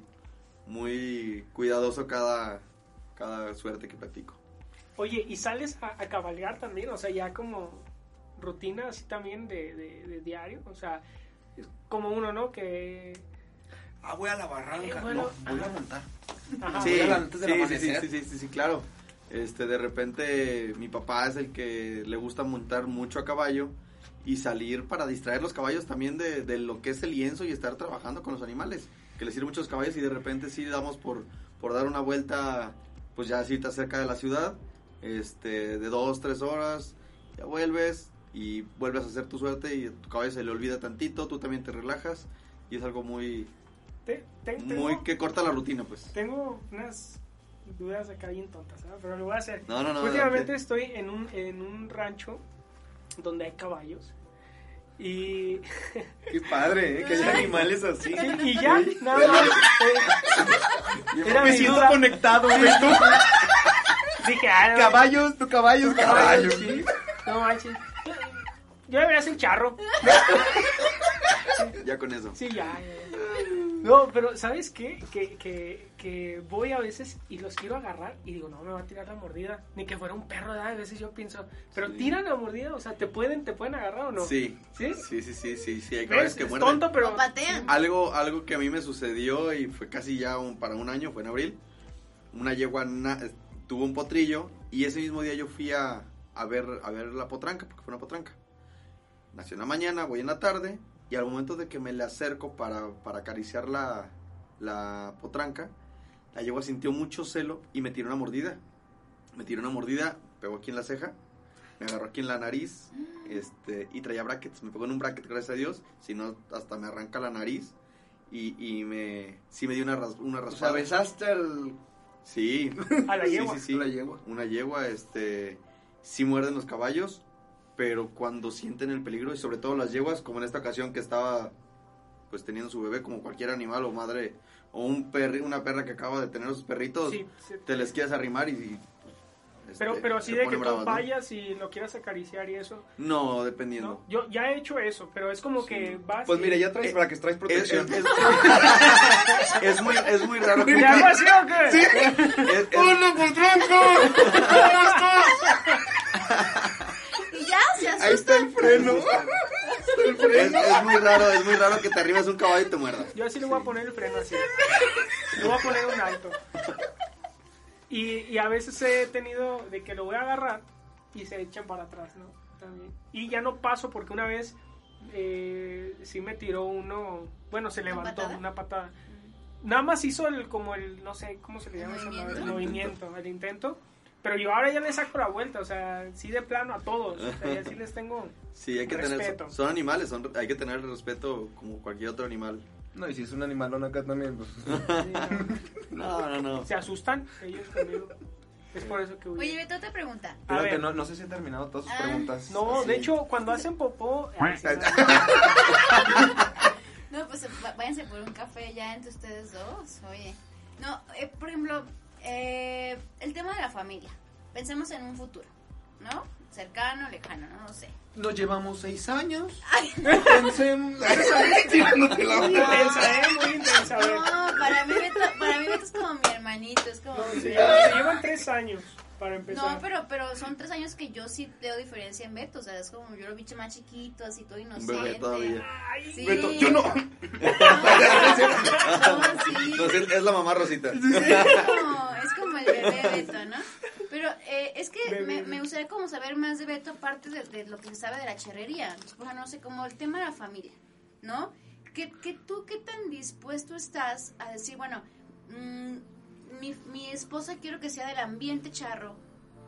muy 0.67 1.43
cuidadoso 1.53 2.07
cada, 2.07 2.59
cada 3.15 3.53
suerte 3.55 3.88
que 3.88 3.95
practico. 3.95 4.36
Oye, 4.97 5.25
¿y 5.27 5.36
sales 5.36 5.77
a, 5.81 5.88
a 6.01 6.07
cabalgar 6.09 6.59
también? 6.59 6.89
O 6.89 6.97
sea, 6.97 7.09
ya 7.09 7.34
como 7.34 7.71
rutina 8.39 8.88
así 8.89 9.03
también 9.05 9.47
de, 9.47 9.73
de, 9.75 10.07
de 10.07 10.21
diario. 10.21 10.61
O 10.65 10.73
sea, 10.75 11.01
es 11.57 11.67
como 11.89 12.09
uno, 12.09 12.31
¿no? 12.31 12.51
Que... 12.51 13.13
Ah, 14.03 14.15
voy 14.15 14.29
a 14.29 14.36
la 14.36 14.47
barranca. 14.47 14.86
Eh, 14.99 15.01
bueno, 15.01 15.29
no, 15.45 15.51
voy 15.51 15.63
a 15.63 15.69
montar. 15.69 16.01
Ajá. 16.61 16.81
Sí, 16.81 16.89
voy 16.91 16.99
a 17.01 17.07
la- 17.07 17.15
antes 17.15 17.41
del 17.41 17.67
sí, 17.67 17.77
sí, 17.79 17.97
sí, 18.09 18.21
sí, 18.25 18.38
sí, 18.39 18.47
claro. 18.49 18.81
Este, 19.29 19.65
de 19.65 19.77
repente 19.79 20.73
mi 20.77 20.89
papá 20.89 21.27
es 21.27 21.38
el 21.38 21.51
que 21.51 22.03
le 22.05 22.17
gusta 22.17 22.43
montar 22.43 22.86
mucho 22.86 23.17
a 23.17 23.25
caballo 23.25 23.69
y 24.25 24.37
salir 24.37 24.85
para 24.85 25.05
distraer 25.07 25.41
los 25.41 25.53
caballos 25.53 25.85
también 25.85 26.17
de, 26.17 26.41
de 26.43 26.57
lo 26.57 26.81
que 26.81 26.91
es 26.91 27.03
el 27.03 27.11
lienzo 27.11 27.43
y 27.43 27.51
estar 27.51 27.75
trabajando 27.75 28.23
con 28.23 28.33
los 28.33 28.41
animales, 28.41 28.87
que 29.19 29.25
les 29.25 29.33
sirven 29.33 29.49
muchos 29.49 29.67
caballos 29.67 29.97
y 29.97 30.01
de 30.01 30.09
repente 30.09 30.49
sí 30.49 30.65
damos 30.65 30.97
por, 30.97 31.25
por 31.59 31.73
dar 31.73 31.87
una 31.87 31.99
vuelta, 31.99 32.71
pues 33.15 33.27
ya 33.27 33.39
así 33.39 33.59
cerca 33.71 33.99
de 33.99 34.05
la 34.05 34.15
ciudad, 34.15 34.55
este, 35.01 35.77
de 35.77 35.89
dos, 35.89 36.21
tres 36.21 36.41
horas, 36.41 36.95
ya 37.37 37.45
vuelves 37.45 38.09
y 38.33 38.61
vuelves 38.79 39.03
a 39.03 39.07
hacer 39.07 39.27
tu 39.27 39.37
suerte 39.37 39.75
y 39.75 39.87
a 39.87 39.91
tu 39.91 40.09
caballo 40.09 40.31
se 40.31 40.43
le 40.43 40.51
olvida 40.51 40.79
tantito, 40.79 41.27
tú 41.27 41.39
también 41.39 41.63
te 41.63 41.71
relajas 41.71 42.27
y 42.69 42.77
es 42.77 42.83
algo 42.83 43.03
muy, 43.03 43.45
Te- 44.05 44.23
te- 44.43 44.53
tengo, 44.55 44.75
muy 44.75 45.03
que 45.03 45.17
corta 45.17 45.43
la 45.43 45.51
rutina 45.51 45.83
pues. 45.83 46.11
tengo 46.13 46.59
unas 46.71 47.19
dudas 47.77 48.09
acá 48.09 48.27
bien 48.29 48.47
tontas, 48.49 48.81
¿sabes? 48.81 48.99
Pero 49.01 49.17
lo 49.17 49.25
voy 49.25 49.35
a 49.35 49.37
hacer. 49.37 49.63
No, 49.67 49.83
no, 49.83 49.93
no. 49.93 50.03
Últimamente 50.03 50.53
estoy 50.55 50.83
en 50.83 51.09
un, 51.09 51.29
en 51.31 51.61
un 51.61 51.89
rancho 51.89 52.39
donde 53.18 53.45
hay 53.45 53.51
caballos. 53.51 54.14
Y, 54.99 55.57
Qué 56.32 56.41
padre, 56.49 57.01
¿eh? 57.01 57.05
Que 57.05 57.16
haya 57.16 57.32
animales 57.32 57.84
así. 57.84 58.16
sí, 58.16 58.28
y 58.43 58.61
ya, 58.61 58.80
nada 59.01 59.28
más. 59.28 59.47
eh, 59.47 61.24
era 61.26 61.43
me 61.43 61.51
mi 61.51 61.57
siento 61.57 61.76
duda. 61.76 61.88
conectado, 61.88 62.47
güey. 62.47 62.72
Tú, 62.80 62.88
Dije, 64.28 64.47
ah, 64.47 64.70
no, 64.70 64.78
caballos, 64.78 65.38
tu 65.38 65.49
caballos, 65.49 65.93
caballos. 65.95 66.53
sí. 66.55 66.86
No 67.26 67.39
manches. 67.41 67.74
Yo, 68.05 68.14
yo 68.88 68.99
debería 68.99 69.22
ser 69.22 69.36
charro. 69.38 69.76
Ya 71.86 71.97
con 71.97 72.14
eso. 72.14 72.32
Sí, 72.36 72.49
ya. 72.49 72.68
No, 73.84 74.09
pero 74.13 74.36
¿sabes 74.38 74.69
qué? 74.69 75.03
Que, 75.11 75.36
que, 75.36 75.89
que 75.97 76.41
voy 76.49 76.71
a 76.71 76.79
veces 76.79 77.17
y 77.29 77.38
los 77.39 77.55
quiero 77.55 77.75
agarrar 77.75 78.15
y 78.25 78.34
digo, 78.34 78.47
no, 78.47 78.63
me 78.63 78.71
va 78.71 78.79
a 78.79 78.86
tirar 78.86 79.07
la 79.07 79.15
mordida. 79.15 79.63
Ni 79.75 79.86
que 79.86 79.97
fuera 79.97 80.13
un 80.13 80.27
perro, 80.27 80.51
¿verdad? 80.53 80.67
A 80.69 80.75
veces 80.75 80.97
yo 80.99 81.11
pienso, 81.11 81.45
pero 81.75 81.88
Sí. 81.88 81.97
tiran 81.97 82.23
la 82.23 82.36
mordida, 82.36 82.73
o 82.73 82.79
sea, 82.79 82.93
¿te 82.95 83.07
pueden, 83.07 83.43
te 83.43 83.53
pueden 83.53 83.75
agarrar 83.75 84.05
o 84.07 84.11
no? 84.13 84.23
Sí. 84.25 84.57
¿Sí? 84.77 84.93
Sí, 84.93 85.21
sí, 85.21 85.34
sí, 85.34 85.57
sí, 85.57 85.81
sí, 85.81 85.95
hay 85.97 86.07
caballos 86.07 86.34
que 86.36 86.43
Es 86.43 86.49
muerden. 86.49 86.69
tonto, 86.69 86.91
pero... 86.93 87.15
Patean. 87.15 87.69
Algo, 87.69 88.13
algo 88.13 88.45
que 88.45 88.55
a 88.55 88.57
mí 88.57 88.69
me 88.69 88.81
sucedió 88.81 89.51
y 89.53 89.67
fue 89.67 89.89
casi 89.89 90.17
ya 90.17 90.38
un- 90.38 90.57
para 90.57 90.75
un 90.75 90.89
año, 90.89 91.11
fue 91.11 91.21
en 91.23 91.27
abril. 91.27 91.57
Una 92.34 92.53
yegua 92.53 92.86
na- 92.86 93.19
tuvo 93.67 93.84
un 93.84 93.93
potrillo 93.93 94.49
y 94.71 94.86
ese 94.86 94.99
mismo 95.01 95.21
día 95.21 95.34
yo 95.34 95.47
fui 95.47 95.71
a, 95.71 96.03
a 96.36 96.45
ver, 96.45 96.65
a 96.84 96.89
ver 96.89 97.07
la 97.07 97.27
potranca, 97.27 97.65
porque 97.67 97.84
fue 97.84 97.93
una 97.93 97.99
potranca. 97.99 98.31
Nació 99.34 99.55
en 99.55 99.59
la 99.59 99.65
mañana, 99.65 100.05
voy 100.05 100.21
en 100.21 100.27
la 100.27 100.39
tarde 100.39 100.79
y 101.14 101.16
al 101.16 101.26
momento 101.26 101.55
de 101.55 101.68
que 101.68 101.78
me 101.78 101.93
le 101.93 102.03
acerco 102.03 102.53
para, 102.53 102.89
para 103.03 103.20
acariciar 103.20 103.70
la, 103.70 104.09
la 104.59 105.14
potranca, 105.22 105.70
la 106.34 106.41
yegua 106.41 106.64
sintió 106.64 106.91
mucho 106.91 107.24
celo 107.24 107.61
y 107.72 107.82
me 107.82 107.91
tiró 107.91 108.07
una 108.07 108.16
mordida. 108.16 108.57
Me 109.38 109.43
tiró 109.43 109.61
una 109.61 109.70
mordida, 109.70 110.18
pegó 110.41 110.55
aquí 110.55 110.72
en 110.72 110.76
la 110.76 110.82
ceja, 110.82 111.14
me 111.80 111.86
agarró 111.86 112.05
aquí 112.05 112.22
en 112.22 112.28
la 112.28 112.39
nariz 112.39 112.89
este, 113.30 113.88
y 113.93 114.01
traía 114.01 114.24
brackets. 114.24 114.64
Me 114.64 114.72
pegó 114.72 114.86
en 114.86 114.91
un 114.93 114.97
bracket, 114.97 115.28
gracias 115.28 115.51
a 115.51 115.53
Dios. 115.53 115.84
Si 115.99 116.16
no, 116.16 116.36
hasta 116.51 116.78
me 116.80 116.88
arranca 116.88 117.20
la 117.20 117.30
nariz. 117.30 117.74
Y, 118.32 118.55
y 118.57 118.84
me, 118.84 119.38
sí 119.49 119.68
me 119.68 119.76
dio 119.76 119.84
una, 119.84 119.95
ras- 119.95 120.18
una 120.20 120.39
O 120.39 120.41
sea, 120.41 120.49
raspada. 120.49 120.74
besaste 120.74 121.26
al... 121.26 121.74
Sí. 122.24 122.72
A 123.07 123.18
la 123.18 123.26
Sí, 123.26 123.32
yegua. 123.34 123.53
sí, 123.53 123.59
sí. 123.59 123.74
La 123.76 123.86
yegua. 123.86 124.20
Una 124.26 124.45
yegua, 124.45 124.88
este, 124.88 125.59
sí 126.01 126.26
muerden 126.26 126.55
los 126.55 126.66
caballos, 126.66 127.22
pero 127.76 128.09
cuando 128.09 128.51
sienten 128.51 128.89
el 128.91 129.01
peligro, 129.03 129.34
y 129.34 129.38
sobre 129.38 129.57
todo 129.57 129.76
las 129.76 129.91
yeguas, 129.91 130.21
como 130.21 130.39
en 130.39 130.45
esta 130.45 130.59
ocasión 130.59 130.93
que 130.93 130.99
estaba, 130.99 131.51
pues, 132.30 132.43
teniendo 132.45 132.69
su 132.71 132.82
bebé, 132.82 133.01
como 133.01 133.21
cualquier 133.21 133.49
animal 133.49 133.84
o 133.86 133.91
madre, 133.91 134.36
o 134.71 134.86
un 134.86 135.11
perri, 135.11 135.39
una 135.39 135.63
perra 135.63 135.84
que 135.86 135.91
acaba 135.91 136.19
de 136.21 136.28
tener 136.28 136.47
a 136.49 136.53
sus 136.53 136.63
perritos, 136.63 137.11
Sí, 137.11 137.26
sí. 137.47 137.55
te 137.65 137.76
les 137.76 137.91
quieres 137.93 138.11
arrimar 138.11 138.49
y... 138.49 138.53
y, 138.53 138.80
Pero, 139.78 139.91
este, 139.91 140.01
pero 140.03 140.17
así 140.17 140.34
de 140.34 140.47
que 140.47 140.55
tú 140.55 140.59
bravas, 140.61 140.80
¿no? 140.86 140.91
vayas 140.91 141.32
y 141.32 141.55
lo 141.55 141.69
quieras 141.71 141.95
acariciar 141.95 142.47
y 142.49 142.55
eso, 142.55 142.84
No, 142.97 143.43
dependiendo. 143.43 143.89
¿no? 143.89 144.01
Yo 144.09 144.28
ya 144.30 144.51
he 144.51 144.57
hecho 144.57 144.78
eso, 144.80 145.09
pero 145.13 145.32
es 145.32 145.41
como 145.41 145.65
que 145.65 145.99
vas 146.05 146.26
Pues 146.28 146.39
y- 146.39 146.43
mira, 146.43 146.55
ya 146.57 146.71
traes 146.71 146.91
Eh, 146.91 146.93
para 146.93 147.07
que 147.07 147.15
traes 147.17 147.36
Es, 147.36 147.39
protección. 147.39 147.88
es- 147.91 147.99
es- 147.99 148.05
es 149.63 149.82
muy, 149.82 149.95
es 149.95 150.28
muy 150.28 150.39
raro 150.39 150.65
que... 150.65 150.74
¿Le 150.76 150.86
hago 150.86 151.05
así 151.05 151.24
o 151.26 151.45
qué? 151.47 151.67
es- 151.69 151.93
es- 151.93 152.78
¡Hola, 152.78 153.13
potranco! 153.15 153.80
¿Cómo 154.34 154.84
estás? 154.89 155.26
Y 157.32 157.45
ya 157.45 157.59
se 157.80 157.88
asusta. 157.89 157.92
Ahí 158.03 158.13
está 158.13 158.37
el 158.37 158.49
freno. 158.51 158.93
Es, 158.97 160.53
es 160.53 160.83
muy 160.83 160.95
raro, 160.97 161.29
es 161.31 161.45
muy 161.45 161.55
raro 161.55 161.79
que 161.81 161.89
te 161.89 161.99
arribes 161.99 162.27
un 162.27 162.35
caballo 162.37 162.67
y 162.67 162.69
te 162.69 162.77
muerda. 162.77 163.05
Yo 163.15 163.25
así 163.25 163.39
le 163.39 163.45
voy 163.45 163.59
a 163.59 163.63
poner 163.63 163.85
el 163.85 163.93
freno 163.93 164.17
así. 164.17 164.35
Le 165.37 165.43
voy 165.47 165.57
a 165.57 165.61
poner 165.61 165.85
un 165.85 166.01
alto. 166.01 166.29
Y, 167.89 168.21
y 168.21 168.37
a 168.37 168.47
veces 168.47 168.81
he 168.81 169.07
tenido 169.07 169.63
de 169.69 169.83
que 169.83 169.93
lo 169.93 170.05
voy 170.05 170.15
a 170.15 170.21
agarrar 170.21 170.61
y 171.13 171.25
se 171.25 171.39
echan 171.41 171.67
para 171.67 171.83
atrás, 171.83 172.15
¿no? 172.15 172.25
También. 172.59 172.91
Y 173.11 173.29
ya 173.29 173.41
no 173.41 173.57
paso 173.57 173.89
porque 173.89 174.13
una 174.13 174.25
vez 174.25 174.55
eh, 175.13 175.95
sí 176.03 176.21
me 176.21 176.33
tiró 176.33 176.63
uno, 176.63 177.27
bueno, 177.51 177.69
se 177.69 177.81
¿Una 177.81 177.89
levantó 177.91 178.15
patada? 178.21 178.37
una 178.37 178.55
patada. 178.55 178.89
Nada 179.63 179.81
más 179.81 180.03
hizo 180.03 180.27
el, 180.27 180.47
como 180.49 180.75
el, 180.75 181.03
no 181.03 181.13
sé, 181.13 181.37
¿cómo 181.41 181.59
se 181.59 181.69
le 181.69 181.79
llama? 181.79 181.95
El 182.35 182.45
movimiento, 182.45 183.15
el 183.15 183.27
intento. 183.27 183.77
Pero 184.24 184.38
yo 184.38 184.51
ahora 184.55 184.71
ya 184.71 184.80
le 184.80 184.91
saco 184.93 185.17
la 185.17 185.28
vuelta, 185.28 185.59
o 185.59 185.65
sea, 185.65 186.09
sí 186.15 186.32
de 186.32 186.41
plano 186.41 186.74
a 186.74 186.80
todos. 186.80 187.21
O 187.21 187.34
sea, 187.39 187.53
ya 187.53 187.63
sí 187.63 187.76
les 187.76 187.93
tengo... 187.93 188.28
Sí, 188.53 188.78
hay 188.80 188.88
que 188.88 188.95
Respeto. 188.97 189.36
tener, 189.45 189.51
son 189.51 189.67
animales, 189.67 190.09
son, 190.09 190.32
hay 190.36 190.47
que 190.47 190.53
tener 190.55 190.82
respeto 190.86 191.49
como 191.55 191.80
cualquier 191.80 192.11
otro 192.11 192.24
animal. 192.26 192.61
No, 192.95 193.09
y 193.09 193.13
si 193.15 193.24
es 193.24 193.32
un 193.32 193.41
animalón 193.43 193.84
acá 193.84 194.03
también, 194.03 194.38
pues... 194.38 194.49
sí, 194.65 195.13
no. 195.91 196.19
No, 196.19 196.30
no, 196.30 196.41
no. 196.41 196.65
Se 196.65 196.76
asustan 196.76 197.28
ellos 197.41 197.67
conmigo. 197.69 198.07
Es 198.76 198.84
por 198.86 199.01
eso 199.01 199.17
que 199.19 199.30
huyo. 199.30 199.39
Oye, 199.41 199.55
Beto, 199.57 199.76
otra 199.76 199.91
pregunta. 199.91 200.36
A 200.47 200.61
ver. 200.61 200.80
no, 200.80 200.93
no 200.93 201.03
sé 201.03 201.15
si 201.15 201.24
he 201.24 201.26
terminado 201.26 201.67
todas 201.67 201.86
sus 201.88 201.93
Ah. 201.95 202.03
preguntas. 202.03 202.51
No, 202.51 202.84
de 202.86 202.95
hecho, 202.95 203.26
cuando 203.30 203.51
hacen 203.51 203.76
popó... 203.76 204.32
ay, 204.39 204.55
sí, 204.57 204.67
No, 207.11 207.28
pues 207.28 207.45
va- 207.63 207.74
váyanse 207.78 208.03
por 208.05 208.19
un 208.21 208.32
café 208.34 208.74
ya 208.74 208.95
entre 208.95 209.09
ustedes 209.11 209.51
dos. 209.53 209.99
Oye. 210.09 210.34
No, 210.80 210.99
eh, 211.19 211.32
por 211.39 211.49
ejemplo, 211.49 211.84
eh, 212.24 212.97
el 213.19 213.34
tema 213.34 213.53
de 213.53 213.61
la 213.61 213.69
familia. 213.69 214.09
Pensemos 214.53 214.89
en 214.91 215.03
un 215.03 215.17
futuro. 215.17 215.47
¿no? 216.03 216.26
Cercano, 216.51 217.09
lejano, 217.09 217.47
no, 217.47 217.61
no 217.67 217.74
sé. 217.74 217.89
Nos 218.15 218.36
llevamos 218.36 218.80
seis 218.80 219.09
años. 219.09 219.51
Pensemos. 219.95 220.99
Tirándote 221.71 222.24
la 222.24 222.36
Muy 222.38 222.47
intensa, 222.47 223.11
¿eh? 223.11 223.28
Muy 223.41 223.55
intensa. 223.55 223.95
A 223.95 223.99
ver. 223.99 224.15
No, 224.15 224.59
para 224.59 224.86
mí 224.86 224.93
Beto, 224.93 225.19
para 225.39 225.59
mí 225.59 225.65
Beto 225.67 225.84
es 225.84 225.91
como 225.91 226.13
mi 226.13 226.19
hermanito, 226.32 226.82
es 226.91 226.99
como... 226.99 227.17
Mi 227.34 227.41
se 227.41 227.49
llevan 227.49 228.21
tres 228.21 228.47
años 228.47 228.84
para 229.24 229.38
empezar. 229.38 229.76
No, 229.76 229.80
pero, 229.80 230.05
pero 230.09 230.36
son 230.36 230.57
tres 230.57 230.69
años 230.69 230.95
que 230.95 231.11
yo 231.11 231.30
sí 231.30 231.49
veo 231.61 231.78
diferencia 231.78 232.26
en 232.26 232.36
Beto, 232.36 232.59
o 232.59 232.61
sea, 232.61 232.78
es 232.78 232.91
como 232.91 233.15
yo 233.15 233.30
lo 233.30 233.36
vi 233.36 233.45
más 233.55 233.74
chiquito, 233.74 234.26
así 234.26 234.43
todo 234.43 234.59
inocente. 234.59 234.91
bebé 234.93 235.15
todavía. 235.15 235.63
Ay, 235.89 236.11
Sí. 236.13 236.26
Beto, 236.26 236.51
yo 236.51 236.71
no. 236.71 236.84
No, 236.93 236.93
sí. 239.45 239.71
Entonces 239.71 240.11
es 240.11 240.24
la 240.24 240.32
mamá 240.34 240.53
Rosita. 240.55 240.91
Es 240.91 240.99
como, 240.99 242.09
es 242.21 242.34
como 242.38 242.57
el 242.57 242.65
bebé 242.65 243.01
Beto, 243.13 243.45
¿no? 243.45 243.55
Pero 244.09 244.30
eh, 244.47 244.74
es 244.76 244.89
que 244.89 245.21
me, 245.21 245.43
me 245.43 245.61
gustaría 245.61 245.88
como 245.88 246.09
saber 246.09 246.36
más 246.36 246.59
de 246.59 246.65
Beto, 246.65 246.91
aparte 246.91 247.30
de, 247.30 247.43
de 247.43 247.63
lo 247.65 247.78
que 247.78 247.88
se 247.89 247.95
sabe 247.95 248.17
de 248.17 248.26
la 248.26 248.36
charrería. 248.36 248.93
O 249.19 249.24
sea, 249.24 249.34
no 249.34 249.47
sé, 249.47 249.61
como 249.61 249.86
el 249.86 249.95
tema 249.95 250.19
de 250.19 250.26
la 250.26 250.34
familia, 250.34 250.74
¿no? 251.21 251.53
Que, 251.93 252.11
que 252.11 252.34
tú, 252.34 252.65
¿qué 252.65 252.78
tan 252.80 253.09
dispuesto 253.09 253.74
estás 253.76 254.34
a 254.39 254.51
decir, 254.51 254.76
bueno, 254.76 255.01
mm, 255.49 255.97
mi, 256.59 256.73
mi 256.91 257.09
esposa 257.09 257.57
quiero 257.61 257.79
que 257.79 257.89
sea 257.89 258.07
del 258.07 258.19
ambiente 258.19 258.71
charro, 258.71 259.15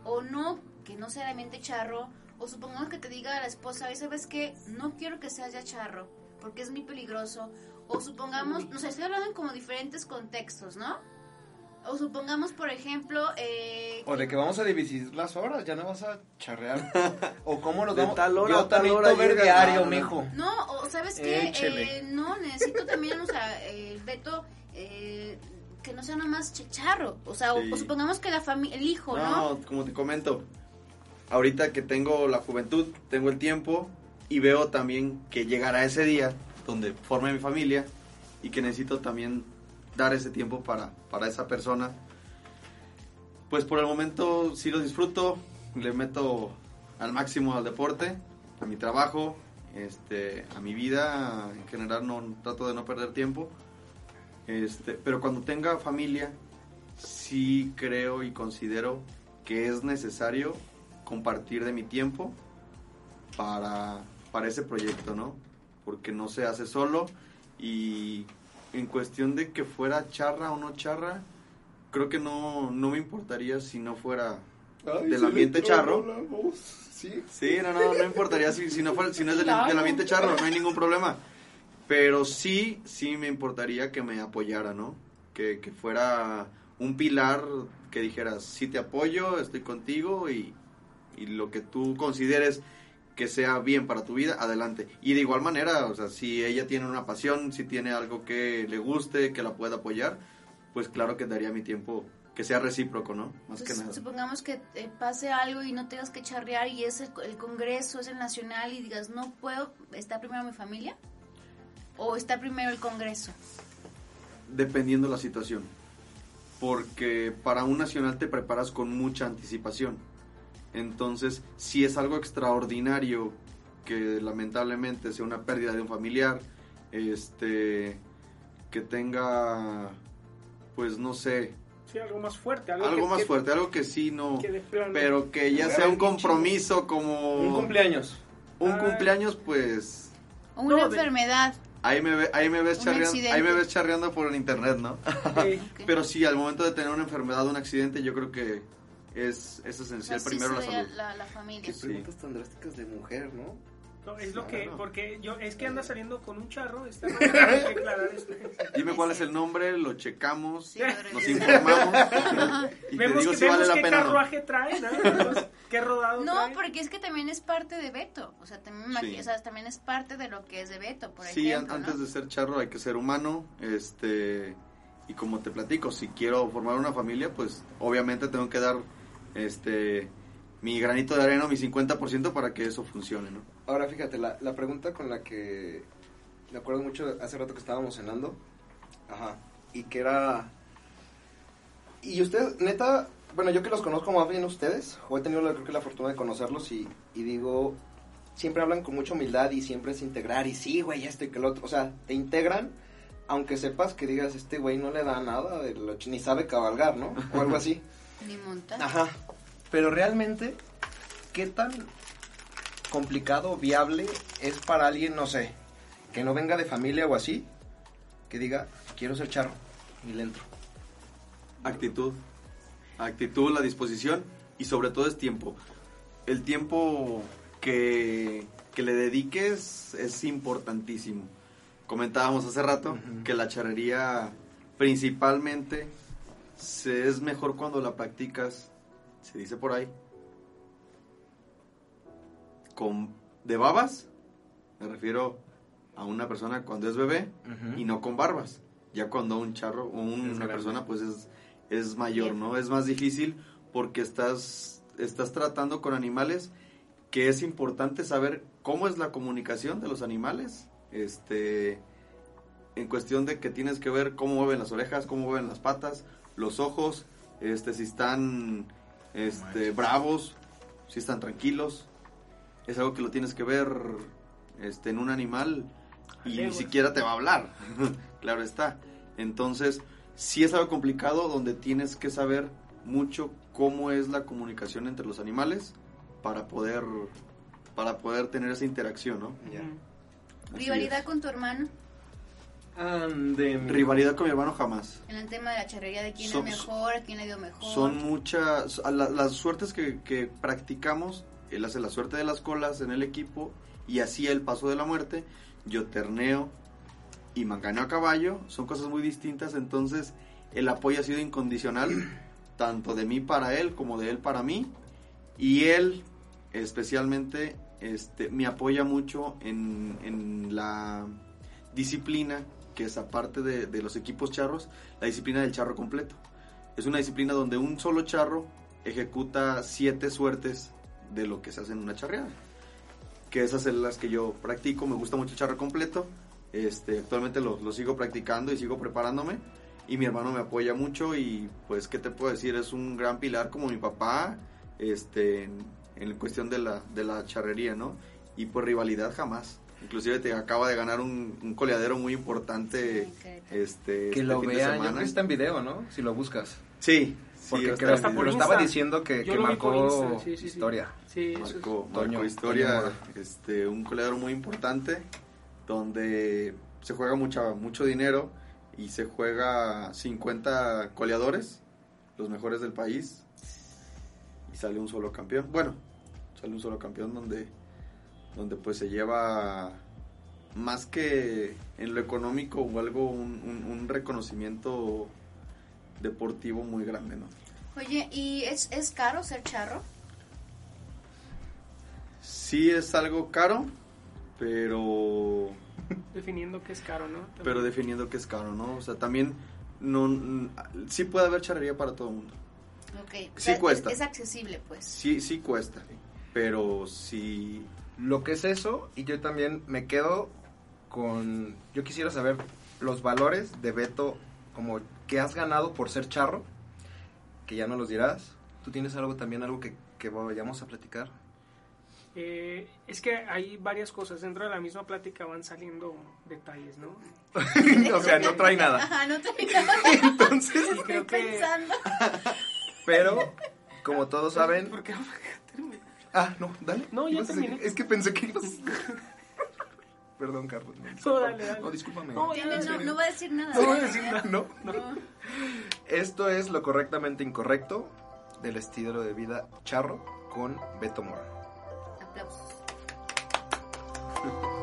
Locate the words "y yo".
408.95-409.21